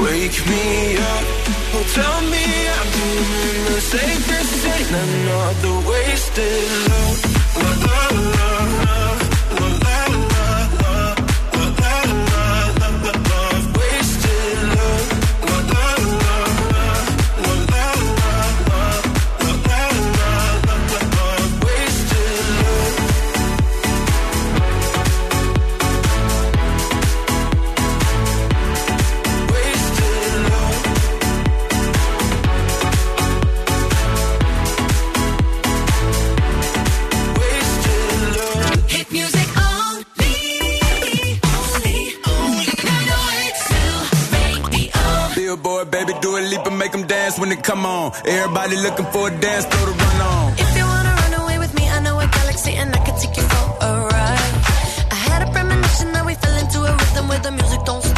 wake 0.00 0.38
me 0.46 0.96
up. 0.96 1.24
Oh, 1.74 1.84
tell 1.94 2.20
me 2.32 2.44
I'm 2.76 2.88
doing 2.98 3.58
the 3.70 3.80
safest 3.80 4.52
thing. 4.62 4.86
Another 5.04 5.76
wasted 5.88 6.64
love. 6.90 7.18
La, 7.58 7.70
la, 7.86 8.00
la, 8.36 8.48
la, 8.58 8.84
la, 8.84 9.07
Billboard, 45.78 45.90
baby, 45.92 46.18
do 46.20 46.36
a 46.36 46.40
leap 46.40 46.66
and 46.66 46.76
make 46.78 46.90
them 46.90 47.06
dance 47.06 47.38
when 47.38 47.50
they 47.50 47.56
come 47.56 47.86
on. 47.86 48.12
Everybody 48.26 48.76
looking 48.76 49.06
for 49.06 49.28
a 49.28 49.40
dance 49.40 49.64
floor 49.66 49.86
to 49.86 49.92
run 49.92 50.20
on. 50.20 50.52
If 50.58 50.76
you 50.76 50.84
wanna 50.84 51.14
run 51.22 51.34
away 51.42 51.58
with 51.58 51.72
me, 51.74 51.88
I 51.88 52.00
know 52.00 52.18
a 52.18 52.26
galaxy 52.26 52.72
and 52.72 52.94
I 52.94 52.98
can 53.04 53.16
take 53.20 53.36
you 53.36 53.44
for 53.44 53.66
a 53.86 53.90
ride. 54.10 54.54
I 55.12 55.18
had 55.28 55.48
a 55.48 55.52
premonition 55.52 56.12
that 56.12 56.26
we 56.26 56.34
fell 56.34 56.56
into 56.56 56.78
a 56.80 56.92
rhythm 56.96 57.28
where 57.28 57.38
the 57.38 57.52
music 57.52 57.84
don't 57.84 58.02
stop 58.02 58.17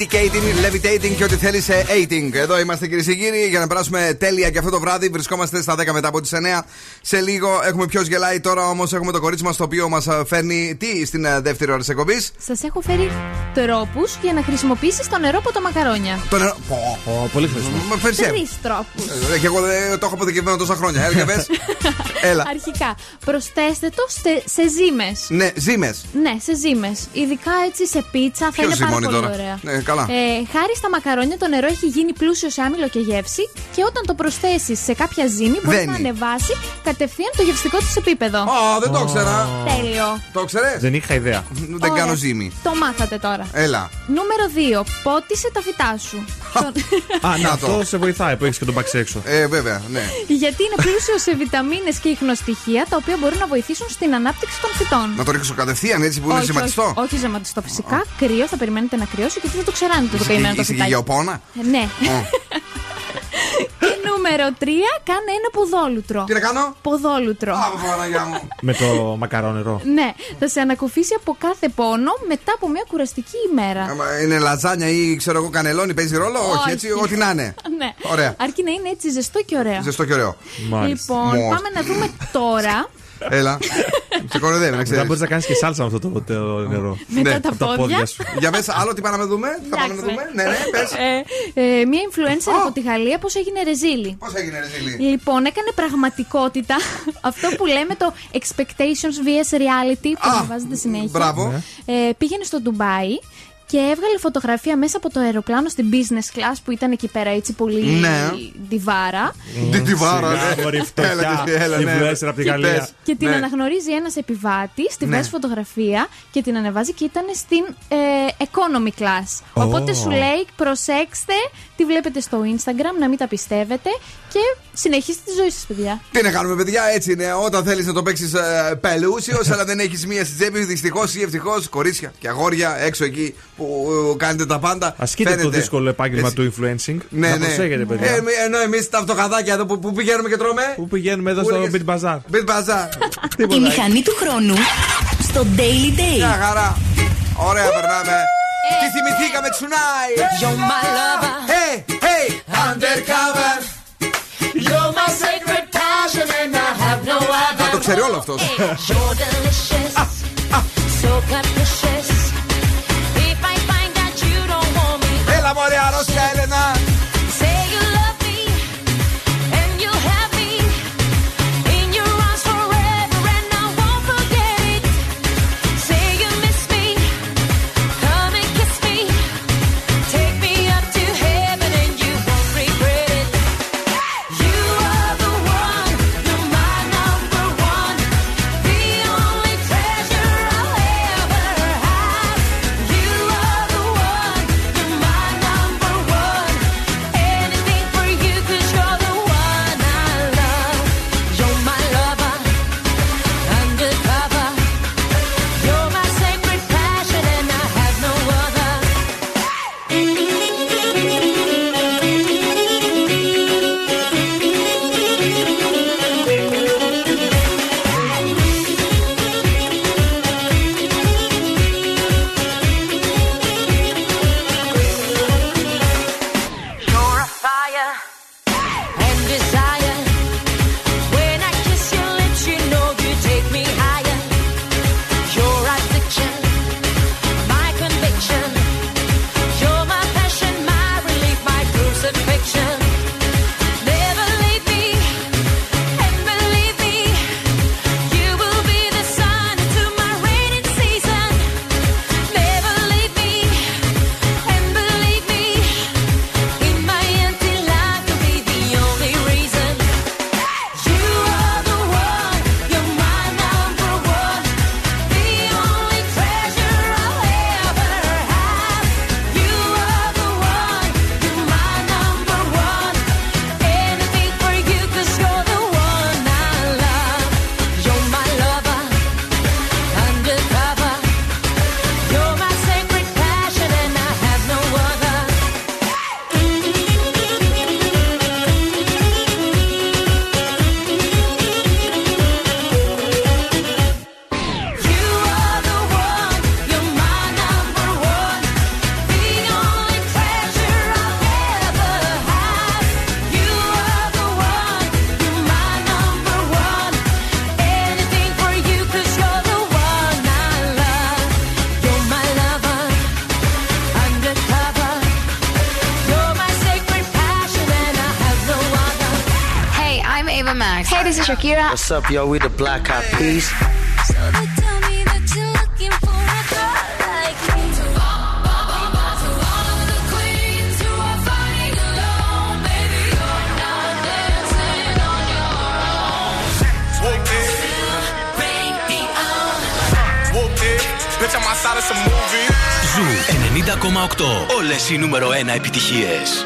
Dedicating, 0.00 0.66
levitating 0.66 1.14
και 1.16 1.24
ό,τι 1.24 1.34
θέλεις 1.34 1.64
σε 1.64 1.86
18. 2.10 2.34
Εδώ 2.34 2.60
είμαστε 2.60 2.86
κυρίε 2.86 3.02
και 3.02 3.14
κύριοι 3.14 3.46
για 3.48 3.58
να 3.58 3.66
περάσουμε 3.66 4.16
τέλεια 4.18 4.50
και 4.50 4.58
αυτό 4.58 4.70
το 4.70 4.80
βράδυ. 4.80 5.08
Βρισκόμαστε 5.08 5.62
στα 5.62 5.74
10 5.74 5.92
μετά 5.92 6.08
από 6.08 6.20
τις 6.20 6.32
9. 6.32 6.62
Σε 7.02 7.20
λίγο 7.20 7.60
έχουμε 7.64 7.86
ποιος 7.86 8.06
γελάει. 8.06 8.40
Τώρα 8.40 8.68
όμως 8.68 8.92
έχουμε 8.92 9.12
το 9.12 9.20
κορίτσι 9.20 9.44
μας 9.44 9.56
το 9.56 9.64
οποίο 9.64 9.88
μας 9.88 10.06
φέρνει 10.26 10.76
τι 10.78 11.06
στην 11.06 11.24
ε, 11.24 11.40
δεύτερη 11.40 11.70
ώρα 11.70 11.80
της 11.80 11.88
εκπομπής; 11.88 12.30
Σας 12.46 12.62
έχω 12.62 12.80
φέρει 12.80 13.10
τρόπους 13.54 14.18
για 14.22 14.32
να 14.32 14.42
χρησιμοποιήσεις 14.42 15.08
το 15.08 15.18
νερό 15.18 15.38
από 15.38 15.52
τα 15.52 15.60
μακαρόνια. 15.60 16.18
Το 16.30 16.38
νερό. 16.38 16.56
Πω, 16.68 16.98
Ω, 17.04 17.28
πολύ 17.32 17.48
χρήσιμο. 17.48 17.76
Μα 17.88 17.96
φέρεις, 17.96 18.18
ε. 18.18 18.26
Τρεις 18.26 18.50
τρόπους. 18.62 19.04
Ε, 19.34 19.38
Και 19.38 19.46
εγώ 19.46 19.60
δεν 19.60 19.98
το 19.98 20.06
έχω 20.06 20.14
αποθηκευμένο 20.14 20.56
τόσα 20.56 20.74
χρόνια. 20.74 21.02
Έλα, 21.04 21.12
για 21.14 21.24
πες. 21.24 21.46
Έλα. 22.30 22.44
Αρχικά, 22.50 22.94
προσθέστε 23.24 23.88
το 23.94 24.02
σε, 24.08 24.42
σε 24.48 24.68
ζύμες. 24.68 25.26
Ναι, 25.28 25.52
ζήμε. 25.56 25.94
Ναι, 26.22 26.36
σε 26.42 26.56
ζύμες. 26.56 27.06
Ειδικά 27.12 27.52
έτσι 27.68 27.86
σε 27.86 28.04
πίτσα 28.10 28.44
θα 28.44 28.50
Ποιος 28.50 28.64
είναι 28.64 28.74
πάρα 28.74 28.86
ζυμώνει 28.86 29.06
πολύ 29.06 29.16
τώρα; 29.16 29.34
ωραία. 29.34 29.58
Ναι, 29.94 30.02
καλά. 30.02 30.18
Ε, 30.20 30.44
χάρη 30.54 30.74
στα 30.76 30.88
μακαρόνια 30.90 31.38
το 31.38 31.48
νερό 31.48 31.66
έχει 31.66 31.86
γίνει 31.86 32.12
πλούσιος 32.12 32.52
σε 32.52 32.62
άμυλο 32.62 32.88
και 32.88 32.98
γεύση 32.98 33.42
και 33.74 33.82
όταν 33.90 34.02
το 34.06 34.14
προσθέσεις 34.14 34.78
σε 34.86 34.92
κάποια 34.94 35.26
ζύμη 35.26 35.58
μπορεί 35.64 35.76
Δένει. 35.76 35.86
να 35.90 35.94
ανεβάσει 36.02 36.54
κατευθείαν 36.84 37.30
το 37.36 37.42
γευστικό 37.42 37.78
του 37.78 37.92
επίπεδο. 37.98 38.38
Α, 38.38 38.78
δεν 38.82 38.90
το 38.92 39.00
ήξερα. 39.06 39.48
Τέλειο. 39.76 40.08
Το 40.32 40.44
ξέρε. 40.44 40.76
Δεν 40.80 40.94
είχα 40.94 41.14
ιδέα. 41.14 41.44
Δεν 41.50 41.78
Ωραία. 41.82 41.94
κάνω 42.02 42.14
ζύμη. 42.14 42.52
Το 42.62 42.72
μάθατε 42.74 43.18
τώρα. 43.18 43.46
Έλα. 43.52 43.90
Νούμερο 44.06 44.44
2. 44.82 44.84
Πότισε 45.02 45.50
τα 45.52 45.60
φυτά 45.60 45.94
σου. 46.08 46.24
Α, 47.22 47.36
ναι, 47.36 47.42
Να 47.42 47.48
αυτό 47.50 47.66
το. 47.78 47.84
σε 47.84 47.96
βοηθάει 47.96 48.36
που 48.36 48.44
έχεις 48.44 48.58
και 48.58 48.64
τον 48.64 48.74
μπαξ 48.74 48.94
έξω. 48.94 49.22
Ε, 49.24 49.46
βέβαια, 49.46 49.82
ναι. 49.90 50.02
Γιατί 50.26 50.62
είναι 50.64 50.74
πλούσιος 50.76 51.22
σε 51.22 51.34
βιταμίνες 51.34 51.96
και 51.98 52.08
ιχνοστοιχεία 52.08 52.86
τα 52.90 52.96
οποία 53.00 53.16
μπορούν 53.20 53.38
να 53.38 53.46
βοηθήσουν 53.46 53.86
στην 53.90 54.14
ανάπτυξη 54.14 54.60
των 54.60 54.70
φυτών. 54.78 55.14
Να 55.16 55.24
το 55.24 55.30
ρίξω 55.30 55.54
κατευθείαν 55.54 56.02
έτσι 56.02 56.20
που 56.20 56.26
είναι 56.28 56.36
όχι, 56.38 56.44
ζηματιστό. 56.44 56.82
όχι, 56.82 56.94
όχι 57.00 57.16
ζεματιστό 57.16 57.62
φυσικά. 57.62 58.04
Κρύο, 58.18 58.46
θα 58.46 58.56
περιμένετε 58.56 58.96
να 58.96 59.04
κρυώσει 59.04 59.38
γιατί 59.40 59.56
δεν 59.56 59.64
το 59.64 59.72
ξεράνετε 59.80 60.16
το 60.16 60.24
καημένο 60.24 60.54
το 60.54 60.60
Είσαι 60.60 60.70
και 60.72 60.76
φυτάκι. 60.76 60.90
γεωπόνα; 60.90 61.40
Ε, 61.60 61.66
Ναι. 61.70 61.82
Ω. 62.14 62.16
Και 63.80 63.86
νούμερο 64.10 64.46
3, 64.60 64.64
κάνε 65.04 65.30
ένα 65.38 65.48
ποδόλουτρο. 65.52 66.24
Τι 66.24 66.32
να 66.32 66.40
κάνω; 66.40 66.74
Ποδόλουτρο. 66.82 67.54
Α, 67.54 67.86
Παναγιά 67.86 68.24
μου. 68.24 68.48
Με 68.68 68.72
το 68.74 69.16
μακαρόνερο. 69.18 69.80
Ναι, 69.84 70.12
θα 70.38 70.48
σε 70.48 70.60
ανακουφίσει 70.60 71.14
από 71.14 71.36
κάθε 71.38 71.68
πόνο 71.68 72.12
μετά 72.28 72.52
από 72.54 72.68
μια 72.68 72.84
κουραστική 72.88 73.36
ημέρα. 73.50 73.82
Άμα 73.82 74.04
Είναι 74.22 74.38
λαζάνια 74.38 74.88
ή 74.88 75.16
ξέρω 75.16 75.38
εγώ 75.38 75.48
κανελόνι, 75.50 75.94
παίζει 75.94 76.16
ρόλο; 76.16 76.38
Όχι, 76.38 76.58
Όχι. 76.58 76.70
έτσι, 76.70 76.92
ό,τι 76.92 77.16
να 77.16 77.30
είναι. 77.30 77.54
Ναι. 77.78 77.94
Ωραία. 78.02 78.34
Αρκεί 78.38 78.62
να 78.62 78.70
είναι 78.70 78.88
έτσι 78.88 79.10
ζεστό 79.10 79.42
και 79.46 79.56
ωραίο. 79.56 79.82
Ζεστό 79.82 80.04
και 80.04 80.12
ωραίο. 80.12 80.36
Μάλιστα. 80.68 81.14
Λοιπόν, 81.14 81.26
Μάλιστα. 81.28 81.54
πάμε 81.54 81.68
να 81.74 81.82
δούμε 81.82 82.10
τώρα 82.32 82.88
Έλα. 83.28 83.58
Σε 84.32 84.38
κοροϊδεύει, 84.38 84.70
να 84.70 84.76
Μετά 84.76 84.90
ξέρει. 84.90 85.06
μπορείς 85.06 85.20
να 85.20 85.26
κάνεις 85.26 85.46
και 85.46 85.54
σάλσα 85.54 85.80
με 85.84 85.86
αυτό 85.94 85.98
το, 86.10 86.20
το 86.26 86.68
νερό. 86.68 86.98
μετά 87.06 87.40
τα 87.40 87.48
Από 87.48 87.58
τα 87.58 87.64
πόδια. 87.66 87.76
πόδια 87.76 88.06
σου. 88.06 88.22
Για 88.38 88.50
μέσα, 88.50 88.74
άλλο 88.80 88.94
τι 88.94 89.00
πάμε 89.00 89.16
να 89.16 89.26
δούμε; 89.26 89.48
Τι 89.62 89.68
θα 89.68 89.76
πάμε 89.76 89.94
να 89.94 90.00
Εντάξει. 90.00 90.10
δούμε; 90.10 90.22
Ναι, 90.34 90.42
ναι, 90.42 90.56
πες. 90.70 90.90
Ε, 90.92 91.80
ε, 91.80 91.84
μια 91.84 92.00
influencer 92.08 92.52
από 92.64 92.72
τη 92.72 92.80
Γαλλία 92.80 93.18
πώς 93.18 93.34
έγινε 93.34 93.62
ρεζίλη; 93.62 94.16
Πώς 94.18 94.34
έγινε, 94.34 94.58
ρε 94.60 94.66
Ζήλη. 94.66 95.08
Λοιπόν, 95.10 95.44
έκανε 95.44 95.70
πραγματικότητα 95.74 96.76
αυτό 97.30 97.48
που 97.56 97.66
λέμε 97.66 97.94
το 97.94 98.12
expectations 98.32 99.16
vs 99.26 99.50
reality 99.64 100.10
που 100.20 100.28
Α, 100.30 100.36
ανεβάζεται 100.38 100.76
συνέχεια. 100.76 101.08
μπράβο. 101.10 101.62
Ε, 101.86 101.92
πήγαινε 102.18 102.44
στο 102.44 102.60
Ντουμπάι 102.60 103.10
και 103.70 103.76
έβγαλε 103.78 104.18
φωτογραφία 104.18 104.76
μέσα 104.76 104.96
από 104.96 105.10
το 105.10 105.20
αεροπλάνο 105.20 105.68
στην 105.68 105.86
business 105.92 106.38
class 106.38 106.56
που 106.64 106.70
ήταν 106.70 106.92
εκεί 106.92 107.08
πέρα 107.08 107.30
έτσι 107.30 107.52
πολύ 107.52 107.82
Ναι. 107.82 108.30
διβάρα. 108.68 109.34
Τι 109.70 109.80
τη 109.82 109.94
βάρα, 109.94 110.30
Σιγά, 110.30 110.54
ναι. 110.56 110.62
μωρή 110.62 110.76
Έλα, 110.76 110.84
φτωχιά. 110.86 111.42
τι- 111.44 111.52
έλα, 111.52 111.78
ναι. 111.78 111.98
Influencer 111.98 112.26
από 112.26 112.36
τη 112.36 112.42
Τι 112.42 112.48
Γαλλία. 112.48 112.72
πες. 112.74 112.92
Και 113.02 113.14
την 113.16 113.28
Ναι. 113.28 113.34
αναγνωρίζει 113.34 113.92
ένας 113.92 114.16
επιβάτης, 114.16 114.96
τη 114.96 115.04
Ναι. 115.06 115.10
βγάζει 115.10 115.28
φωτογραφία 115.28 116.08
και 116.30 116.42
την 116.42 116.56
ανεβάζει 116.56 116.92
και 116.92 117.04
ήταν 117.04 117.24
στην 117.34 117.64
ε, 117.88 117.96
economy 118.44 119.02
class. 119.02 119.42
Οπότε 119.52 119.94
σου 119.94 120.10
λέει, 120.10 120.46
προσέξτε, 120.56 121.34
τη 121.80 121.86
βλέπετε 121.86 122.20
στο 122.20 122.38
Instagram, 122.56 122.94
να 123.00 123.08
μην 123.08 123.18
τα 123.18 123.28
πιστεύετε 123.28 123.90
και 124.32 124.38
συνεχίστε 124.72 125.22
τη 125.24 125.32
ζωή 125.40 125.50
σας, 125.50 125.64
παιδιά. 125.68 126.00
Τι 126.12 126.22
να 126.22 126.30
κάνουμε, 126.30 126.54
παιδιά, 126.56 126.82
έτσι 126.94 127.12
είναι. 127.12 127.32
Όταν 127.44 127.64
θέλεις 127.64 127.86
να 127.86 127.92
το 127.92 128.02
παίξεις 128.02 128.34
ε, 128.34 128.78
πελούσιος, 128.80 129.48
αλλά 129.52 129.64
δεν 129.64 129.78
έχεις 129.78 130.06
μία 130.06 130.24
στη 130.24 130.34
τσέπη, 130.34 130.64
δυστυχώς 130.64 131.14
ή 131.14 131.22
ευτυχώς, 131.22 131.68
κορίτσια 131.68 132.12
και 132.18 132.28
αγόρια 132.28 132.76
έξω 132.80 133.04
εκεί 133.04 133.34
που 133.56 133.88
ε, 134.14 134.16
κάνετε 134.16 134.46
τα 134.46 134.58
πάντα. 134.58 134.94
Ασκείτε 134.98 135.30
το 135.30 135.36
φαίνεται. 135.36 135.56
δύσκολο 135.58 135.88
επάγγελμα 135.88 136.28
Έτσι. 136.28 136.36
του 136.36 136.52
influencing. 136.54 136.96
Ναι, 137.08 137.28
να 137.28 137.36
ναι. 137.36 137.44
προσέχετε, 137.46 137.84
παιδιά. 137.84 138.10
Ε, 138.10 138.16
εμεί- 138.16 138.32
ενώ 138.46 138.58
εμείς 138.58 138.88
τα 138.88 138.98
αυτοκαδάκια 138.98 139.54
εδώ 139.54 139.66
που, 139.66 139.78
που 139.78 139.92
πηγαίνουμε 139.92 140.28
και 140.28 140.36
τρώμε. 140.36 140.62
Πού 140.76 140.88
πηγαίνουμε 140.88 141.30
εδώ 141.30 141.40
Πού 141.40 141.46
στο 141.48 141.56
έλεγες; 141.56 141.80
Beat 141.86 141.94
Bazaar; 141.94 142.18
Μπιτ 142.28 142.44
μπαζά. 142.50 142.88
Η 143.56 143.60
μηχανή 143.60 144.02
του 144.02 144.12
χρόνου 144.20 144.54
στο 145.22 145.46
Daily 145.56 146.16
Μια 146.16 146.36
Date. 146.36 146.44
χαρά. 146.44 146.78
Ωραία, 147.48 147.64
περνάμε. 147.64 148.12
Τι 148.80 148.86
θυμηθήκαμε 148.94 149.48
τσουνάι 149.54 150.10
You're 150.40 150.58
my 150.70 150.84
lover 150.96 151.34
Hey, 151.54 151.72
hey 152.06 152.26
Undercover 152.66 153.52
You're 154.66 154.92
my 154.98 155.08
sacred 155.22 155.64
passion 155.78 156.28
And 156.40 156.52
I 156.66 156.70
have 156.84 157.00
no 157.12 157.18
other 157.44 157.70
Το 157.72 157.78
ξέρει 157.78 158.00
όλο 158.00 158.16
αυτός 158.16 158.40
You're 158.88 159.14
delicious 159.24 159.94
So 161.02 161.12
capricious 161.32 161.99
Shakira. 321.40 321.70
What's 321.70 321.90
up, 321.90 322.10
yo? 322.10 322.26
We 322.26 322.38
the 322.38 322.50
Black 322.50 322.90
Eyed 322.90 323.04
Peas. 323.16 323.50
Bitch, 341.20 341.36
I'm 341.36 341.44
outside 341.50 341.76
of 341.76 341.84
some 341.84 342.00
movie. 342.08 342.48
Ζου 342.92 343.04
90,8. 344.16 344.56
Όλες 344.56 344.90
οι 344.90 344.98
νούμερο 344.98 345.28
1 345.28 345.48
επιτυχίες. 345.54 346.44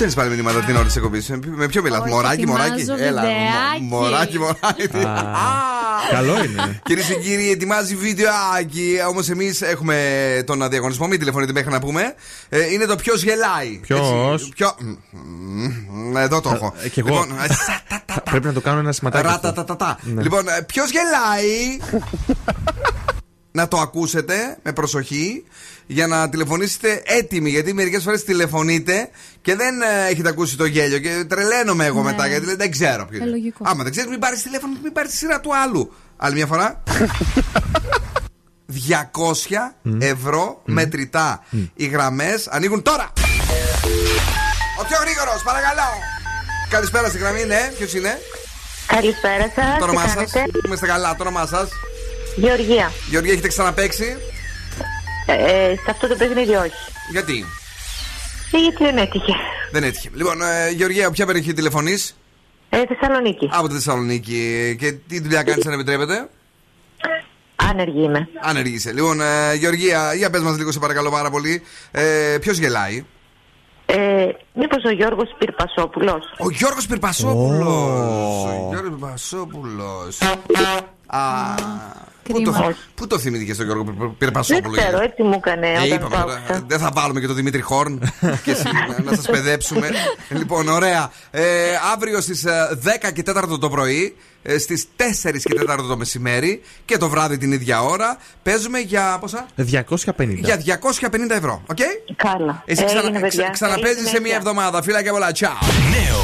Στέλνεις 0.00 0.14
πάλι 0.14 0.30
μηνύματα 0.30 0.66
την 0.66 0.76
ώρα 0.76 0.84
της 0.84 0.96
εκπομπής, 0.96 1.28
Με 1.56 1.66
ποιο 1.66 1.82
μιλάς, 1.82 2.00
Όχι, 2.00 2.10
Μωράκι, 2.10 2.34
ετοιμάζω 2.40 2.62
Μωράκι; 2.62 2.82
Έλα, 3.02 3.20
βιντεάκι. 3.20 3.80
μο- 3.82 3.98
Μωράκι, 3.98 4.38
Μωράκι. 4.38 4.88
Καλό 6.10 6.44
είναι. 6.44 6.80
Κυρίες 6.84 7.06
και 7.06 7.14
κύριοι, 7.14 7.50
ετοιμάζει 7.50 7.96
βιντεάκι. 7.96 8.96
Όμως 9.08 9.28
εμείς 9.28 9.62
έχουμε 9.62 9.96
τον 10.46 10.68
διαγωνισμό. 10.70 11.06
Μην 11.06 11.18
τηλεφωνείτε 11.18 11.52
μέχρι 11.52 11.70
να 11.70 11.78
πούμε. 11.80 12.14
Ε, 12.48 12.72
είναι 12.72 12.84
το 12.86 12.96
ποιος 12.96 13.22
γελάει. 13.22 13.78
Ποιος; 13.82 14.32
Έτσι, 14.32 14.48
Ποιο. 14.56 14.74
Μ, 15.10 16.10
μ, 16.10 16.16
Εδώ 16.16 16.40
το 16.40 16.50
έχω. 16.54 16.74
Ε, 16.84 16.88
κι 16.88 16.98
εγώ. 17.00 17.08
Λοιπόν, 17.08 17.30
ε, 17.30 18.20
Πρέπει 18.30 18.46
να 18.46 18.52
το 18.52 18.60
κάνω 18.60 18.78
ένα 18.78 18.92
σηματάκι. 18.92 19.26
αυτό. 19.26 19.46
Ρατατατατά. 19.46 19.98
Ναι. 20.02 20.22
Λοιπόν, 20.22 20.44
ποιος 20.66 20.90
γελάει; 20.90 21.78
Να 23.52 23.68
το 23.68 23.78
ακούσετε 23.78 24.58
με 24.62 24.72
προσοχή 24.72 25.44
για 25.86 26.06
να 26.06 26.28
τηλεφωνήσετε 26.28 27.02
έτοιμοι. 27.04 27.50
Γιατί 27.50 27.72
μερικές 27.74 28.02
φορές 28.02 28.24
τηλεφωνείτε 28.24 29.08
και 29.42 29.54
δεν 29.56 29.82
ε, 29.82 30.06
έχετε 30.10 30.28
ακούσει 30.28 30.56
το 30.56 30.64
γέλιο. 30.64 30.98
Και 30.98 31.24
τρελαίνομαι 31.28 31.84
εγώ 31.84 32.02
Ναι. 32.02 32.10
μετά 32.10 32.26
γιατί 32.26 32.44
λέτε, 32.44 32.56
δεν 32.56 32.70
ξέρω 32.70 33.06
ποιος 33.06 33.20
Ε, 33.20 33.22
είναι. 33.22 33.30
λογικό. 33.32 33.64
Άμα 33.66 33.82
δεν 33.82 33.92
ξέρεις, 33.92 34.10
μην 34.10 34.18
πάρεις 34.20 34.42
τηλέφωνο, 34.42 34.72
μην 34.82 34.92
πάρεις 34.92 35.10
τη 35.10 35.16
σειρά 35.16 35.40
του 35.40 35.56
άλλου. 35.56 35.92
Άλλη 36.16 36.34
μια 36.34 36.46
φορά. 36.46 36.82
200 38.66 39.74
ευρώ 40.00 40.62
μετρητά. 40.64 41.44
Οι 41.74 41.86
γραμμές 41.86 42.48
ανοίγουν 42.48 42.82
τώρα. 42.82 43.12
Ο 44.80 44.84
πιο 44.84 44.96
γρήγορος, 45.00 45.42
παρακαλώ. 45.44 45.88
Καλησπέρα 46.70 47.08
στη 47.08 47.18
γραμμή, 47.18 47.44
ναι. 47.44 47.72
Ποιος 47.78 47.94
είναι; 47.94 48.18
Καλησπέρα 48.86 49.52
σας. 49.54 49.78
Το 49.78 49.84
όνομά 49.84 50.08
σας; 50.08 50.32
Είμαστε 50.66 50.86
καλά, 50.86 51.16
το 51.16 51.22
όνομά 51.22 51.46
σας; 51.46 51.68
Γεωργία. 52.36 52.92
Γεωργία, 53.10 53.32
έχετε 53.32 53.48
ξαναπέξει; 53.48 54.16
Ε, 55.26 55.74
σε 55.84 55.90
αυτό 55.90 56.08
το 56.08 56.16
παιχνίδι 56.16 56.54
όχι. 56.54 56.72
Γιατί; 57.10 57.44
Ε, 58.52 58.56
γιατί 58.58 58.84
δεν 58.84 58.98
έτυχε. 58.98 59.32
δεν 59.72 59.82
έτυχε. 59.82 60.10
Λοιπόν, 60.14 60.42
ε, 60.42 60.70
Γεωργία, 60.70 61.10
ποια 61.10 61.26
περιοχή 61.26 61.52
τηλεφωνείς; 61.52 62.16
Ε, 62.70 62.82
Θεσσαλονίκη. 62.86 63.48
Από 63.52 63.68
τη 63.68 63.74
Θεσσαλονίκη. 63.74 64.76
Και 64.80 64.92
τι 64.92 65.20
δουλειά 65.20 65.42
κάνεις, 65.42 65.66
αν 65.66 65.72
επιτρέπετε; 65.72 66.28
Άνεργη 67.56 68.02
είμαι. 68.02 68.28
Άνεργη 68.40 68.74
είσαι. 68.74 68.92
Λοιπόν, 68.92 69.20
ε, 69.20 69.54
Γεωργία, 69.54 70.14
για 70.14 70.30
πες 70.30 70.40
μας 70.40 70.56
λίγο, 70.56 70.72
σε 70.72 70.78
παρακαλώ 70.78 71.10
πάρα 71.10 71.30
πολύ. 71.30 71.62
Ε, 71.90 72.36
Ποιος 72.40 72.58
γελάει; 72.58 73.04
Ε, 73.86 74.26
Μήπως 74.54 74.84
ο 74.84 74.90
Γιώργος 74.90 75.34
Πυρπασόπουλος. 75.38 76.24
Ο 76.38 76.50
Γιώργος 76.50 76.86
Πυρπασόπουλος 76.86 78.44
Ο 78.44 78.68
Γιώργος 78.70 78.90
Πυρπασόπουλος 78.98 80.18
Α, 81.12 81.20
πού 82.22 82.42
το, 82.42 82.50
Κρίμα. 82.50 82.74
πού 82.94 83.06
το 83.06 83.18
θυμήθηκε 83.18 83.54
στον 83.54 83.64
Γιώργο 83.66 83.84
Πυρ- 83.84 83.98
Δεν 83.98 84.14
Πυρπασόπουλο 84.18 84.76
ξέρω, 84.76 85.00
έτσι 85.02 85.22
μου 85.22 85.32
έκανε 85.36 85.66
Ε, 85.66 85.70
όταν 85.72 85.84
είπαμε 85.84 86.16
το 86.16 86.20
τώρα, 86.22 86.34
άκουσα. 86.36 86.64
δεν 86.66 86.78
θα 86.78 86.90
βάλουμε 86.94 87.20
και 87.20 87.26
τον 87.26 87.36
Δημήτρη 87.36 87.60
Χόρν 87.60 88.12
και 88.44 88.50
εσύ, 88.50 88.64
να 89.04 89.14
σας 89.14 89.26
παιδέψουμε. 89.26 89.90
λοιπόν, 90.38 90.68
ωραία. 90.68 91.10
Ε, 91.30 91.42
αύριο 91.92 92.20
στις 92.20 92.44
10 92.46 93.12
και 93.12 93.22
4 93.26 93.58
το 93.60 93.68
πρωί, 93.70 94.16
ε, 94.42 94.58
στις 94.58 94.86
4 94.96 95.02
και 95.42 95.54
4 95.54 95.76
το 95.88 95.96
μεσημέρι 95.96 96.62
και 96.84 96.96
το 96.96 97.08
βράδυ 97.08 97.38
την 97.38 97.52
ίδια 97.52 97.82
ώρα 97.82 98.16
παίζουμε 98.42 98.78
για 98.78 99.18
πόσα; 99.20 99.46
250. 99.56 99.94
Για 100.36 100.56
250 100.56 101.34
ευρώ. 101.36 101.62
Οκ; 101.70 101.76
Καλά. 102.16 102.62
Εσύ 102.66 102.82
Έγινε, 102.84 103.00
ξανα, 103.00 103.20
παιδιά. 103.20 103.42
ξα, 103.42 103.50
ξαναπαίζεις 103.50 103.96
Καλή 103.96 104.06
σε 104.08 104.10
μία 104.10 104.16
συνέχεια. 104.16 104.36
εβδομάδα. 104.36 104.82
Φιλάκια 104.82 105.12
πολλά. 105.12 105.32
Τσάου. 105.32 105.52
Νέο 105.90 106.20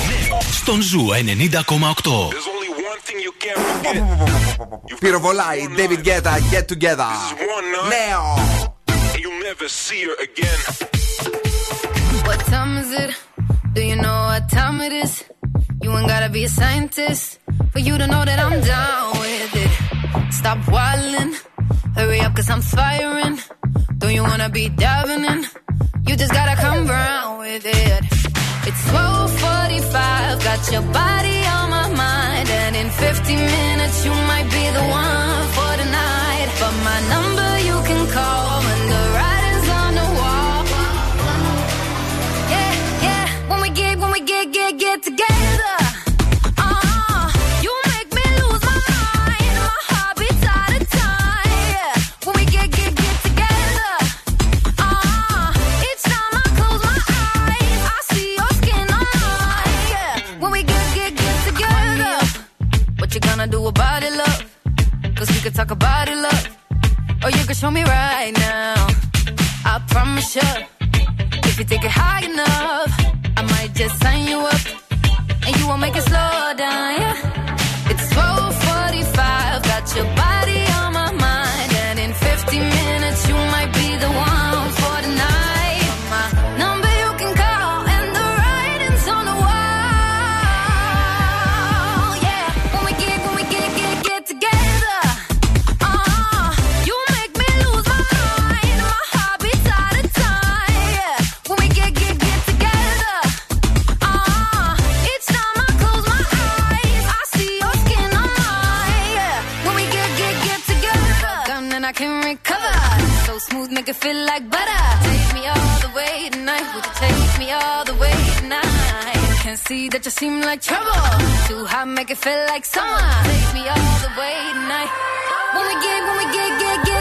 στον 0.50 0.80
Ζου 0.80 1.06
90,8. 1.12 2.55
Πυροβολάει. 4.99 5.67
David 5.77 6.01
Guetta. 6.07 6.33
Get 6.51 6.67
together. 6.67 7.11
Νέο. 7.91 8.23
What 12.27 12.39
time 12.53 12.73
is 12.81 12.91
it? 13.03 13.11
Do 13.75 13.81
you 13.89 13.97
know 14.03 14.19
what 14.31 14.43
time 14.59 14.77
it 14.87 14.93
is? 15.03 15.13
You 15.83 15.89
ain't 15.97 16.07
gotta 16.13 16.29
be 16.37 16.43
a 16.49 16.51
scientist 16.59 17.39
for 17.73 17.79
you 17.87 17.97
to 18.01 18.05
know 18.13 18.23
that 18.29 18.39
I'm 18.45 18.57
down 18.73 19.05
with 19.23 19.53
it. 19.65 19.71
Stop 20.39 20.59
whining, 20.73 21.31
hurry 21.97 22.19
up, 22.25 22.35
cause 22.35 22.49
I'm 22.53 22.63
firing. 22.77 23.35
Don't 23.99 24.13
you 24.17 24.23
wanna 24.23 24.49
be 24.49 24.65
diving 24.69 25.23
in? 25.31 25.39
You 26.07 26.13
just 26.15 26.33
gotta 26.39 26.55
come 26.65 26.87
round 26.87 27.39
with 27.43 27.65
it. 27.65 28.03
It's 28.68 28.82
1245, 28.90 30.42
got 30.42 30.72
your 30.72 30.82
body 30.90 31.38
on 31.46 31.70
my 31.70 31.86
mind. 31.86 32.48
And 32.50 32.74
in 32.74 32.90
50 32.90 33.36
minutes, 33.36 34.04
you 34.04 34.10
might 34.10 34.48
be 34.50 34.64
the 34.78 34.84
one 34.90 35.46
for 35.54 35.72
the 35.80 35.86
night. 35.86 36.48
But 36.58 36.74
my 36.82 36.98
number 37.14 37.50
you 37.62 37.76
can 37.86 38.02
call 38.10 38.58
when 38.66 38.80
the 38.90 39.02
writing's 39.14 39.68
on 39.70 39.92
the 39.94 40.08
wall. 40.18 40.64
Yeah, 42.50 42.72
yeah. 43.06 43.26
When 43.48 43.60
we 43.62 43.70
get, 43.70 43.98
when 44.00 44.10
we 44.10 44.20
get, 44.20 44.50
get, 44.52 44.76
get 44.78 45.00
together. 45.00 45.85
Right 68.16 68.38
now. 68.38 68.74
I 69.72 69.74
promise 69.88 70.36
you. 70.36 70.50
If 71.48 71.58
you 71.58 71.66
take 71.72 71.84
it 71.84 71.94
high 72.02 72.24
enough, 72.32 72.92
I 73.36 73.42
might 73.52 73.72
just 73.74 73.94
sign 74.02 74.26
you 74.26 74.38
up 74.40 74.55
seem 120.18 120.40
like 120.40 120.62
trouble. 120.62 120.96
Too 121.46 121.64
hot, 121.66 121.88
make 121.88 122.10
it 122.10 122.18
feel 122.18 122.42
like 122.48 122.64
summer. 122.64 123.04
Take 123.28 123.52
me 123.56 123.62
all 123.68 123.96
the 124.04 124.12
way 124.16 124.36
tonight. 124.56 124.90
When 125.54 125.64
we 125.68 125.76
get, 125.84 125.98
when 126.06 126.16
we 126.22 126.26
get, 126.36 126.50
get, 126.62 126.78
get 126.88 126.95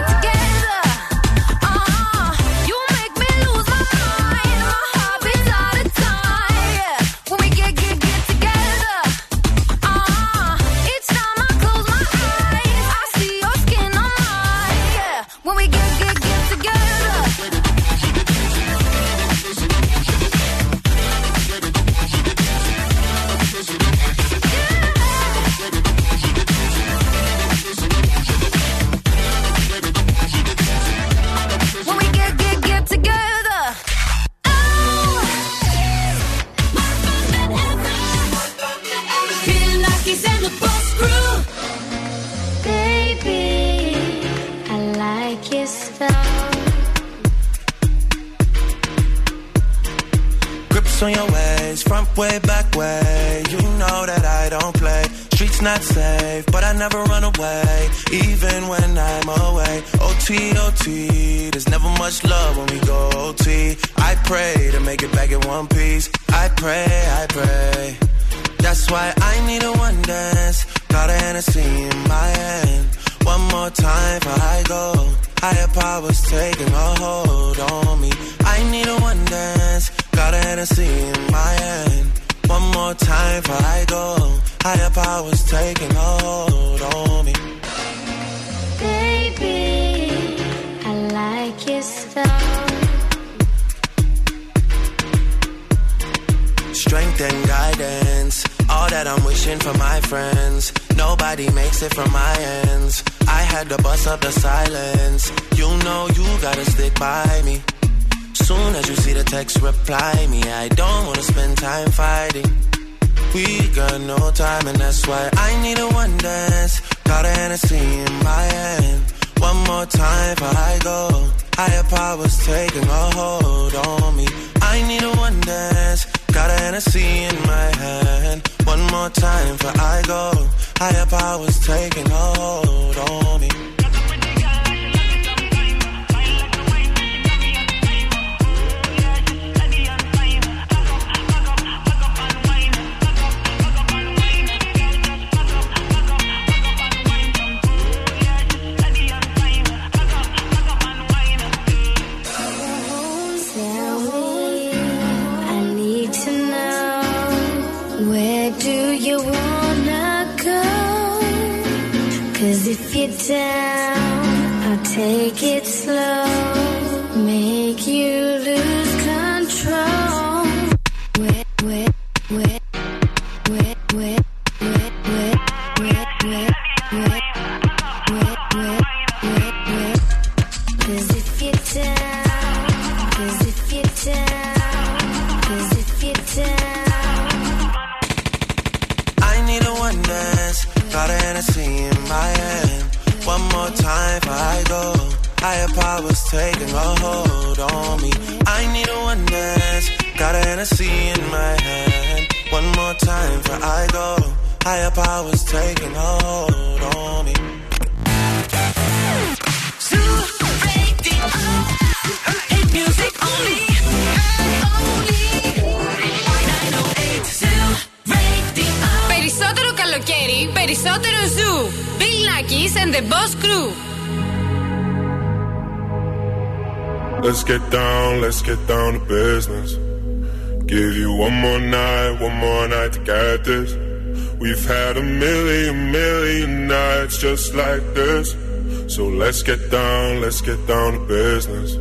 get 239.45 239.69
down, 239.69 240.21
let's 240.21 240.41
get 240.41 240.65
down 240.65 240.93
to 240.93 240.99
business. 241.05 241.75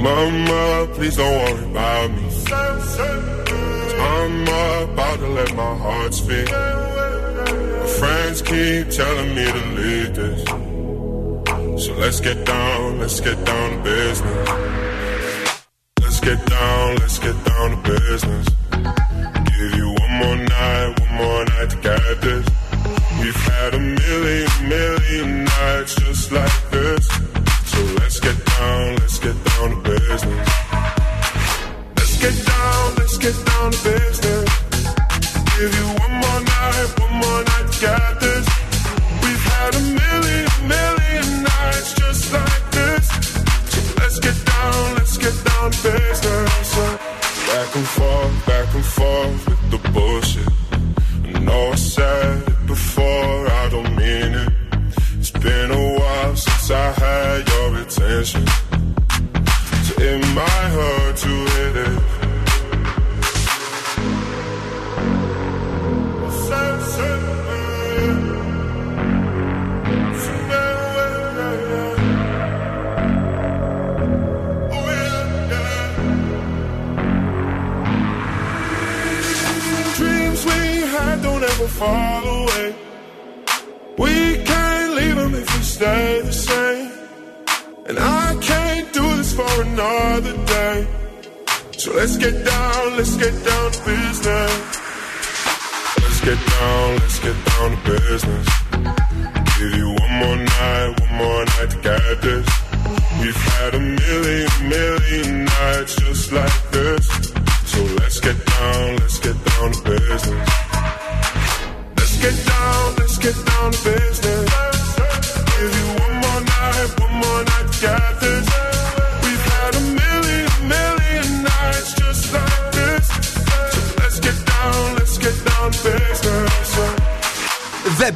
Mama, 0.00 0.88
please 0.94 1.16
don't 1.16 1.34
worry 1.34 1.64
about 1.70 2.10
me. 2.12 2.22
I'm 3.98 4.42
about 4.88 5.18
to 5.18 5.26
let 5.26 5.52
my 5.56 5.74
heart 5.76 6.14
speak. 6.14 6.48
My 6.48 7.86
friends 7.98 8.40
keep 8.40 8.88
telling 8.90 9.34
me 9.34 9.46
to 9.50 9.64
leave 9.78 10.14
this. 10.14 10.44
So 11.84 11.92
let's 11.94 12.20
get 12.20 12.46
down, 12.46 13.00
let's 13.00 13.18
get 13.20 13.44
down 13.44 13.78
to 13.78 13.82
business. 13.82 14.48
Let's 16.00 16.20
get 16.20 16.46
down, 16.46 16.96
let's 16.96 17.18
get 17.18 17.44
down 17.44 17.82
to 17.82 17.98
business. 17.98 18.51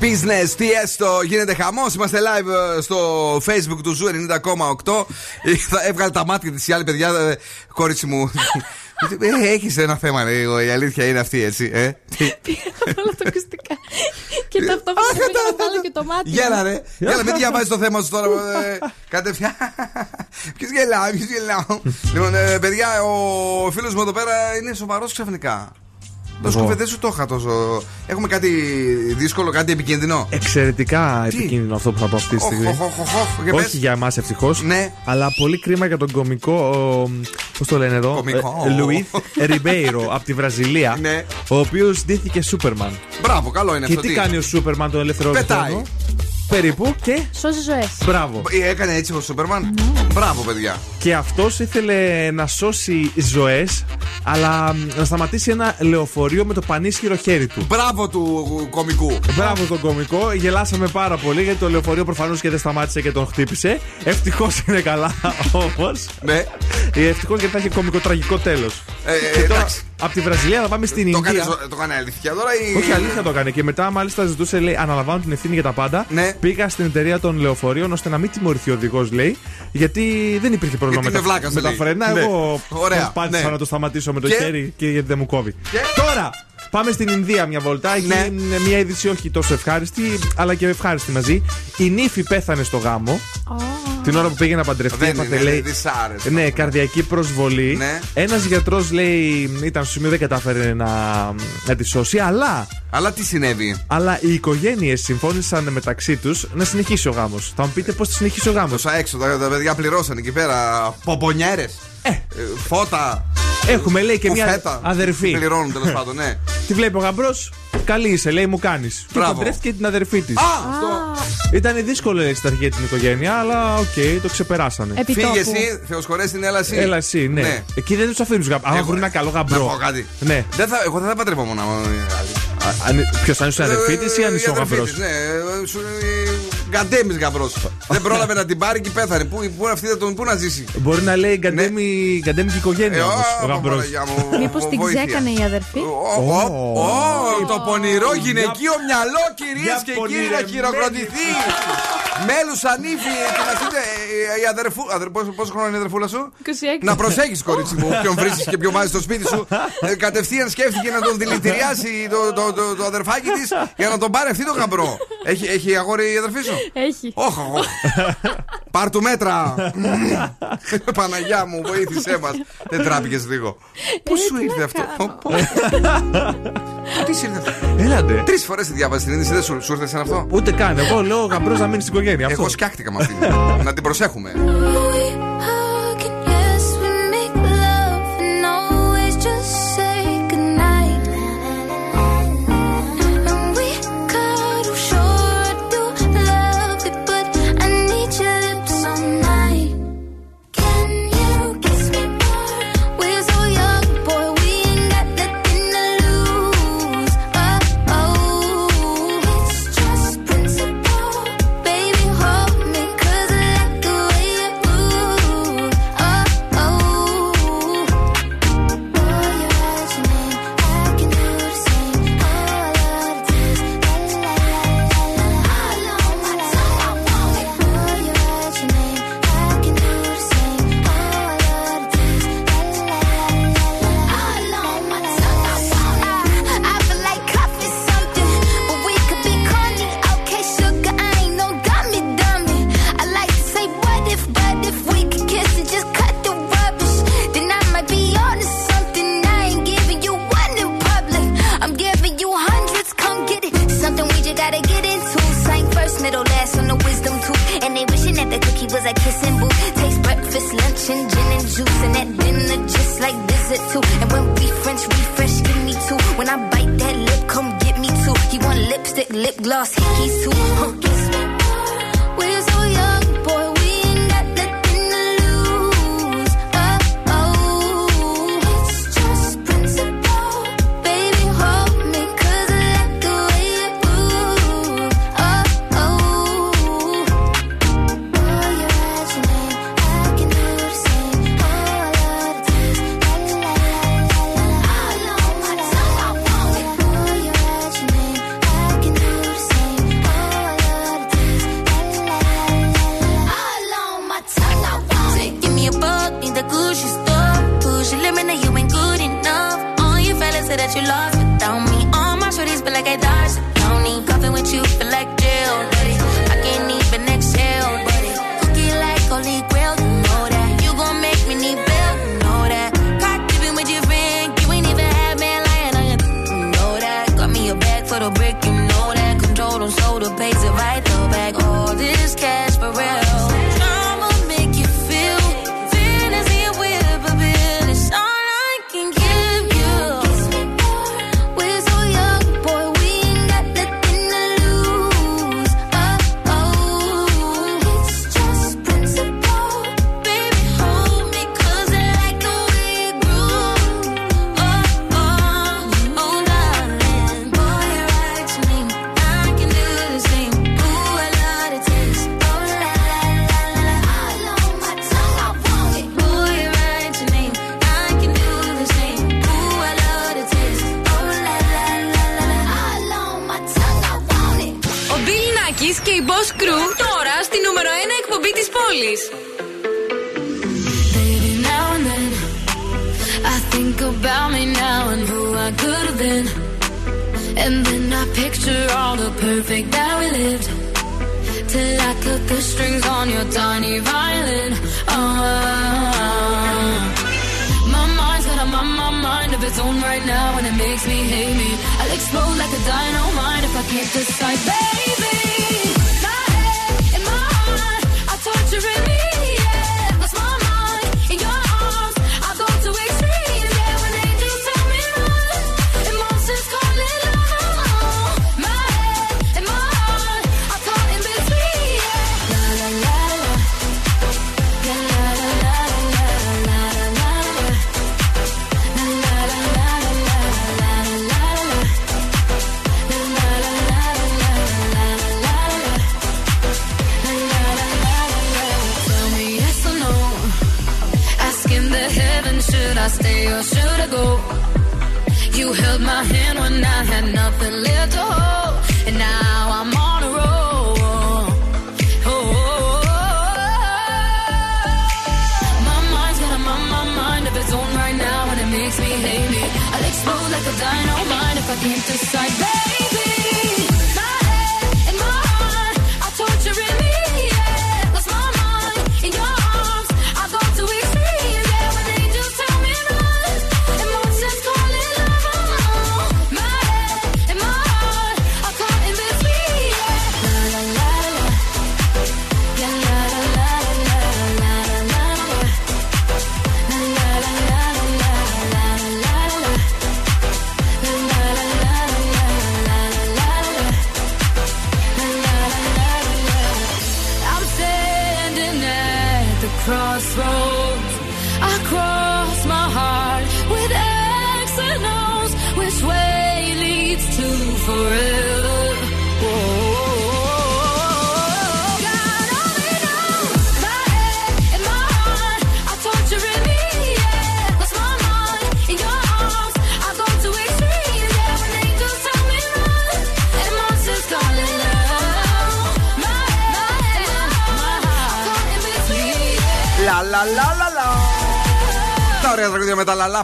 The 0.00 0.04
Business, 0.04 0.48
Tiësto, 0.56 1.22
γίνεται 1.22 1.54
χαμός. 1.54 1.94
Είμαστε 1.94 2.18
live 2.20 2.76
ε, 2.76 2.80
στο 2.80 3.36
Facebook 3.36 3.78
του 3.82 3.92
Zoo 3.92 4.06
90,8. 4.84 5.04
Ε, 5.42 5.56
θα 5.56 5.84
Έβγαλε 5.86 6.10
τα 6.10 6.24
μάτια 6.26 6.52
της 6.52 6.68
η 6.68 6.72
άλλη 6.72 6.84
παιδιά, 6.84 7.08
ε, 7.08 7.36
κόριτσι 7.72 8.06
μου. 8.06 8.30
Έχεις 9.42 9.76
ένα 9.76 9.96
θέμα, 9.96 10.24
λίγο. 10.24 10.60
Η 10.60 10.70
αλήθεια 10.70 11.04
είναι 11.06 11.18
αυτή, 11.18 11.42
έτσι. 11.42 11.70
Ε; 11.74 11.90
Τι; 12.16 12.32
Πήγα 12.42 12.60
όλα 12.96 13.14
τα 13.18 13.24
ακουστικά. 13.26 13.74
Και 14.48 14.64
ταυτόχρονα 14.64 15.08
πήγα 15.12 15.28
να 15.50 15.64
βάλω 15.64 15.80
και 15.82 15.90
το 15.92 16.04
μάτι. 16.04 16.30
Γέλα, 16.30 16.62
ρε. 16.62 16.82
Γέλα, 16.98 17.24
μην 17.24 17.34
διαβάζεις 17.36 17.68
το 17.68 17.78
θέμα 17.78 18.02
σου 18.02 18.08
τώρα. 18.10 18.28
ε, 18.64 18.78
Κατευθείαν. 19.14 19.54
Ποιος 20.58 20.70
γελάει, 20.70 21.12
ποιος 21.12 21.28
γελάω. 21.28 21.80
Λοιπόν, 22.14 22.34
ε, 22.34 22.58
παιδιά, 22.58 23.02
ο 23.02 23.70
φίλος 23.70 23.94
μου 23.94 24.00
εδώ 24.00 24.12
πέρα 24.12 24.56
είναι 24.56 24.74
σοβαρός 24.74 25.12
ξαφνικά. 25.12 25.72
Το 26.42 26.50
σκούφε 26.50 26.74
δεν 26.74 26.86
σου 26.86 26.98
το 26.98 27.10
είχα 27.12 27.26
τόσο. 27.26 27.82
Έχουμε 28.06 28.28
κάτι 28.28 28.48
δύσκολο, 29.16 29.50
κάτι 29.50 29.72
επικίνδυνο; 29.72 30.26
Εξαιρετικά 30.30 31.24
επικίνδυνο 31.26 31.74
αυτό 31.74 31.92
που 31.92 31.98
θα 31.98 32.06
πω 32.06 32.16
αυτή 32.16 32.36
τη 32.36 32.42
στιγμή. 32.42 32.66
Οχ, 32.66 32.80
οχ, 32.80 32.98
οχ, 32.98 33.14
οχ, 33.14 33.44
για 33.44 33.52
πες. 33.54 33.64
Όχι 33.64 33.76
για 33.76 33.92
εμάς 33.92 34.16
ευτυχώς. 34.18 34.62
Ναι. 34.62 34.92
Αλλά 35.04 35.32
πολύ 35.38 35.58
κρίμα 35.58 35.86
για 35.86 35.96
τον 35.96 36.10
κομικό. 36.10 37.10
Πώς 37.58 37.66
το 37.66 37.78
λένε 37.78 37.94
εδώ. 37.94 38.14
Κομικό. 38.14 38.66
Λουίθ 38.78 39.06
Ριμπέιρο 39.40 40.08
από 40.10 40.24
τη 40.24 40.32
Βραζιλία. 40.32 40.96
Ναι. 41.00 41.24
Ο 41.48 41.58
οποίος 41.58 42.04
ντύθηκε 42.04 42.42
Σούπερμαν. 42.42 42.90
Μπράβο, 43.22 43.50
καλό 43.50 43.76
είναι 43.76 43.86
Και 43.86 43.92
αυτό. 43.92 44.06
τι 44.08 44.14
κάνει 44.14 44.36
ο 44.36 44.42
Σούπερμαν 44.42 44.90
τον 44.90 45.00
ελεύθερο 45.00 45.30
Πετάει. 45.30 45.70
χρόνο; 45.70 45.82
Περίπου 46.48 46.94
και. 47.02 47.22
Σώζει 47.40 47.60
ζωές. 47.60 47.88
Μπράβο. 48.04 48.42
Ε, 48.62 48.68
Έκανε 48.68 48.94
έτσι 48.94 49.12
ο 49.12 49.20
Σούπερμαν. 49.20 49.74
Μπράβο, 50.14 50.42
παιδιά. 50.42 50.76
Και 50.98 51.14
αυτός 51.14 51.58
ήθελε 51.58 52.30
να 52.30 52.46
σώσει 52.46 53.12
ζωές, 53.16 53.84
αλλά 54.22 54.74
μ, 54.74 54.78
να 54.98 55.04
σταματήσει 55.04 55.50
ένα 55.50 55.76
λεωφορείο 55.80 56.44
με 56.44 56.54
το 56.54 56.60
πανίσχυρο 56.66 57.16
χέρι 57.16 57.46
του. 57.46 57.64
Μπράβο 57.68 58.08
του 58.08 58.46
κομικού. 58.70 59.18
Μπράβο 59.36 59.64
τον 59.64 59.80
κομικό. 59.80 60.32
Γελάσαμε 60.32 60.86
πάρα 60.88 61.16
πολύ 61.16 61.42
γιατί 61.42 61.58
το 61.58 61.70
λεωφορείο 61.70 62.04
προφανώς 62.04 62.40
και 62.40 62.50
δεν 62.50 62.58
σταμάτησε 62.58 63.00
και 63.00 63.12
τον 63.12 63.26
χτύπησε. 63.26 63.80
Ευτυχώς 64.04 64.62
είναι 64.68 64.80
καλά 64.80 65.14
όμως. 65.52 66.06
Ναι. 66.22 66.44
Ευτυχώς 66.94 67.38
γιατί 67.38 67.52
θα 67.52 67.58
έχει 67.58 67.68
κομικό 67.68 67.98
τραγικό 67.98 68.38
τέλος. 68.38 68.82
Ε, 69.06 69.40
και 69.40 69.46
τώρα 69.46 69.60
εντάξει. 69.60 69.82
Από 70.00 70.12
τη 70.12 70.20
Βραζιλία 70.20 70.62
θα 70.62 70.68
πάμε 70.68 70.86
στην 70.86 71.12
Το 71.12 71.20
κάνει, 71.20 71.36
Ινδία. 71.38 71.56
το 71.68 71.76
κάνει 71.76 71.92
αλήθεια 71.94 72.34
τώρα 72.34 72.50
ή. 72.54 72.76
Όχι, 72.78 72.92
αλήθεια 72.92 73.22
το 73.22 73.30
έκανε. 73.30 73.50
Και 73.50 73.62
μετά, 73.62 73.90
μάλιστα, 73.90 74.24
ζητούσε, 74.24 74.58
λέει, 74.60 74.76
αναλαμβάνω 74.76 75.20
την 75.20 75.32
ευθύνη 75.32 75.54
για 75.54 75.62
τα 75.62 75.72
πάντα. 75.72 76.06
Ναι. 76.08 76.32
Πήγα 76.40 76.68
στην 76.68 76.84
εταιρεία 76.84 77.20
των 77.20 77.38
λεωφορείων 77.38 77.92
ώστε 77.92 78.08
να 78.08 78.18
μην 78.18 78.30
τιμωρηθεί 78.30 78.70
ο 78.70 78.74
οδηγός, 78.74 79.12
λέει, 79.12 79.36
γιατί 79.72 80.02
δεν 80.42 80.52
υπήρχε 80.52 80.76
πρόβλημα 80.76 81.02
Γιατί 81.02 81.16
με, 81.16 81.22
είναι 81.22 81.28
τα, 81.28 81.34
βλάκας, 81.38 81.54
με 81.54 81.60
τα 81.60 81.68
λέει. 81.68 81.76
φρένα. 81.78 82.12
Ναι. 82.12 82.20
Εγώ 82.20 82.60
Ωραία, 82.68 82.98
προσπάθησα 83.00 83.44
ναι. 83.44 83.50
να 83.50 83.58
το 83.58 83.64
σταματήσω 83.64 84.12
με 84.12 84.20
το 84.20 84.28
Και; 84.28 84.34
χέρι 84.34 84.74
και 84.76 84.88
γιατί 84.88 85.06
δεν 85.06 85.18
μου 85.18 85.26
κόβει. 85.26 85.54
Και; 85.70 85.78
Τώρα, 85.96 86.30
πάμε 86.70 86.90
στην 86.90 87.08
Ινδία 87.08 87.46
μια 87.46 87.60
βολτά. 87.60 87.96
Εκεί 87.96 88.06
Ναι. 88.06 88.26
είναι 88.32 88.58
μια 88.66 88.78
είδηση 88.78 89.08
όχι 89.08 89.30
τόσο 89.30 89.54
ευχάριστη, 89.54 90.02
αλλά 90.36 90.54
και 90.54 90.66
ευχάριστη 90.68 91.10
μαζί. 91.10 91.42
Η 91.76 91.90
νύφη 91.90 92.22
πέθανε 92.22 92.62
στο 92.62 92.76
γάμο. 92.76 93.20
Την 94.02 94.16
ώρα 94.16 94.28
που 94.28 94.34
πήγε 94.34 94.56
να 94.56 94.64
παντρευτεί, 94.64 94.98
Δεν 94.98 95.08
έπαθε, 95.08 95.34
είναι, 95.34 95.44
λέει. 95.44 95.58
είναι 95.58 95.68
δυσάρεστο. 95.70 96.30
Ναι, 96.30 96.50
καρδιακή 96.50 97.02
προσβολή. 97.02 97.76
Ναι. 97.76 98.00
Ένας 98.14 98.44
γιατρός 98.44 98.90
λέει 98.90 99.50
ήταν 99.62 99.82
στο 99.84 99.92
σημείο, 99.92 100.10
δεν 100.10 100.18
κατάφερε 100.18 100.74
να, 100.74 100.86
να 101.66 101.74
τη 101.76 101.84
σώσει, 101.84 102.18
αλλά. 102.18 102.66
Αλλά 102.90 103.12
τι 103.12 103.24
συνέβη; 103.24 103.76
Αλλά 103.86 104.18
οι 104.20 104.32
οικογένειες 104.32 105.00
συμφώνησαν 105.02 105.64
μεταξύ 105.64 106.16
τους 106.16 106.46
να 106.54 106.64
συνεχίσει 106.64 107.08
ο 107.08 107.12
γάμος. 107.12 107.52
Θα 107.56 107.62
μου 107.64 107.70
πείτε 107.74 107.92
πώς 107.92 108.08
θα 108.08 108.14
συνεχίσει 108.14 108.48
ο 108.48 108.52
γάμος. 108.52 108.70
Τόσα 108.82 108.96
έξω, 108.96 109.16
τα, 109.18 109.38
τα 109.38 109.48
παιδιά 109.48 109.74
πληρώσαν 109.74 110.18
εκεί 110.18 110.32
πέρα. 110.32 110.80
Ποπονιέρες. 111.04 111.74
Ε. 112.08 112.18
Φώτα. 112.68 113.24
Έχουμε 113.68 114.02
λέει 114.02 114.18
και 114.18 114.30
μια 114.30 114.44
κουφέτα. 114.44 114.80
αδερφή. 114.82 115.30
Πληρώνουν 115.30 115.72
τέλος 115.72 115.92
πάντων, 115.92 116.14
ναι. 116.16 116.38
Τη 116.66 116.74
βλέπει 116.74 116.96
ο 116.96 117.00
γαμπρός. 117.00 117.52
Καλή 117.84 118.08
είσαι, 118.08 118.30
λέει, 118.30 118.46
μου 118.46 118.58
κάνεις. 118.58 119.04
Και 119.12 119.18
Μπράβο. 119.18 119.32
παντρεύτηκε 119.32 119.72
την 119.72 119.86
αδερφή 119.86 120.20
της. 120.20 120.36
Α, 120.36 120.40
αυτό. 120.70 120.86
Ήταν 121.56 121.84
δύσκολο 121.84 122.20
λέει, 122.20 122.34
στην 122.34 122.48
αρχή 122.48 122.60
για 122.60 122.70
την 122.70 122.84
οικογένεια, 122.84 123.34
αλλά 123.34 123.74
οκ, 123.74 124.22
το 124.22 124.28
ξεπεράσανε. 124.28 124.94
Επιτόπου. 125.00 125.34
Φύγε 125.34 125.40
εσύ, 125.58 125.80
Θεοσχωρέ 125.88 126.26
την 126.26 126.44
έλα 126.44 126.58
εσύ. 126.58 126.76
Έλα 126.76 126.96
εσύ, 126.96 127.28
ναι. 127.28 127.40
Ναι. 127.40 127.62
Εκεί 127.74 127.94
δεν 127.96 128.08
τους 128.08 128.20
αφήνεις 128.20 128.48
γαμπρό. 128.48 128.68
Αν 128.70 128.76
Εγώ- 128.76 128.84
βρουν 128.86 128.96
ένα 128.96 129.08
καλό 129.08 129.30
Να 129.30 129.38
γαμπρό. 129.38 129.58
πω 129.66 129.76
κάτι. 129.80 130.06
Ναι. 130.20 130.44
Δεν 130.56 130.68
θα, 130.68 130.76
εγώ 130.84 130.98
δεν 130.98 131.08
θα 131.08 131.14
παντρευόμουν. 131.14 131.58
Ποιος 133.24 133.40
αν 133.40 133.48
είσαι 133.48 133.62
αδερφή 133.62 133.96
της 133.96 134.16
ή 134.18 134.24
αν 134.24 134.34
είσαι 134.34 134.50
ο 134.50 134.52
γαμπρός; 134.52 134.96
Ναι, 134.98 135.06
γκαντέμης 136.70 137.16
γαμπρός. 137.18 137.54
Δεν 137.94 138.02
πρόλαβε 138.02 138.34
να 138.34 138.44
την 138.44 138.58
πάρει 138.58 138.80
και 138.80 138.90
πέθανε. 138.90 139.24
Πού, 139.24 139.50
πού 139.58 139.66
αυτή 139.68 139.86
θα 139.86 139.96
τον, 139.96 140.14
πού 140.14 140.24
να 140.24 140.34
ζήσει; 140.34 140.64
Μπορεί 140.78 141.02
να 141.02 141.16
λέει 141.16 141.36
γκαντέμι 141.36 142.20
γκαντέμι 142.24 142.52
οικογένεια 142.56 142.98
Ε, 142.98 143.02
όμως 143.02 143.26
ω, 143.42 143.44
ο 143.44 143.46
γαμπρός. 143.46 143.76
Παναγιά 143.76 144.04
μου, 144.06 144.38
Μήπως 144.38 144.68
την 144.68 144.78
βοήθεια. 144.80 145.04
ξέκανε 145.04 145.30
η 145.30 145.42
αδερφή; 145.44 145.78
Ω, 145.78 146.22
ω, 146.32 146.80
ω, 147.42 147.46
Το 147.46 147.62
πονηρό 147.66 148.14
γυναικείο 148.14 148.72
μυαλό, 148.86 149.24
κυρίες 149.34 149.64
για 149.64 149.74
και 149.84 149.92
κύριοι, 149.92 149.94
να 149.94 150.00
πονηρεμένη. 150.00 150.50
χειροκροτηθεί. 150.50 151.28
Μέλους 152.28 152.60
ανήφη, 152.72 153.12
ετοιμαστείτε. 153.28 153.80
Ε, 154.36 154.40
Η 154.42 154.46
αδερφού. 154.54 154.82
αδερ- 154.96 155.10
πόσο- 155.16 155.32
Πόσο 155.38 155.50
χρόνο 155.52 155.66
είναι 155.68 155.76
η 155.76 155.78
αδερφούλα 155.82 156.06
σου; 156.14 156.20
26. 156.44 156.84
Να 156.88 156.96
προσέχεις, 156.96 157.42
κορίτσι 157.42 157.74
μου, 157.80 157.88
ποιον 158.02 158.14
βρίσκει 158.14 158.44
και 158.50 158.58
ποιον 158.58 158.72
βάζεις 158.72 158.90
στο 158.90 159.00
σπίτι 159.00 159.26
σου. 159.32 159.46
Ε, 159.80 159.94
κατευθείαν 159.94 160.48
σκέφτηκε 160.50 160.90
να 160.90 161.00
τον 161.00 161.18
δηλητηριάσει 161.18 161.90
το, 162.10 162.20
το, 162.38 162.52
το, 162.52 162.74
το 162.76 162.84
αδερφάκι 162.84 163.28
της 163.38 163.48
για 163.76 163.88
να 163.88 163.98
τον 163.98 164.10
πάρει 164.10 164.30
αυτή 164.30 164.44
τον 164.44 164.56
γαμπρό. 164.56 164.98
Έχει, 165.24 165.46
έχει 165.46 165.76
αγόρι 165.76 166.12
η 166.12 166.16
αδερφή 166.16 166.40
σου; 166.48 166.55
Έχει. 166.72 167.12
Όχι, 167.14 167.38
όχι. 167.54 167.68
Πάρ 168.70 168.90
του 168.90 169.02
μέτρα. 169.02 169.54
Παναγιά 170.94 171.46
μου, 171.46 171.62
βοήθησέ 171.66 172.18
μας. 172.18 172.32
Δεν 172.70 172.82
τράπηκες 172.84 173.26
λίγο. 173.28 173.56
Πού 174.02 174.16
σου 174.16 174.42
ήρθε 174.42 174.62
αυτό; 174.62 174.82
Πω, 174.96 175.30
Τι 177.04 177.14
σου 177.16 177.24
ήρθε 177.26 177.38
αυτό; 177.50 177.66
Έλατε. 177.78 178.22
Τρεις 178.26 178.44
φορές 178.44 178.66
τη 178.66 178.72
διάβασες 178.72 179.04
την 179.04 179.12
είδηση, 179.14 179.32
δεν 179.32 179.42
σου, 179.42 179.62
σου 179.62 179.72
ήρθε 179.72 179.86
σαν 179.86 180.00
αυτό; 180.00 180.26
Ούτε 180.30 180.52
καν. 180.52 180.78
Εγώ 180.78 181.02
λέω 181.02 181.22
ο 181.22 181.26
γαμπρός 181.26 181.58
να 181.58 181.66
μείνεις 181.66 181.82
στην 181.84 181.94
οικογένεια. 181.94 182.26
Αυτό. 182.26 182.40
Εγώ 182.40 182.50
σκιάχτηκα 182.50 182.92
με 182.92 182.98
αυτήν. 183.00 183.16
Να 183.64 183.72
την 183.72 183.82
προσέχουμε. 183.82 184.32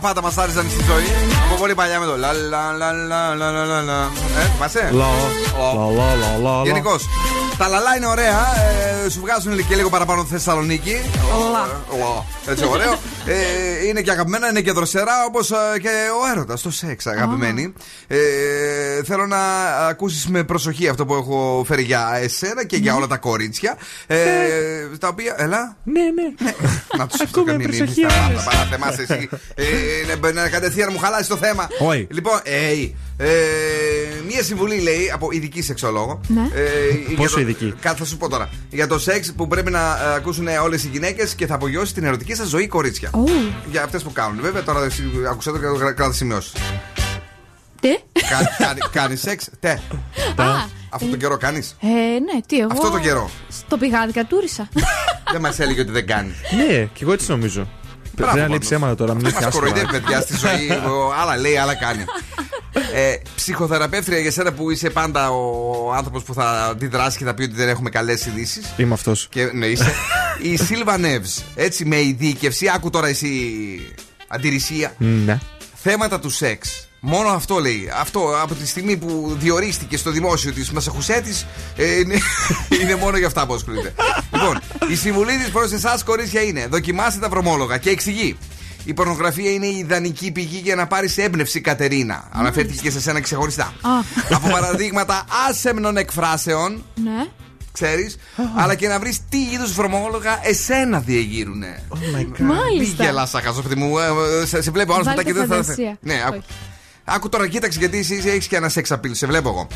πάντα 0.02 0.22
μας 0.22 0.38
άρεσαν 0.38 0.66
στη 0.70 0.82
ζωή. 0.84 1.04
Από 1.46 1.54
πολύ 1.60 1.74
παλιά 1.74 2.00
με 2.00 2.06
το 2.06 2.16
λα 2.16 2.32
λα 2.32 2.72
λα 2.72 2.92
λα 2.92 3.34
λα 3.34 3.50
λα 3.50 3.80
λα. 3.82 4.10
Ε, 4.40 4.44
θυμάσαι; 4.54 4.90
Λα 4.92 5.06
λα 5.96 6.14
λα 6.14 6.36
λα. 6.42 6.62
Γενικώς. 6.64 7.08
Τα 7.58 7.68
λαλά 7.68 7.96
είναι 7.96 8.06
ωραία. 8.06 8.40
Ε, 9.04 9.08
σου 9.08 9.20
βγάζουν 9.20 9.66
και 9.68 9.74
λίγο 9.74 9.88
παραπάνω 9.88 10.24
Θεσσαλονίκη. 10.24 10.96
Λα. 11.52 11.64
Ε, 12.46 12.50
έτσι 12.50 12.64
ωραίο. 12.70 12.92
Ε, 13.26 13.86
είναι 13.86 14.00
και 14.00 14.10
αγαπημένα, 14.10 14.48
είναι 14.48 14.60
και 14.60 14.72
δροσερά 14.72 15.24
όπως 15.26 15.48
και 15.82 15.88
ο 16.22 16.30
έρωτας, 16.30 16.62
το 16.62 16.70
σεξ 16.70 17.06
αγαπημένοι. 17.06 17.72
Ε, 19.02 19.04
θέλω 19.04 19.26
να 19.26 19.38
ακούσεις 19.88 20.26
με 20.28 20.44
προσοχή 20.44 20.88
αυτό 20.88 21.06
που 21.06 21.14
έχω 21.14 21.64
φέρει 21.66 21.82
για 21.82 22.10
εσένα 22.22 22.64
και 22.64 22.76
για 22.76 22.94
όλα 22.94 23.06
τα 23.06 23.16
κορίτσια. 23.16 23.76
Ε, 24.06 24.16
τα 24.98 25.08
οποία. 25.08 25.34
Ελά. 25.38 25.76
Ναι, 25.84 26.00
ναι. 26.00 26.50
Να 26.98 27.06
τους 27.06 27.20
Ακούμε 27.34 27.56
με 27.56 27.62
προσοχή 27.62 28.04
όλες. 28.04 28.44
Παραθεμάσαι 28.44 29.02
εσύ. 29.02 29.28
Ε, 29.54 29.64
είναι- 30.04 30.32
να 30.32 30.48
κατευθείαν 30.48 30.88
μου 30.92 30.98
χαλάσει 30.98 31.28
το 31.28 31.36
θέμα. 31.36 31.68
Όχι. 31.78 32.06
Λοιπόν, 32.10 32.40
ε, 32.42 32.70
ε, 33.16 33.28
μία 34.28 34.42
συμβουλή 34.42 34.78
λέει 34.80 35.10
από 35.14 35.28
ειδική 35.32 35.62
σεξολόγο. 35.62 36.20
Ναι. 36.26 36.40
Ε, 36.40 36.94
για 37.06 37.16
Πόσο 37.16 37.34
το- 37.34 37.40
ειδική; 37.40 37.74
Κάτι 37.80 37.98
θα 37.98 38.04
σου 38.04 38.16
πω 38.16 38.28
τώρα. 38.28 38.48
Για 38.70 38.86
το 38.86 38.98
σεξ 38.98 39.32
που 39.32 39.48
πρέπει 39.48 39.70
να 39.70 39.78
ε, 39.80 40.14
ακούσουν 40.16 40.46
όλες 40.62 40.84
οι 40.84 40.88
γυναίκες 40.92 41.34
και 41.34 41.46
θα 41.46 41.54
απογειώσει 41.54 41.94
την 41.94 42.04
ερωτική 42.04 42.34
σας 42.34 42.48
ζωή, 42.48 42.66
κορίτσια. 42.68 43.10
Ου. 43.14 43.24
Για 43.70 43.82
αυτές 43.82 44.02
που 44.02 44.12
κάνουν. 44.12 44.38
Βέβαια, 44.40 44.62
τώρα 44.62 44.84
εσύ 44.84 45.02
ακούσατε 45.30 45.58
και 45.58 45.64
το 45.84 45.94
κράτη 45.94 46.16
σημειώσεις. 46.16 46.52
Τι; 47.82 47.88
Κάνεις 48.92 49.20
σεξ, 49.20 49.48
τε. 49.60 49.70
Α, 50.36 50.44
Αυτό 50.88 51.08
τον 51.08 51.18
καιρό 51.18 51.36
κάνεις; 51.36 51.76
ε, 51.80 51.86
ναι, 51.86 52.40
τι 52.46 52.58
εγώ. 52.58 52.68
Αυτό 52.72 52.90
το 52.90 52.98
καιρό. 52.98 53.30
Στο 53.48 53.76
πηγάδι 53.76 54.12
κατούρισα. 54.12 54.68
Δεν 55.32 55.40
μας 55.40 55.58
έλεγε 55.58 55.80
ότι 55.80 55.90
δεν 55.90 56.06
κάνει. 56.06 56.34
Ναι, 56.56 56.74
και 56.84 57.02
εγώ 57.02 57.12
έτσι 57.12 57.30
νομίζω. 57.30 57.68
Πρέπει 58.16 58.36
να 58.38 58.48
λέει 58.48 58.58
ψέματα 58.58 58.94
τώρα, 58.94 59.14
μην 59.14 59.22
Μας 59.24 59.32
είναι 59.32 59.50
κοροϊδεύει, 59.50 59.86
παιδιά, 59.90 60.20
στη 60.20 60.36
ζωή. 60.36 60.70
Ο- 60.70 61.12
Άλλα 61.22 61.36
λέει, 61.36 61.56
άλλα 61.56 61.74
κάνει. 61.74 62.04
Ε, 62.94 63.14
ψυχοθεραπεύτρια 63.34 64.18
για 64.18 64.30
σένα 64.30 64.52
που 64.52 64.70
είσαι 64.70 64.90
πάντα 64.90 65.30
ο 65.30 65.92
άνθρωπος 65.92 66.22
που 66.22 66.34
θα 66.34 66.64
αντιδράσει 66.64 67.18
και 67.18 67.24
θα 67.24 67.34
πει 67.34 67.42
ότι 67.42 67.54
δεν 67.54 67.68
έχουμε 67.68 67.90
καλές 67.90 68.26
ειδήσεις. 68.26 68.72
Είμαι 68.76 68.94
αυτός. 68.94 69.26
Και 69.30 69.44
ναι, 69.52 69.66
είσαι. 69.66 69.92
Η 70.42 70.56
Σίλβα 70.56 70.98
Νεύς, 70.98 71.44
έτσι 71.54 71.84
με 71.84 72.00
ειδίκευση, 72.00 72.68
άκου 72.74 72.90
τώρα 72.90 73.06
εσύ 73.08 73.28
αντιρρησία. 74.28 74.94
Ναι. 74.98 75.38
Θέματα 75.74 76.20
του 76.20 76.30
σεξ. 76.30 76.88
Μόνο 77.04 77.28
αυτό 77.28 77.58
λέει. 77.58 77.90
Αυτό 78.00 78.34
από 78.42 78.54
τη 78.54 78.66
στιγμή 78.66 78.96
που 78.96 79.36
διορίστηκε 79.38 79.96
στο 79.96 80.10
δημόσιο 80.10 80.52
της 80.52 80.70
Μασαχουσέτης 80.70 81.46
ε, 81.76 81.98
είναι, 81.98 82.14
είναι 82.82 82.94
μόνο 82.96 83.16
για 83.16 83.26
αυτά 83.26 83.46
που 83.46 83.54
ασχολείται. 83.54 83.94
λοιπόν, 84.32 84.60
η 84.90 84.94
συμβουλή 84.96 85.36
της 85.36 85.48
προς 85.50 85.72
εσάς, 85.72 86.04
κορίτσια, 86.04 86.42
είναι 86.42 86.66
δοκιμάστε 86.66 87.20
τα 87.20 87.28
βρωμόλογα 87.28 87.78
και 87.78 87.90
εξηγεί. 87.90 88.36
Η 88.84 88.94
πορνογραφία 88.94 89.50
είναι 89.50 89.66
η 89.66 89.76
ιδανική 89.78 90.30
πηγή 90.32 90.60
για 90.64 90.74
να 90.74 90.86
πάρεις 90.86 91.18
έμπνευση, 91.18 91.60
Κατερίνα. 91.60 92.28
Αναφέρθηκε 92.32 92.80
και 92.82 92.90
σε 92.90 93.00
σένα 93.00 93.20
ξεχωριστά. 93.20 93.64
Α. 93.64 93.90
από 94.34 94.48
παραδείγματα 94.48 95.24
άσεμνων 95.48 95.96
εκφράσεων, 95.96 96.84
Ναι. 96.94 97.26
ξέρεις, 97.72 98.16
αλλά 98.56 98.74
και 98.74 98.88
να 98.88 98.98
βρεις 98.98 99.20
τι 99.28 99.38
είδους 99.38 99.72
βρωμόλογα 99.72 100.40
εσένα 100.42 100.98
διεγείρουνε. 101.00 101.82
Μην 102.14 102.46
Μάλιστα. 102.46 103.04
γελάς, 103.04 103.34
αγαζόπτη 103.34 103.76
μου. 103.76 103.98
ε, 103.98 104.02
ε, 104.42 104.46
Σε, 104.46 104.62
σε 104.62 104.70
βλέπω 104.70 104.92
άλλο 104.94 105.04
Βάλτε 105.04 105.22
μετά 105.24 105.32
και 105.32 105.46
δεν 105.46 105.48
θα. 105.48 105.62
φαντασία. 105.62 105.98
Ναι, 106.00 106.22
άκου. 106.26 106.42
Όχι. 107.04 107.16
Άκου 107.16 107.28
τώρα, 107.28 107.48
κοίταξε 107.48 107.78
γιατί 107.78 107.98
εσύ 107.98 108.14
έχεις 108.14 108.46
και 108.46 108.56
ένα 108.56 108.68
σεξ 108.68 108.92
appeal, 108.92 109.10
σε 109.10 109.26
βλέπω 109.26 109.48
εγώ. 109.48 109.66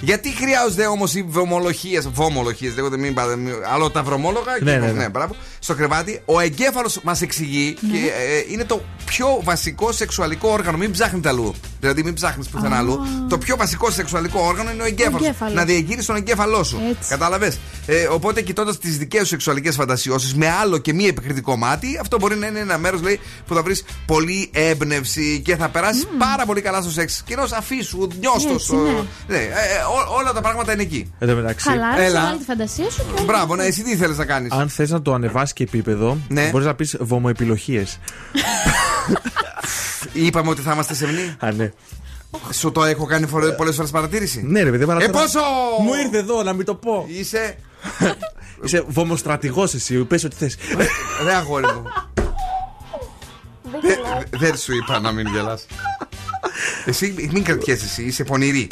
Γιατί 0.00 0.28
χρειάζονται 0.30 0.86
όμως 0.86 1.14
οι 1.14 1.22
βομολογίες, 1.28 2.08
βομολογίες 2.08 2.74
λέγονται, 2.74 2.96
μην 2.96 3.14
πάτε, 3.14 3.36
μην- 3.36 3.54
άλλο 3.72 3.90
τα 3.90 4.02
βρωμόλογα. 4.02 4.52
Ναι, 4.62 4.72
και, 4.72 4.78
ναι, 4.78 4.92
ναι. 4.92 5.08
μπράβο, 5.08 5.34
στο 5.58 5.74
κρεβάτι. 5.74 6.20
Ο 6.24 6.40
εγκέφαλος 6.40 7.00
μας 7.02 7.22
εξηγεί 7.22 7.76
Ναι. 7.80 7.90
και 7.98 8.04
ε, 8.06 8.52
είναι 8.52 8.64
το 8.64 8.80
πιο 9.04 9.40
βασικό 9.44 9.92
σεξουαλικό 9.92 10.48
όργανο. 10.48 10.76
Μην 10.76 10.90
ψάχνετε 10.92 11.28
αλλού. 11.28 11.54
Δηλαδή, 11.80 12.02
μην 12.02 12.14
ψάχνεις 12.14 12.48
πουθενά 12.48 12.76
Α. 12.76 12.78
αλλού. 12.78 13.00
Το 13.28 13.38
πιο 13.38 13.56
βασικό 13.56 13.90
σεξουαλικό 13.90 14.40
όργανο 14.40 14.70
είναι 14.70 14.82
ο 14.82 14.86
εγκέφαλος. 14.86 15.20
εγκέφαλος. 15.22 15.54
Να 15.54 15.64
διεγείρεις 15.64 16.06
τον 16.06 16.16
εγκέφαλό 16.16 16.64
σου. 16.64 16.80
Έτσι. 16.90 17.08
Κατάλαβες. 17.08 17.58
Ε, 17.86 18.06
οπότε, 18.06 18.42
κοιτώντας 18.42 18.78
τις 18.78 18.98
δικές 18.98 19.20
σου 19.20 19.26
σεξουαλικές 19.26 19.74
φαντασιώσεις 19.74 20.34
με 20.34 20.50
άλλο 20.50 20.78
και 20.78 20.92
μη 20.92 21.04
επικριτικό 21.06 21.56
μάτι, 21.56 21.98
αυτό 22.00 22.18
μπορεί 22.18 22.36
να 22.36 22.46
είναι 22.46 22.58
ένα 22.58 22.78
μέρος 22.78 23.00
που 23.46 23.54
θα 23.54 23.62
βρεις 23.62 23.84
πολύ 24.06 24.50
έμπνευση 24.52 25.40
και 25.44 25.56
θα 25.56 25.68
περάσεις 25.68 26.06
πάρα 26.18 26.44
πολύ 26.46 26.60
καλά 26.60 26.80
στο 26.82 26.90
σεξ. 26.90 27.22
Και 27.26 27.32
ενώ 27.32 27.44
αφήσου, 27.54 28.08
νιώστος. 28.20 28.52
Έτσι, 28.70 28.74
ναι. 28.74 29.36
Ναι, 29.36 29.42
ε, 29.42 29.48
ό- 29.88 30.14
όλα 30.18 30.32
τα 30.32 30.40
πράγματα 30.40 30.72
είναι 30.72 30.82
εκεί. 30.82 31.12
Εν 31.18 31.28
τω 31.28 31.34
μεταξύ, 31.34 31.68
Χαλάρωσε, 31.68 32.04
Έλα. 32.04 32.22
βάλει 32.22 32.38
τη 32.38 32.44
φαντασία 32.44 32.90
σου. 32.90 33.02
και- 33.16 33.22
Μπράβο, 33.22 33.56
ναι, 33.56 33.64
εσύ 33.64 33.82
τι 33.82 33.96
θέλει 33.96 34.14
να 34.14 34.24
κάνεις; 34.24 34.52
αν 34.52 34.68
θες 34.68 34.90
να 34.90 35.02
το 35.02 35.14
ανεβάσεις 35.14 35.52
και 35.52 35.62
επίπεδο, 35.62 36.18
Ναι. 36.28 36.48
μπορείς 36.50 36.66
να 36.66 36.74
πεις 36.74 36.96
βομοεπιλοχίε. 37.00 37.84
Είπαμε 40.12 40.50
ότι 40.50 40.60
θα 40.60 40.72
είμαστε 40.72 40.94
σεμνοί. 40.94 41.36
Α, 41.38 41.52
ναι. 41.52 41.70
Σου 42.52 42.72
το 42.72 42.84
έχω 42.84 43.06
κάνει 43.06 43.26
πολλές 43.56 43.74
φορές 43.74 43.90
παρατήρηση. 43.90 44.42
Ναι, 44.46 44.62
ρε 44.62 44.70
παιδί, 44.70 44.86
παρά 44.86 45.02
Ε, 45.02 45.06
τώρα- 45.08 45.24
πόσο! 45.24 45.40
Μου 45.82 45.94
ήρθε 46.04 46.18
εδώ 46.18 46.42
να 46.42 46.52
μην 46.52 46.64
το 46.64 46.74
πω. 46.74 47.04
Είσαι. 47.08 47.56
Είσαι 48.64 48.84
βομοστρατηγό 48.88 49.62
εσύ, 49.62 50.04
πες 50.04 50.24
ό,τι 50.24 50.36
θες. 50.36 50.56
Ρε 51.24 51.34
αγόρι 51.34 51.66
μου. 51.66 51.82
Δε- 53.80 53.80
δε- 53.80 54.38
Δεν 54.38 54.56
σου 54.56 54.74
είπα 54.74 55.00
να 55.00 55.12
μην 55.12 55.26
γελάς 55.26 55.66
Εσύ 56.84 57.28
μην 57.32 57.44
κρατιέσαι 57.44 57.84
εσύ, 57.84 58.02
είσαι 58.02 58.24
πονηρή. 58.24 58.68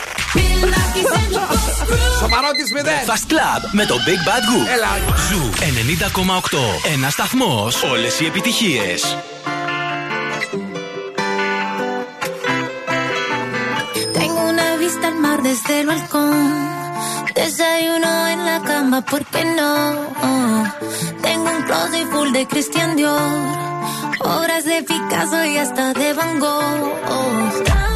Σοβαρότης 2.18 2.72
μηδέν. 2.72 2.94
Fast 3.06 3.32
Club 3.32 3.68
με 3.72 3.86
το 3.86 3.94
Big 3.94 4.28
Bad 4.28 4.42
Goo. 4.42 4.74
Έλα. 4.74 5.14
Zoo 5.30 5.50
90,8. 5.60 6.92
Ένα 6.92 7.10
σταθμός. 7.10 7.82
Όλες 7.82 8.20
οι 8.20 8.26
επιτυχίες. 8.26 9.16
Tengo 14.18 14.42
una 14.54 14.68
vista 14.84 15.04
al 15.10 15.16
mar 15.24 15.38
desde 15.48 15.72
el 15.80 15.86
balcón. 15.90 16.75
Desayuno 17.36 18.28
en 18.28 18.46
la 18.46 18.62
cama, 18.62 19.02
¿por 19.02 19.24
qué 19.26 19.44
no? 19.44 19.92
Tengo 21.22 21.50
un 21.50 21.62
closet 21.64 22.08
full 22.10 22.32
de 22.32 22.46
Christian 22.48 22.96
Dior. 22.96 23.20
Obras 24.20 24.64
de 24.64 24.82
Picasso 24.82 25.44
y 25.44 25.58
hasta 25.58 25.92
de 25.92 26.14
Van 26.14 26.40
Gogh. 26.40 27.95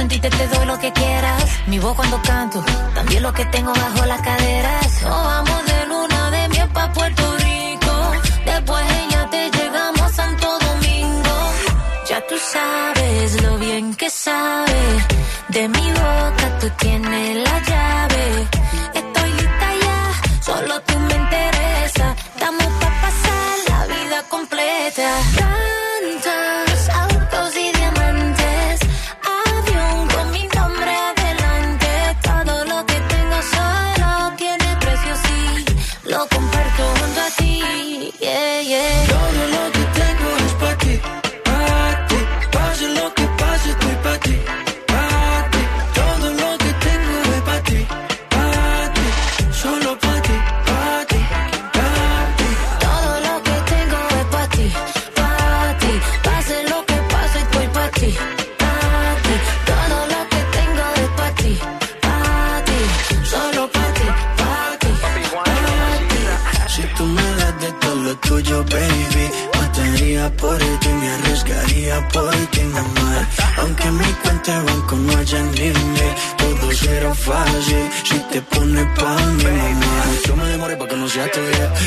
Consentirte, 0.00 0.30
te 0.30 0.46
doy 0.48 0.66
lo 0.66 0.78
que 0.78 0.92
quieras. 0.92 1.44
Mi 1.66 1.78
voz 1.78 1.94
cuando 1.94 2.20
canto, 2.22 2.64
también 2.94 3.22
lo 3.22 3.32
que 3.32 3.44
tengo 3.46 3.72
bajo 3.72 4.06
las 4.06 4.20
caderas. 4.22 5.02
Nos 5.02 5.24
vamos 5.32 5.66
de 5.66 5.86
luna 5.86 6.30
de 6.30 6.48
miel 6.48 6.68
pa' 6.70 6.90
Puerto 6.92 7.24
Rico. 7.36 7.92
Después 8.46 8.82
ella 9.02 9.28
te 9.30 9.50
llegamos 9.56 10.00
a 10.00 10.08
Santo 10.08 10.46
Domingo. 10.66 11.34
Ya 12.08 12.18
tú 12.26 12.36
sabes 12.38 13.42
lo 13.42 13.58
bien 13.58 13.94
que 13.94 14.08
sabe. 14.08 14.82
De 15.48 15.68
mi 15.68 15.86
boca 15.92 16.46
tú 16.60 16.70
tienes 16.78 17.36
la 17.46 17.49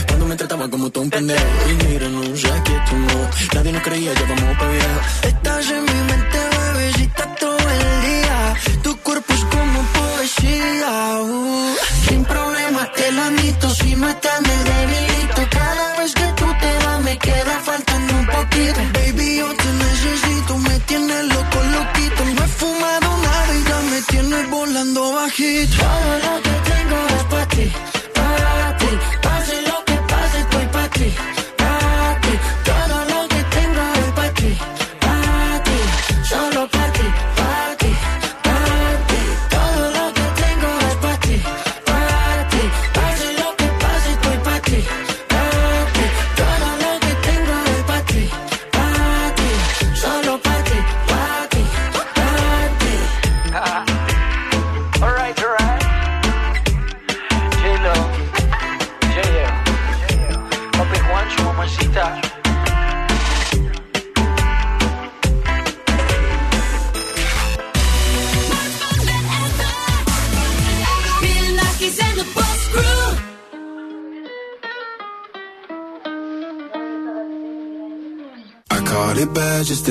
cuando 0.08 0.26
me 0.28 0.36
trataba 0.36 0.70
como 0.70 0.90
todo 0.90 1.04
un 1.04 1.10
pendejo. 1.10 1.44
Y 1.70 1.86
mira, 1.86 2.08
no 2.10 2.24
sé 2.36 2.50
que 2.66 2.76
tú 2.90 2.96
no, 2.96 3.30
nadie 3.56 3.72
nos 3.72 3.82
creía, 3.82 4.14
ya 4.14 4.22
vamos 4.22 4.58
pa' 4.58 4.68
vieja. 4.68 5.02
Estás 5.24 5.70
en 5.72 5.84
mi 5.84 6.00
mente, 6.12 6.38
bebecita, 6.76 7.36
todo 7.36 7.58
el 7.58 8.02
día. 8.08 8.56
Tu 8.84 8.98
cuerpo 8.98 9.34
es 9.34 9.44
como 9.46 9.82
poesía, 9.98 11.22
uh. 11.22 11.76
Sin 12.08 12.26
problema 12.26 12.92
te 12.94 13.12
lo 13.12 13.22
admito, 13.24 13.70
si 13.72 13.96
no 13.96 14.10
estás 14.10 14.42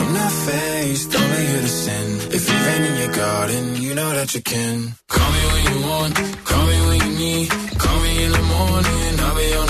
I'm 0.00 0.14
not 0.14 0.32
faced, 0.32 1.14
only 1.14 1.46
here 1.46 1.60
to 1.60 1.68
sin. 1.68 2.06
If 2.36 2.42
you've 2.48 2.66
rain 2.66 2.82
in 2.90 2.96
your 3.02 3.12
garden, 3.14 3.82
you 3.82 3.94
know 3.94 4.10
that 4.18 4.34
you 4.34 4.40
can. 4.40 4.94
Call 5.08 5.30
me 5.36 5.42
when 5.52 5.64
you 5.70 5.78
want, 5.88 6.14
call 6.48 6.64
me 6.70 6.76
when 6.88 7.00
you 7.04 7.12
need. 7.18 7.48
Call 7.82 7.98
me 8.00 8.24
in 8.24 8.32
the 8.32 8.44
morning, 8.54 9.20
I'll 9.20 9.36
be 9.36 9.48
on 9.60 9.69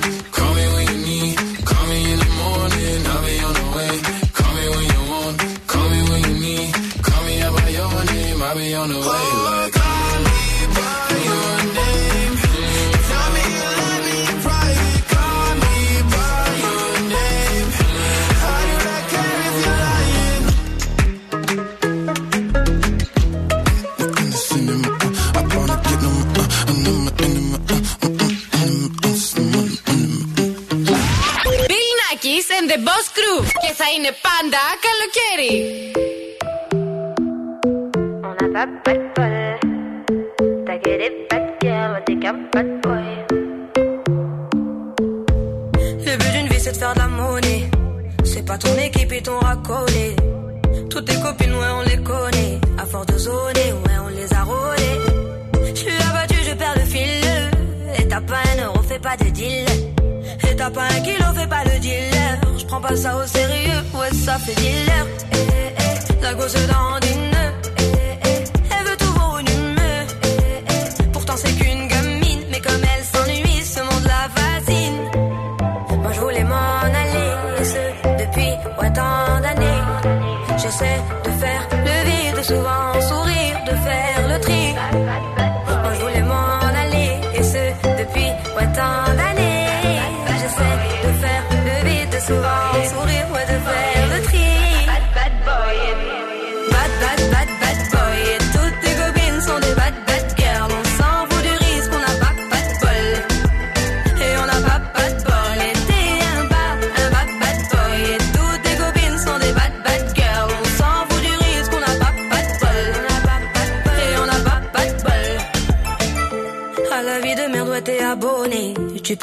on 8.81 8.89
the 8.89 8.99
way. 9.09 9.27
Like, 9.47 9.73
call 9.79 10.15
me 10.27 10.41
by 10.77 11.07
your 11.29 11.53
name. 11.79 12.33
Tell 13.09 13.27
me 13.35 13.43
you 13.57 13.67
love 13.79 14.01
me 14.07 14.17
in 14.31 14.37
private. 14.47 15.03
Call 15.13 15.49
me 15.63 15.75
by 16.13 16.45
your 16.65 16.89
name. 17.15 17.67
How 18.41 18.59
do 18.69 18.75
I 18.95 18.99
care 19.11 19.39
if 19.49 19.55
you're 19.63 19.79
lying? 19.85 20.45
In 24.21 24.27
the 24.33 24.39
cinema, 24.49 24.91
uh, 25.05 25.39
I 25.39 25.41
wanna 25.53 25.77
get 25.85 25.99
them, 26.03 26.17
uh, 26.41 26.69
and 26.71 26.79
them, 26.85 27.03
and 27.23 27.33
them, 27.37 27.45
uh, 27.51 28.11
Bill 31.69 31.91
Nackis 32.01 32.47
and 32.57 32.67
the 32.71 32.79
Boss 32.87 33.05
Crew. 33.15 33.39
Και 33.61 33.71
θα 33.79 33.87
είναι 33.95 34.11
πάντα 34.25 34.63
καλοκαίρι. 34.85 35.51
Le 38.53 38.65
but 46.17 46.31
d'une 46.33 46.47
vie 46.47 46.59
c'est 46.59 46.73
de 46.73 46.77
faire 46.77 46.93
de 46.93 46.99
la 46.99 47.07
monnaie. 47.07 47.69
C'est 48.25 48.45
pas 48.45 48.57
ton 48.57 48.75
équipe 48.77 49.13
et 49.13 49.21
ton 49.21 49.39
racolé. 49.39 50.17
Toutes 50.89 51.05
tes 51.05 51.15
copines, 51.21 51.53
ouais, 51.53 51.71
on 51.77 51.81
les 51.89 52.03
connaît. 52.03 52.59
À 52.77 52.85
force 52.85 53.05
de 53.05 53.17
zoner, 53.17 53.71
ouais, 53.71 53.97
on 54.03 54.09
les 54.09 54.33
a 54.33 54.43
rôlées. 54.43 54.99
Je 55.73 55.79
suis 55.79 56.03
abattu, 56.09 56.35
je 56.49 56.53
perds 56.53 56.75
le 56.75 56.85
fil. 56.85 57.23
Et 57.99 58.07
t'as 58.09 58.19
pas 58.19 58.41
un 58.53 58.65
euro, 58.65 58.81
fais 58.81 58.99
pas 58.99 59.15
de 59.15 59.29
deal. 59.29 59.65
Et 60.49 60.55
t'as 60.57 60.69
pas 60.69 60.83
un 60.83 60.99
kilo, 60.99 61.25
fais 61.35 61.47
pas 61.47 61.63
le 61.63 61.79
dealer. 61.79 62.41
Je 62.57 62.65
prends 62.65 62.81
pas 62.81 62.97
ça 62.97 63.15
au 63.15 63.25
sérieux, 63.25 63.81
ouais, 63.97 64.11
ça 64.11 64.37
fait 64.39 64.55
dealer. 64.55 65.07
Eh, 65.31 65.37
eh, 65.39 66.21
la 66.21 66.33
gosse 66.33 66.67
dans. 66.67 66.91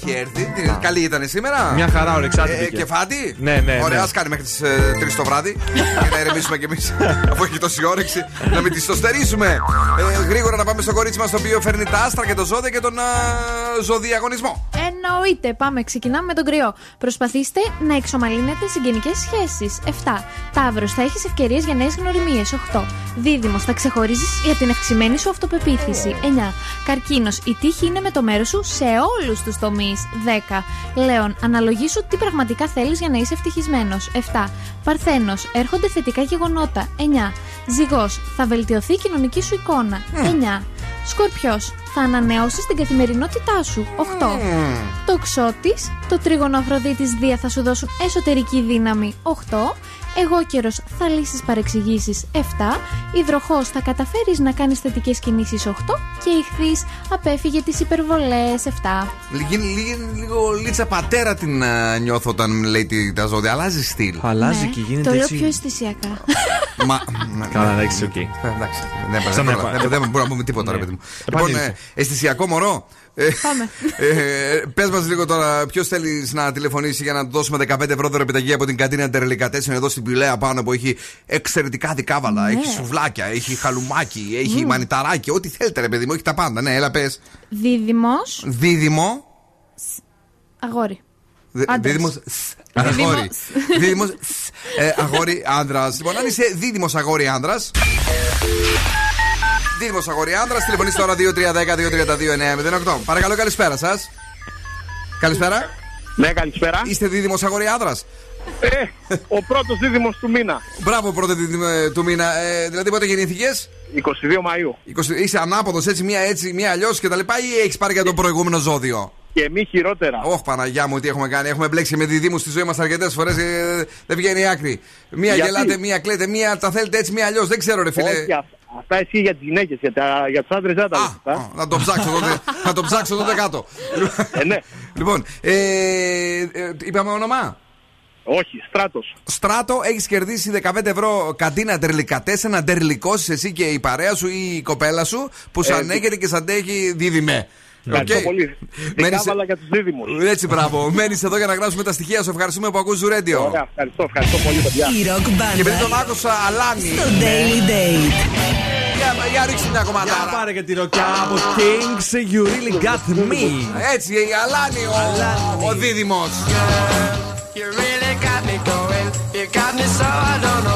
Πενελοπίδη 0.00 0.10
έχει 0.12 0.18
έρθει. 0.18 0.62
Τι- 0.62 0.76
Καλή 0.80 1.00
ήταν 1.00 1.28
σήμερα. 1.28 1.72
Μια 1.74 1.88
χαρά, 1.88 2.14
ορεξάτητη 2.14 2.64
Ε, 2.64 2.68
και. 2.68 2.76
κεφάτη. 2.76 3.36
Ναι, 3.38 3.62
ναι, 3.64 3.80
Ωραία, 3.84 3.98
ναι. 3.98 4.02
ας 4.04 4.10
κάνει 4.10 4.28
μέχρι 4.28 4.44
τις 4.44 4.60
3 4.98 5.16
το 5.16 5.24
βράδυ. 5.24 5.56
για 5.74 6.08
να 6.12 6.18
ηρεμήσουμε 6.20 6.56
κι 6.58 6.64
εμείς. 6.64 6.94
Αφού 7.32 7.44
έχει 7.44 7.58
τόση 7.58 7.84
όρεξη. 7.84 8.18
να 8.54 8.60
μην 8.60 8.72
τη 8.72 8.82
το 8.82 8.94
στερήσουμε. 8.94 9.58
Ε, 10.22 10.24
γρήγορα 10.28 10.56
να 10.56 10.64
πάμε 10.64 10.82
στο 10.82 10.92
κορίτσι 10.92 11.18
μας 11.18 11.30
το 11.30 11.36
οποίο 11.36 11.60
φέρνει 11.60 11.84
τα 11.84 11.98
άστρα 11.98 12.26
και 12.26 12.34
το 12.34 12.44
ζώδιο 12.44 12.70
και 12.70 12.80
τον 12.80 12.98
α, 12.98 13.02
ζωδιαγωνισμό. 13.82 14.68
Εννοείται. 15.12 15.54
Πάμε, 15.54 15.82
ξεκινάμε 15.82 16.26
με 16.26 16.34
τον 16.34 16.44
κρυό. 16.44 16.74
Προσπαθήστε 16.98 17.60
να 17.86 17.96
εξομαλύνετε 17.96 18.66
συγγενικές 18.68 19.18
σχέσεις. 19.18 19.78
7. 20.04 20.24
Ταύρος, 20.52 20.92
θα 20.92 21.02
έχεις 21.02 21.24
ευκαιρίες 21.24 21.64
για 21.64 21.74
νέες 21.74 21.96
γνωριμίες. 21.96 22.52
8. 22.52 22.84
Δίδυμος, 23.16 23.64
θα 23.64 23.72
ξεχωρίζεις 23.72 24.42
για 24.44 24.54
την 24.54 24.70
αυξημένη 24.70 25.18
σου 25.18 25.30
αυτοπεποίθηση. 25.30 26.16
9. 26.22 26.52
Καρκίνος, 26.86 27.38
η 27.44 27.56
τύχη 27.60 27.86
είναι 27.86 28.00
με 28.00 28.10
το 28.10 28.22
μέρος 28.22 28.48
σου 28.48 28.60
σε 28.62 28.84
όλους 28.84 29.42
τους 29.42 29.58
τομείς. 29.58 30.00
10. 30.24 30.64
Λέων, 30.94 31.36
αναλογήσου 31.42 32.04
τι 32.08 32.16
πραγματικά 32.16 32.68
θέλεις 32.68 32.98
για 32.98 33.08
να 33.08 33.18
είσαι 33.18 33.34
ευτυχισμένος. 33.34 34.10
7. 34.14 34.50
Παρθένος, 34.84 35.50
έρχονται 35.52 35.88
θετικά 35.88 36.22
γεγονότα. 36.22 36.88
9. 36.96 37.32
Ζυγός, 37.66 38.20
θα 38.36 38.46
βελτιωθεί 38.46 38.92
η 38.92 38.98
κοινωνική 38.98 39.42
σου 39.42 39.54
εικόνα. 39.54 40.02
9. 40.24 40.62
Σκορπιός, 41.06 41.74
θα 41.94 42.00
ανανεώσεις 42.00 42.66
την 42.66 42.76
καθημερινότητά 42.76 43.62
σου. 43.62 43.86
8. 43.96 44.38
Το 45.06 45.18
ξώτης, 45.18 45.90
το 46.08 46.18
τρίγωνο 46.18 46.58
Αφροδίτης 46.58 47.12
Δία 47.12 47.36
θα 47.36 47.48
σου 47.48 47.62
δώσουν 47.62 47.88
εσωτερική 48.04 48.60
δύναμη. 48.60 49.14
8. 49.22 49.74
Εγώ 50.16 50.44
καιρο 50.46 50.70
θα 50.98 51.08
λύσεις 51.08 51.42
παρεξηγήσεις 51.42 52.24
7. 52.32 52.38
Υδροχός 53.12 53.68
θα 53.68 53.80
καταφέρεις 53.80 54.38
να 54.38 54.52
κάνεις 54.52 54.78
θετικές 54.78 55.18
κινήσεις 55.18 55.66
8. 55.66 55.70
Και 56.24 56.30
ηχθή 56.30 56.84
απέφυγε 57.08 57.62
τις 57.62 57.80
υπερβολές 57.80 58.64
7. 58.64 59.06
Λίγη, 59.32 59.56
λίγη, 59.56 59.96
λίγο 60.14 60.50
λίτσα 60.50 60.86
πατέρα 60.86 61.34
την 61.34 61.62
α, 61.64 61.98
νιώθω 61.98 62.30
όταν 62.30 62.64
λέει 62.64 62.86
τη- 62.86 63.12
τα 63.12 63.26
ζώδια. 63.26 63.52
Αλλάζει 63.52 63.84
στυλ. 63.84 64.18
Αλλάζει 64.22 64.60
Ναι, 64.64 64.66
και 64.70 64.80
γίνεται 64.80 65.08
Το 65.08 65.14
λέω 65.14 65.22
έτσι. 65.22 65.34
πιο 65.36 65.46
αισθησιακά. 65.46 66.08
Μα. 66.86 67.00
Καλά, 67.52 67.72
εντάξει, 67.72 68.04
οκ. 68.04 68.16
Ε, 68.16 68.20
Εντάξει. 68.56 68.80
Δεν 69.10 69.20
Σαν 69.32 69.44
δεν- 69.46 69.56
να- 69.56 69.62
δεν- 69.70 69.80
δεν- 69.80 69.88
δεν 69.88 69.98
μπορούμε 70.00 70.22
να 70.22 70.28
πούμε 70.28 70.42
τίποτα, 70.44 70.72
ρε 70.72 70.78
παιδί 70.78 70.90
μου. 70.90 70.98
Λοιπόν, 71.28 71.40
Επανήλθε. 71.48 71.64
ε, 71.94 72.00
αισθησιακό 72.00 72.46
μωρό. 72.46 72.86
Ε, 73.14 73.28
Πάμε. 73.42 73.68
ε, 73.96 74.62
Πες 74.74 74.90
μας 74.90 75.06
λίγο 75.08 75.26
τώρα, 75.26 75.66
ποιος 75.66 75.88
θέλει 75.88 76.28
να 76.32 76.52
τηλεφωνήσει 76.52 77.02
για 77.02 77.12
να 77.12 77.24
του 77.24 77.30
δώσουμε 77.30 77.58
15 77.68 77.88
ευρώ 77.90 78.08
δωρεπιταγή 78.08 78.52
από 78.52 78.64
την 78.66 78.76
καντίνα 78.76 79.10
Τερλικατέσσερα 79.10 79.76
εδώ 79.76 79.88
στην 79.88 80.02
Πηλαία 80.02 80.36
πάνω 80.38 80.62
που 80.62 80.72
έχει 80.72 80.96
εξαιρετικά 81.26 81.94
δικάβαλα. 81.94 82.42
Ναι. 82.42 82.52
Έχει 82.52 82.66
σουβλάκια, 82.68 83.24
έχει 83.24 83.54
χαλουμάκι, 83.54 84.36
έχει 84.38 84.66
μανιταράκι, 84.66 85.30
ό,τι 85.30 85.48
θέλετε, 85.48 85.80
ρε 85.80 85.88
παιδί 85.88 86.06
μου, 86.06 86.12
έχει 86.12 86.22
τα 86.22 86.34
πάντα. 86.34 86.60
Ναι, 86.62 86.74
έλα 86.74 86.90
πες. 86.90 87.20
Δίδυμος. 87.48 88.42
Δίδυμο. 88.46 89.24
Αγόρι. 90.58 91.00
Δι- 91.52 91.70
Άντρας. 91.70 91.92
Δίδυμος. 91.92 92.12
σ, 92.12 92.54
Αγόρι. 92.74 93.30
Δίδυμος. 93.78 94.08
σ, 94.08 94.48
ε, 94.78 94.94
Αγόρι 94.96 95.42
άντρας. 95.46 95.96
Λοιπόν, 95.96 96.16
αν 96.16 96.26
είσαι 96.26 96.42
δίδυμος 96.56 96.94
αγόρι 96.94 97.28
άντρας. 97.28 97.70
Δίδυμο 99.82 100.02
αγόρι 100.08 100.34
άντρα, 100.34 100.58
τηλεφωνήστε 100.64 101.00
τώρα 101.00 101.14
2-3-10-2-32-9-08. 102.94 102.98
Παρακαλώ, 103.04 103.36
καλησπέρα 103.36 103.76
σας. 103.76 104.10
Καλησπέρα. 105.20 105.70
Ναι, 106.16 106.32
καλησπέρα. 106.32 106.82
Είστε 106.84 107.06
δίδυμο 107.06 107.34
αγόρι 107.44 107.66
άντρα. 107.66 107.96
Ε, 108.60 108.68
ο 109.28 109.42
πρώτος 109.42 109.78
δίδυμο 109.78 110.10
του 110.20 110.30
μήνα. 110.30 110.60
Μπράβο, 110.78 111.12
πρώτο 111.12 111.34
δίδυμο 111.34 111.64
ε, 111.68 111.90
του 111.90 112.04
μήνα. 112.04 112.36
Ε, 112.38 112.68
δηλαδή, 112.68 112.90
πότε 112.90 113.04
γεννήθηκες; 113.06 113.68
22 113.94 114.00
Μαου. 114.42 114.76
20, 115.16 115.22
είσαι 115.22 115.38
ανάποδος 115.38 115.86
έτσι, 115.86 116.02
μία 116.02 116.20
έτσι, 116.20 116.52
μία 116.52 116.70
αλλιώς 116.70 117.00
και 117.00 117.08
τα 117.08 117.16
λοιπά, 117.16 117.34
ή 117.38 117.60
έχεις 117.64 117.76
πάρει 117.78 117.92
για 117.92 118.04
το 118.04 118.14
προηγούμενο 118.14 118.58
ζώδιο; 118.58 119.12
Και 119.32 119.48
μη 119.50 119.64
χειρότερα. 119.70 120.20
Όχι, 120.24 120.42
Παναγιά 120.44 120.86
μου, 120.86 121.00
τι 121.00 121.08
έχουμε 121.08 121.28
κάνει. 121.28 121.48
Έχουμε 121.48 121.68
μπλέξει 121.68 121.96
με 121.96 122.04
διδήμου 122.04 122.38
στη 122.38 122.50
ζωή 122.50 122.64
μας 122.64 122.78
αρκετές 122.78 123.14
φορές. 123.14 123.34
δεν 124.06 124.16
βγαίνει 124.16 124.40
η 124.40 124.46
άκρη. 124.46 124.80
Μία 125.10 125.34
Γιατί; 125.34 125.50
γελάτε, 125.50 125.76
μία 125.78 125.98
κλαίτε, 125.98 126.26
μία 126.26 126.58
τα 126.58 126.70
θέλετε 126.70 126.98
έτσι, 126.98 127.12
μία 127.12 127.26
αλλιώς. 127.26 127.48
Δεν 127.48 127.58
ξέρω, 127.58 127.82
ρε 127.82 127.90
φίλε. 127.92 128.08
Όχι, 128.10 128.32
α- 128.32 128.44
αυτά 128.78 128.96
εσύ 128.96 129.20
για 129.20 129.34
τις 129.34 129.42
γυναίκες, 129.46 129.78
για, 129.80 129.92
τα- 129.92 130.28
για 130.28 130.42
τους 130.42 130.56
άντρες 130.56 130.74
δεν 130.74 130.88
τα 130.88 130.98
λες 130.98 131.06
αυτά. 131.06 131.50
Να 131.54 131.68
το 131.68 131.76
ψάξω 131.78 132.10
τότε, 132.10 132.40
να 132.66 132.72
το 132.72 132.82
ψάξω 132.82 133.16
τότε 133.16 133.34
κάτω. 133.34 133.64
Ε, 134.32 134.44
ναι. 134.44 134.56
Λοιπόν, 134.94 135.24
ε, 135.40 135.52
ε, 135.52 136.76
είπαμε 136.84 137.10
όνομα; 137.10 137.56
Όχι, 138.24 138.62
στράτος. 138.68 139.14
Στράτο, 139.24 139.80
έχεις 139.84 140.06
κερδίσει 140.06 140.50
15 140.62 140.86
ευρώ 140.86 141.34
καντίνα 141.38 141.78
τερλικατέ, 141.78 142.38
να 142.48 142.64
τερλικώσει 142.64 143.32
εσύ 143.32 143.52
και 143.52 143.64
η 143.64 143.80
παρέα 143.80 144.14
σου 144.14 144.28
ή 144.28 144.56
η 144.56 144.62
κοπέλα 144.62 145.04
σου 145.04 145.30
που 145.52 145.62
σε 145.62 145.72
Ε, 145.72 145.76
ανέχεται 145.76 146.16
και 146.16 146.26
σε 146.26 146.36
αντέχει 146.36 146.92
δίδυμε. 146.96 147.48
Ευχαριστώ 147.86 148.16
Οκ. 148.18 148.22
πολύ. 148.24 148.44
Μένεις- 149.02 149.18
Δικάβαλα 149.20 149.44
για 149.44 149.56
τους 149.56 149.68
δίδυμους. 149.70 150.08
Έτσι, 150.32 150.46
μπράβο. 150.46 150.90
Μένεις 150.90 151.22
εδώ 151.22 151.36
για 151.36 151.46
να 151.46 151.54
γράψουμε 151.54 151.82
τα 151.82 151.92
στοιχεία 151.92 152.22
σου. 152.22 152.30
Ευχαριστούμε 152.30 152.70
που 152.70 152.78
ακούς 152.78 152.98
Ζουρέντιο. 152.98 153.40
Ωραία, 153.48 153.66
ευχαριστώ, 153.70 154.02
ευχαριστώ 154.08 154.36
πολύ, 154.46 154.58
παιδιά. 154.64 154.86
Η 154.98 155.02
ροκ 155.10 155.26
μπάντα. 155.28 155.52
Και 155.54 155.60
επειδή 155.60 155.78
τον 155.86 155.94
άκουσα, 156.00 156.32
Αλάνι. 156.46 156.80
Στο 156.96 157.06
Daily 157.22 157.60
Date. 157.70 158.12
Για, 158.98 159.10
για 159.32 159.46
ρίξτε 159.46 159.68
μια 159.74 159.82
κομμάτια. 159.88 160.12
Για 160.22 160.32
πάρε 160.38 160.52
και 160.52 160.62
τη 160.62 160.72
ροκιά 160.74 161.06
από 161.24 161.34
Kings, 161.58 162.08
you 162.32 162.42
really 162.52 162.74
got 162.86 163.02
me. 163.30 163.44
Έτσι, 163.94 164.12
η 164.14 164.32
Αλάνι, 164.44 164.82
ο, 165.64 165.66
ο 165.68 165.72
δίδυμος. 165.74 166.30
You 167.58 167.66
really 167.82 168.14
got 168.26 168.42
me 168.48 168.56
going. 168.70 169.08
You 169.36 169.44
got 169.58 169.72
me 169.78 169.86
so 169.98 170.06
I 170.32 170.34
don't 170.44 170.62
know 170.66 170.71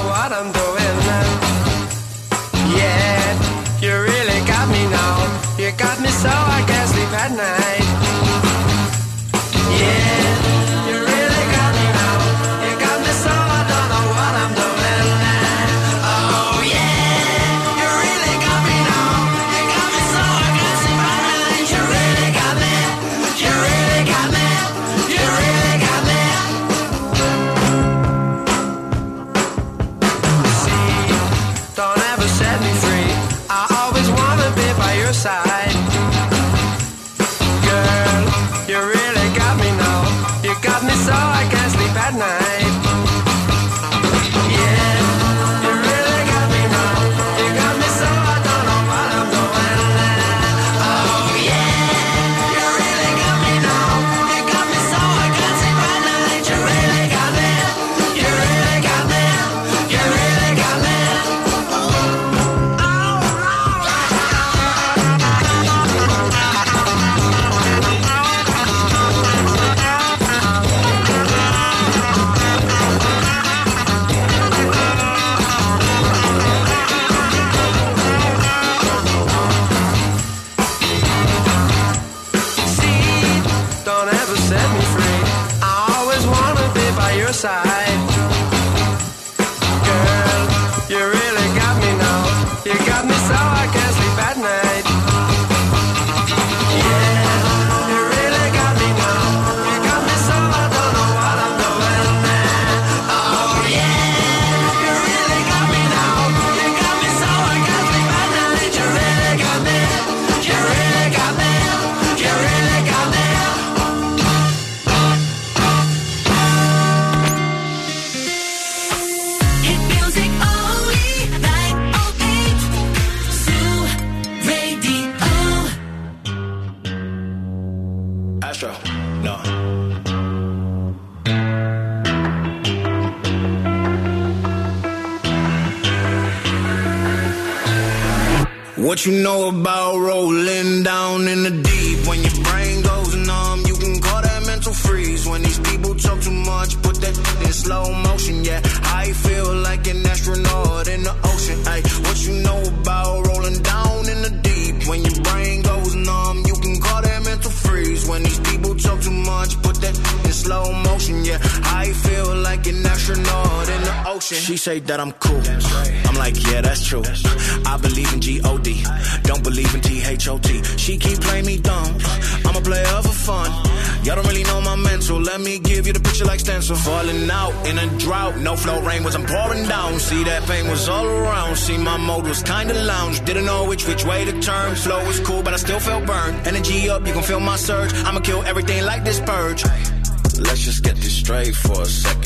say 164.66 164.80
that 164.80 164.98
I'm 164.98 165.12
cool. 165.24 165.40
I'm 166.08 166.16
like, 166.16 166.34
yeah, 166.50 166.60
that's 166.60 166.84
true. 166.84 167.04
I 167.72 167.78
believe 167.80 168.12
in 168.12 168.20
G-O-D. 168.20 168.82
Don't 169.22 169.44
believe 169.44 169.72
in 169.72 169.80
T-H-O-T. 169.80 170.50
She 170.76 170.98
keep 170.98 171.20
playing 171.20 171.46
me 171.46 171.56
dumb. 171.58 171.96
I'm 172.44 172.56
a 172.56 172.60
player 172.60 172.98
for 173.06 173.16
fun. 173.30 173.48
Y'all 174.02 174.16
don't 174.16 174.26
really 174.26 174.42
know 174.42 174.60
my 174.60 174.74
mental. 174.74 175.20
Let 175.20 175.40
me 175.40 175.60
give 175.60 175.86
you 175.86 175.92
the 175.92 176.00
picture 176.00 176.24
like 176.24 176.40
stencil. 176.40 176.74
Falling 176.74 177.30
out 177.30 177.54
in 177.68 177.78
a 177.78 177.86
drought. 177.98 178.38
No 178.38 178.56
flow 178.56 178.82
rain 178.82 179.04
wasn't 179.04 179.28
pouring 179.28 179.68
down. 179.68 180.00
See 180.00 180.24
that 180.24 180.42
pain 180.50 180.66
was 180.66 180.88
all 180.88 181.06
around. 181.06 181.54
See 181.54 181.78
my 181.78 181.96
mode 181.96 182.26
was 182.26 182.42
kinda 182.42 182.74
lounge. 182.74 183.24
Didn't 183.24 183.46
know 183.46 183.62
which 183.70 183.86
which 183.86 184.04
way 184.04 184.24
to 184.24 184.34
turn. 184.40 184.74
Flow 184.74 185.00
was 185.06 185.20
cool, 185.20 185.42
but 185.44 185.52
I 185.54 185.58
still 185.58 185.78
felt 185.78 186.06
burned. 186.06 186.44
Energy 186.44 186.90
up, 186.90 187.06
you 187.06 187.12
can 187.12 187.22
feel 187.22 187.38
my 187.38 187.56
surge. 187.68 187.92
I'ma 188.06 188.18
kill 188.18 188.42
everything 188.42 188.82
like 188.84 189.04
this 189.04 189.20
purge. 189.20 189.62
Let's 190.48 190.62
just 190.68 190.82
get 190.82 190.96
this 190.96 191.14
straight 191.22 191.54
for 191.54 191.82
a 191.82 191.86
second. 191.86 192.25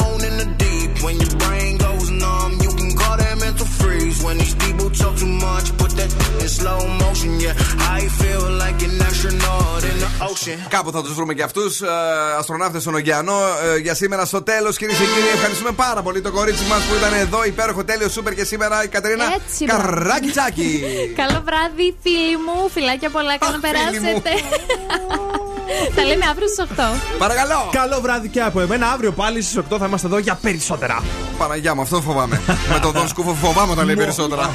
When 4.31 4.39
these 4.43 4.55
people 4.65 4.89
talk 5.01 5.15
too 5.23 5.33
much, 5.47 5.65
put 5.81 5.91
that 5.99 6.11
in 6.43 6.49
slow 6.59 6.79
motion. 7.03 7.31
Yeah, 7.45 7.97
I 7.97 8.01
feel 8.19 8.43
like 8.63 8.79
an 8.87 8.93
astronaut 9.09 9.83
in 9.89 9.95
the 10.03 10.09
ocean; 10.29 10.59
Κάπου 10.69 10.91
θα 10.91 11.01
τους 11.03 11.13
βρούμε 11.13 11.33
και 11.33 11.43
αυτούς. 11.43 11.81
Ε, 11.81 11.87
Αστροναύτες 12.37 12.81
στον 12.81 12.95
ωκεανό. 12.95 13.39
Ε, 13.73 13.77
για 13.77 13.93
σήμερα 13.95 14.25
στο 14.25 14.41
τέλος, 14.41 14.77
κυρίες 14.77 14.97
και 14.97 15.03
κύριοι, 15.03 15.27
ευχαριστούμε 15.33 15.71
πάρα 15.71 16.01
πολύ 16.01 16.21
το 16.21 16.31
κορίτσι 16.31 16.63
μας 16.63 16.81
που 16.83 16.95
ήταν 16.95 17.13
εδώ. 17.13 17.43
Υπέροχο, 17.45 17.83
τέλειο, 17.83 18.09
σούπερ 18.09 18.33
και 18.33 18.43
σήμερα 18.43 18.83
η 18.83 18.87
Κατερίνα 18.87 19.23
Έτσι, 19.35 19.65
μπράβο. 19.65 19.81
Καράκιτσάκη. 19.81 20.83
Καλό 21.21 21.41
βράδυ, 21.45 21.95
φίλοι 22.01 22.37
μου. 22.45 22.69
Φιλάκια 22.69 23.09
πολλά, 23.09 23.37
καλά 23.37 23.51
να 23.51 23.59
περάσετε. 23.59 24.29
Τα 25.95 26.03
λέμε 26.05 26.25
αύριο 26.31 26.47
στις 26.47 26.65
8. 26.77 26.81
Παρακαλώ. 27.17 27.69
Καλό 27.71 27.99
βράδυ 28.01 28.27
και 28.27 28.41
από 28.41 28.61
εμένα. 28.61 28.87
Αύριο 28.91 29.11
πάλι 29.11 29.41
στις 29.41 29.59
8 29.71 29.75
θα 29.79 29.85
είμαστε 29.85 30.07
εδώ 30.07 30.17
για 30.17 30.35
περισσότερα. 30.41 31.03
Παναγιά 31.37 31.75
μου, 31.75 31.81
αυτό 31.81 32.01
φοβάμαι. 32.01 32.41
Με 32.73 32.79
τον 32.79 32.91
Δον 32.91 33.07
Σκούφο 33.07 33.33
φοβάμαι 33.33 33.71
όταν 33.71 33.85
λέει 33.85 33.95
περισσότερα. 33.95 34.49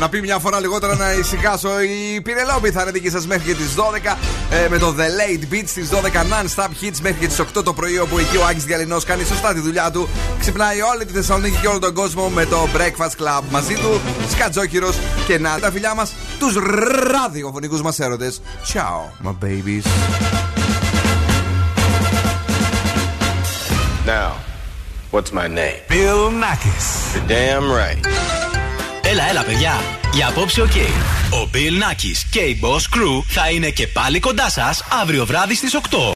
Να 0.00 0.08
πει 0.08 0.20
μια 0.20 0.38
φορά 0.38 0.60
λιγότερα 0.60 0.96
να 0.96 1.12
ησυχάσω. 1.12 1.68
Η 1.80 2.20
Πινελόπη 2.20 2.70
θα 2.70 2.82
είναι 2.82 2.90
δική 2.90 3.10
σας 3.10 3.26
μέχρι 3.26 3.44
και 3.44 3.54
τις 3.54 3.74
12. 3.74 4.16
ε, 4.50 4.68
με 4.68 4.78
το 4.78 4.94
The 4.98 5.00
Late 5.02 5.54
Beat 5.54 5.64
στις 5.66 5.88
12 5.90 5.94
non-stop 5.94 6.68
hits 6.68 6.98
μέχρι 7.02 7.18
και 7.20 7.26
τις 7.26 7.40
8 7.40 7.62
το 7.64 7.72
πρωί. 7.72 7.98
Όπου 7.98 8.18
εκεί 8.18 8.36
ο 8.36 8.44
Άκης 8.50 8.64
Διαλυνός 8.64 9.04
κάνει 9.04 9.24
σωστά 9.24 9.54
τη 9.54 9.60
δουλειά 9.60 9.90
του. 9.90 10.08
Ξυπνάει 10.40 10.80
όλη 10.94 11.04
τη 11.04 11.12
Θεσσαλονίκη 11.12 11.56
και 11.60 11.68
όλο 11.68 11.78
τον 11.78 11.94
κόσμο 11.94 12.28
με 12.28 12.44
το 12.46 12.68
Breakfast 12.76 13.22
Club. 13.24 13.42
Μαζί 13.50 13.74
του 13.74 14.00
Σκατζόκυρο 14.30 14.92
και 15.26 15.38
να 15.38 15.58
τα 15.60 15.70
φιλιά 15.70 15.94
μας 15.94 16.12
τους 16.38 16.54
ραδιοφωνικούς 17.12 17.82
μας 17.82 17.98
έρωτες. 17.98 18.40
Ciao, 18.72 19.26
my 19.26 19.34
babies. 19.44 20.61
Now, 24.06 24.34
what's 25.12 25.32
my 25.32 25.46
name? 25.46 25.78
Bill 25.88 26.30
Nakis. 26.32 27.14
You're 27.14 27.28
damn 27.28 27.70
right. 27.70 28.06
Έλα, 29.02 29.28
έλα, 29.28 29.42
παιδιά. 29.44 29.72
Για 30.12 30.28
απόψε, 30.28 30.62
οκ. 30.62 30.70
Ο 31.30 31.48
Bill 31.52 31.82
Nakis 31.82 32.26
και 32.30 32.40
η 32.40 32.60
Boss 32.62 32.96
Crew 32.96 33.22
θα 33.28 33.50
είναι 33.50 33.70
και 33.70 33.86
πάλι 33.86 34.20
κοντά 34.20 34.50
σας 34.50 34.84
αύριο 35.02 35.26
βράδυ 35.26 35.54
στις 35.54 35.74
8. 35.74 35.78